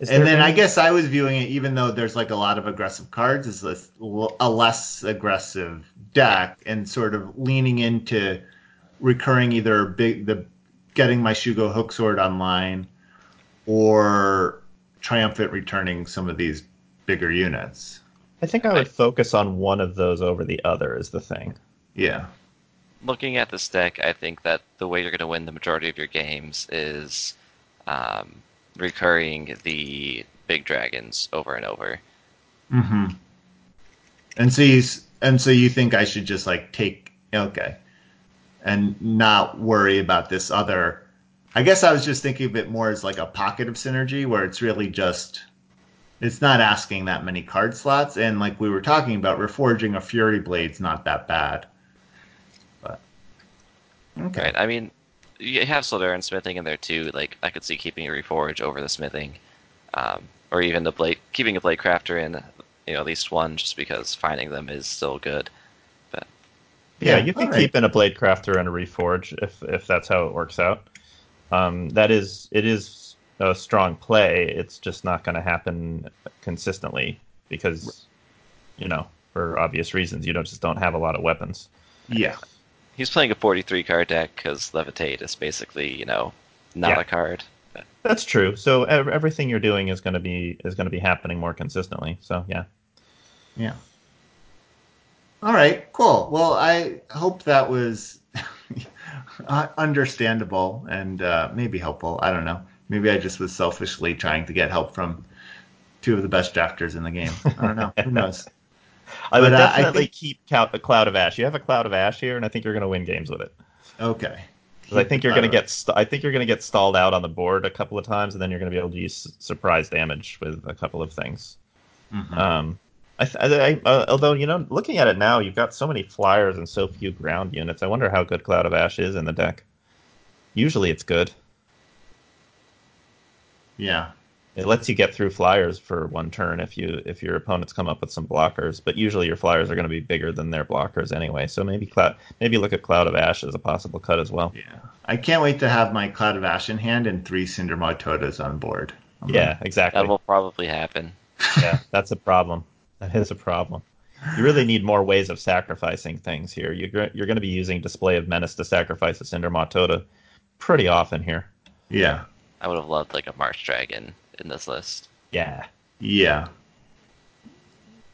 [0.00, 2.36] is and there then I guess I was viewing it, even though there's like a
[2.36, 3.90] lot of aggressive cards, as less-
[4.40, 8.40] a less aggressive deck, and sort of leaning into
[8.98, 10.46] recurring either big the
[10.94, 12.86] getting my Shugo hook sword online,
[13.66, 14.62] or
[15.02, 16.64] triumphant returning some of these
[17.04, 18.00] bigger units.
[18.40, 20.96] I think I would focus on one of those over the other.
[20.96, 21.54] Is the thing.
[21.94, 22.24] Yeah.
[23.04, 25.88] Looking at this deck, I think that the way you're going to win the majority
[25.88, 27.34] of your games is
[27.86, 28.42] um,
[28.80, 32.00] recurring the big dragons over and over.
[32.72, 33.06] Mm-hmm.
[34.36, 34.82] And so you
[35.22, 37.76] and so you think I should just like take okay.
[38.64, 41.02] and not worry about this other.
[41.54, 44.26] I guess I was just thinking of it more as like a pocket of synergy
[44.26, 45.42] where it's really just
[46.20, 50.00] it's not asking that many card slots and like we were talking about reforging a
[50.00, 51.66] fury blade's not that bad
[52.82, 53.00] but
[54.20, 54.56] okay Right.
[54.56, 54.90] I mean,
[55.40, 57.10] you have Solder and smithing in there too.
[57.14, 59.38] Like I could see keeping a reforge over the smithing,
[59.94, 62.42] um, or even the blade keeping a blade crafter in,
[62.86, 65.50] you know, at least one, just because finding them is still good.
[66.12, 66.28] But
[67.00, 67.50] Yeah, Yeah, you can alright.
[67.50, 70.88] keep in a blade crafter and a reforge if if that's how it works out.
[71.52, 74.48] Um, that is, it is a strong play.
[74.48, 76.08] It's just not going to happen
[76.42, 78.08] consistently because,
[78.78, 81.70] you know, for obvious reasons, you don't just don't have a lot of weapons.
[82.08, 82.36] yeah
[83.00, 86.34] he's playing a 43 card deck because levitate is basically, you know,
[86.74, 87.00] not Yeah.
[87.00, 87.42] a card.
[87.72, 88.56] But That's true.
[88.56, 91.54] So ev- everything you're doing is going to be is going to be happening more
[91.54, 92.18] consistently.
[92.20, 92.64] So yeah,
[93.56, 93.72] yeah.
[95.42, 95.90] All right.
[95.94, 96.28] Cool.
[96.30, 98.20] Well i hope that was
[99.46, 102.20] uh, understandable and uh, maybe helpful.
[102.22, 102.60] I don't know.
[102.90, 105.24] Maybe i just was selfishly trying to get help from
[106.02, 107.32] two of the best drafters in the game.
[107.46, 107.92] I don't know.
[108.04, 108.46] Who knows
[109.32, 111.38] I would But, uh, I definitely think- keep count a cloud of ash.
[111.38, 113.30] You have a cloud of ash here, and I think you're going to win games
[113.30, 113.52] with it.
[114.00, 114.40] okay
[114.92, 117.14] I think you're going to get st- I think you're going to get stalled out
[117.14, 118.98] on the board a couple of times, and then you're going to be able to
[118.98, 121.58] use surprise damage with a couple of things.
[122.12, 122.36] mhm.
[122.36, 122.78] Um,
[123.20, 126.02] I, I, I uh, although you know, looking at it now, you've got so many
[126.02, 127.82] flyers and so few ground units.
[127.84, 129.62] I wonder how good Cloud of Ash is in the deck.
[130.54, 131.30] Usually, it's good.
[133.76, 134.10] yeah
[134.56, 137.88] It lets you get through flyers for one turn if you if your opponents come
[137.88, 138.80] up with some blockers.
[138.84, 141.46] But usually, your flyers are going to be bigger than their blockers anyway.
[141.46, 144.52] So maybe cloud maybe look at Cloud of Ash as a possible cut as well.
[144.54, 144.78] Yeah.
[145.06, 148.40] I can't wait to have my Cloud of Ash in hand and three Cinder Totas
[148.40, 148.92] on board.
[149.22, 150.00] I'm Yeah, exactly.
[150.00, 151.12] that will probably happen.
[151.60, 152.64] yeah, that's a problem.
[152.98, 153.82] That is a problem.
[154.36, 156.72] You really need more ways of sacrificing things here.
[156.72, 160.04] You're, you're going to be using Display of Menace to sacrifice a Cinder Tota
[160.58, 161.46] pretty often here.
[161.88, 162.24] Yeah.
[162.60, 165.08] I would have loved like a March Dragon in this list.
[165.32, 165.66] Yeah.
[165.98, 166.48] Yeah.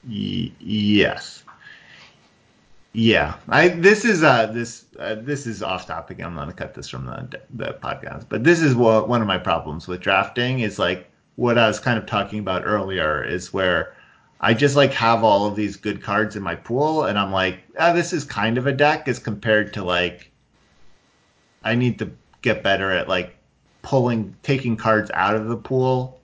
[0.07, 1.45] Y- yes.
[2.93, 3.37] Yeah.
[3.49, 6.21] I this is uh this uh, this is off topic.
[6.23, 8.27] I'm going to cut this from the the podcast.
[8.29, 11.79] But this is what one of my problems with drafting is like what I was
[11.79, 13.95] kind of talking about earlier is where
[14.41, 17.61] I just like have all of these good cards in my pool and I'm like,
[17.79, 20.31] ah, this is kind of a deck as compared to like
[21.63, 22.11] I need to
[22.43, 23.36] get better at like
[23.87, 26.21] pulling taking cards out of the pool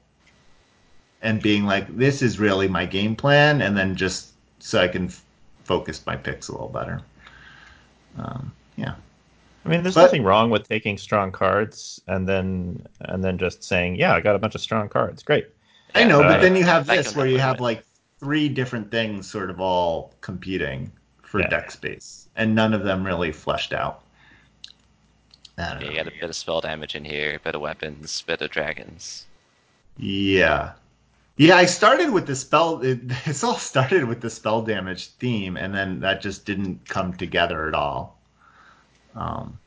[1.22, 5.06] and being like, this is really my game plan, and then just so I can
[5.06, 5.24] f-
[5.62, 7.00] focus my picks a little better.
[8.18, 8.94] Um, yeah,
[9.64, 13.62] I mean, there's But- nothing wrong with taking strong cards and then and then just
[13.62, 15.22] saying, "Yeah, I got a bunch of strong cards.
[15.22, 15.46] Great."
[15.94, 17.62] I know, uh, but then you have this where you have it.
[17.62, 17.84] like
[18.18, 20.90] three different things sort of all competing
[21.22, 21.48] for Yeah.
[21.48, 24.01] deck space, and none of them really fleshed out.
[25.62, 25.90] I don't Yeah, know.
[25.90, 28.50] you got a bit of spell damage in here, a bit of weapons, bit of
[28.50, 29.26] dragons.
[29.96, 30.72] Yeah.
[31.36, 32.80] Yeah, I started with the spell.
[32.82, 37.14] It, it's all started with the spell damage theme, and then that just didn't come
[37.14, 38.18] together at all.
[39.14, 39.58] Um,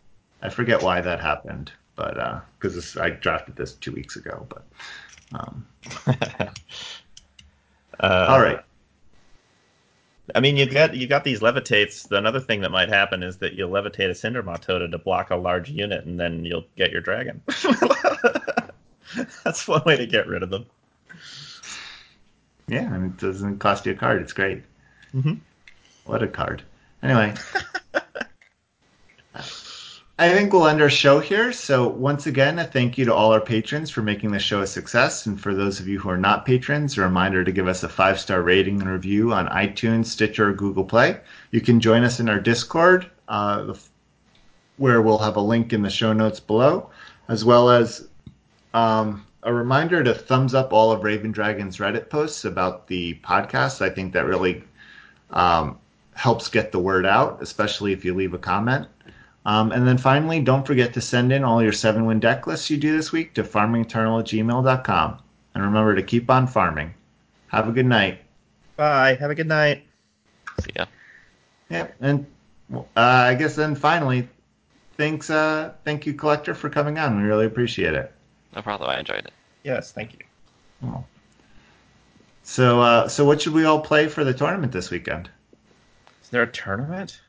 [0.41, 4.45] I forget why that happened, but because I drafted this two weeks ago.
[4.49, 4.63] But
[5.39, 5.65] um,
[7.99, 8.59] Uh, all right,
[10.33, 12.07] I mean, you got you got these levitates.
[12.07, 15.29] The another thing that might happen is that you'll levitate a Cinder Tota to block
[15.29, 17.41] a large unit, and then you'll get your dragon.
[19.43, 20.65] That's one way to get rid of them.
[22.67, 24.21] yeah, and it doesn't cost you a card.
[24.21, 24.63] It's great.
[25.13, 25.39] Mhm.
[26.05, 26.63] What a card.
[27.03, 27.33] Anyway.
[30.17, 31.51] I think we'll end our show here.
[31.51, 34.67] So, once again, a thank you to all our patrons for making the show a
[34.67, 35.25] success.
[35.25, 37.89] And for those of you who are not patrons, a reminder to give us a
[37.89, 41.19] five star rating and review on iTunes, Stitcher, or Google Play.
[41.51, 43.73] You can join us in our Discord, uh,
[44.77, 46.89] where we'll have a link in the show notes below,
[47.27, 48.07] as well as
[48.73, 53.81] um, a reminder to thumbs up all of Raven Dragon's Reddit posts about the podcast.
[53.81, 54.63] I think that really
[55.31, 55.77] um,
[56.13, 58.87] helps get the word out, especially if you leave a comment.
[59.45, 62.69] Um, and then finally, don't forget to send in all your seven win deck lists
[62.69, 65.19] you do this week to farmingeternal at gmail.com.
[65.53, 66.93] And remember to keep on farming.
[67.47, 68.19] Have a good night.
[68.75, 69.15] Bye.
[69.15, 69.83] Have a good night.
[70.61, 70.85] See ya.
[71.69, 71.95] Yep.
[72.01, 72.25] And
[72.73, 74.27] uh, I guess then finally,
[74.97, 77.17] thanks, uh, thank you, Collector, for coming on.
[77.17, 78.11] We really appreciate it.
[78.55, 78.89] No problem.
[78.89, 79.33] I enjoyed it.
[79.63, 80.19] Yes, thank you.
[82.43, 85.29] So, uh, so what should we all play for the tournament this weekend?
[86.23, 87.19] Is there a tournament?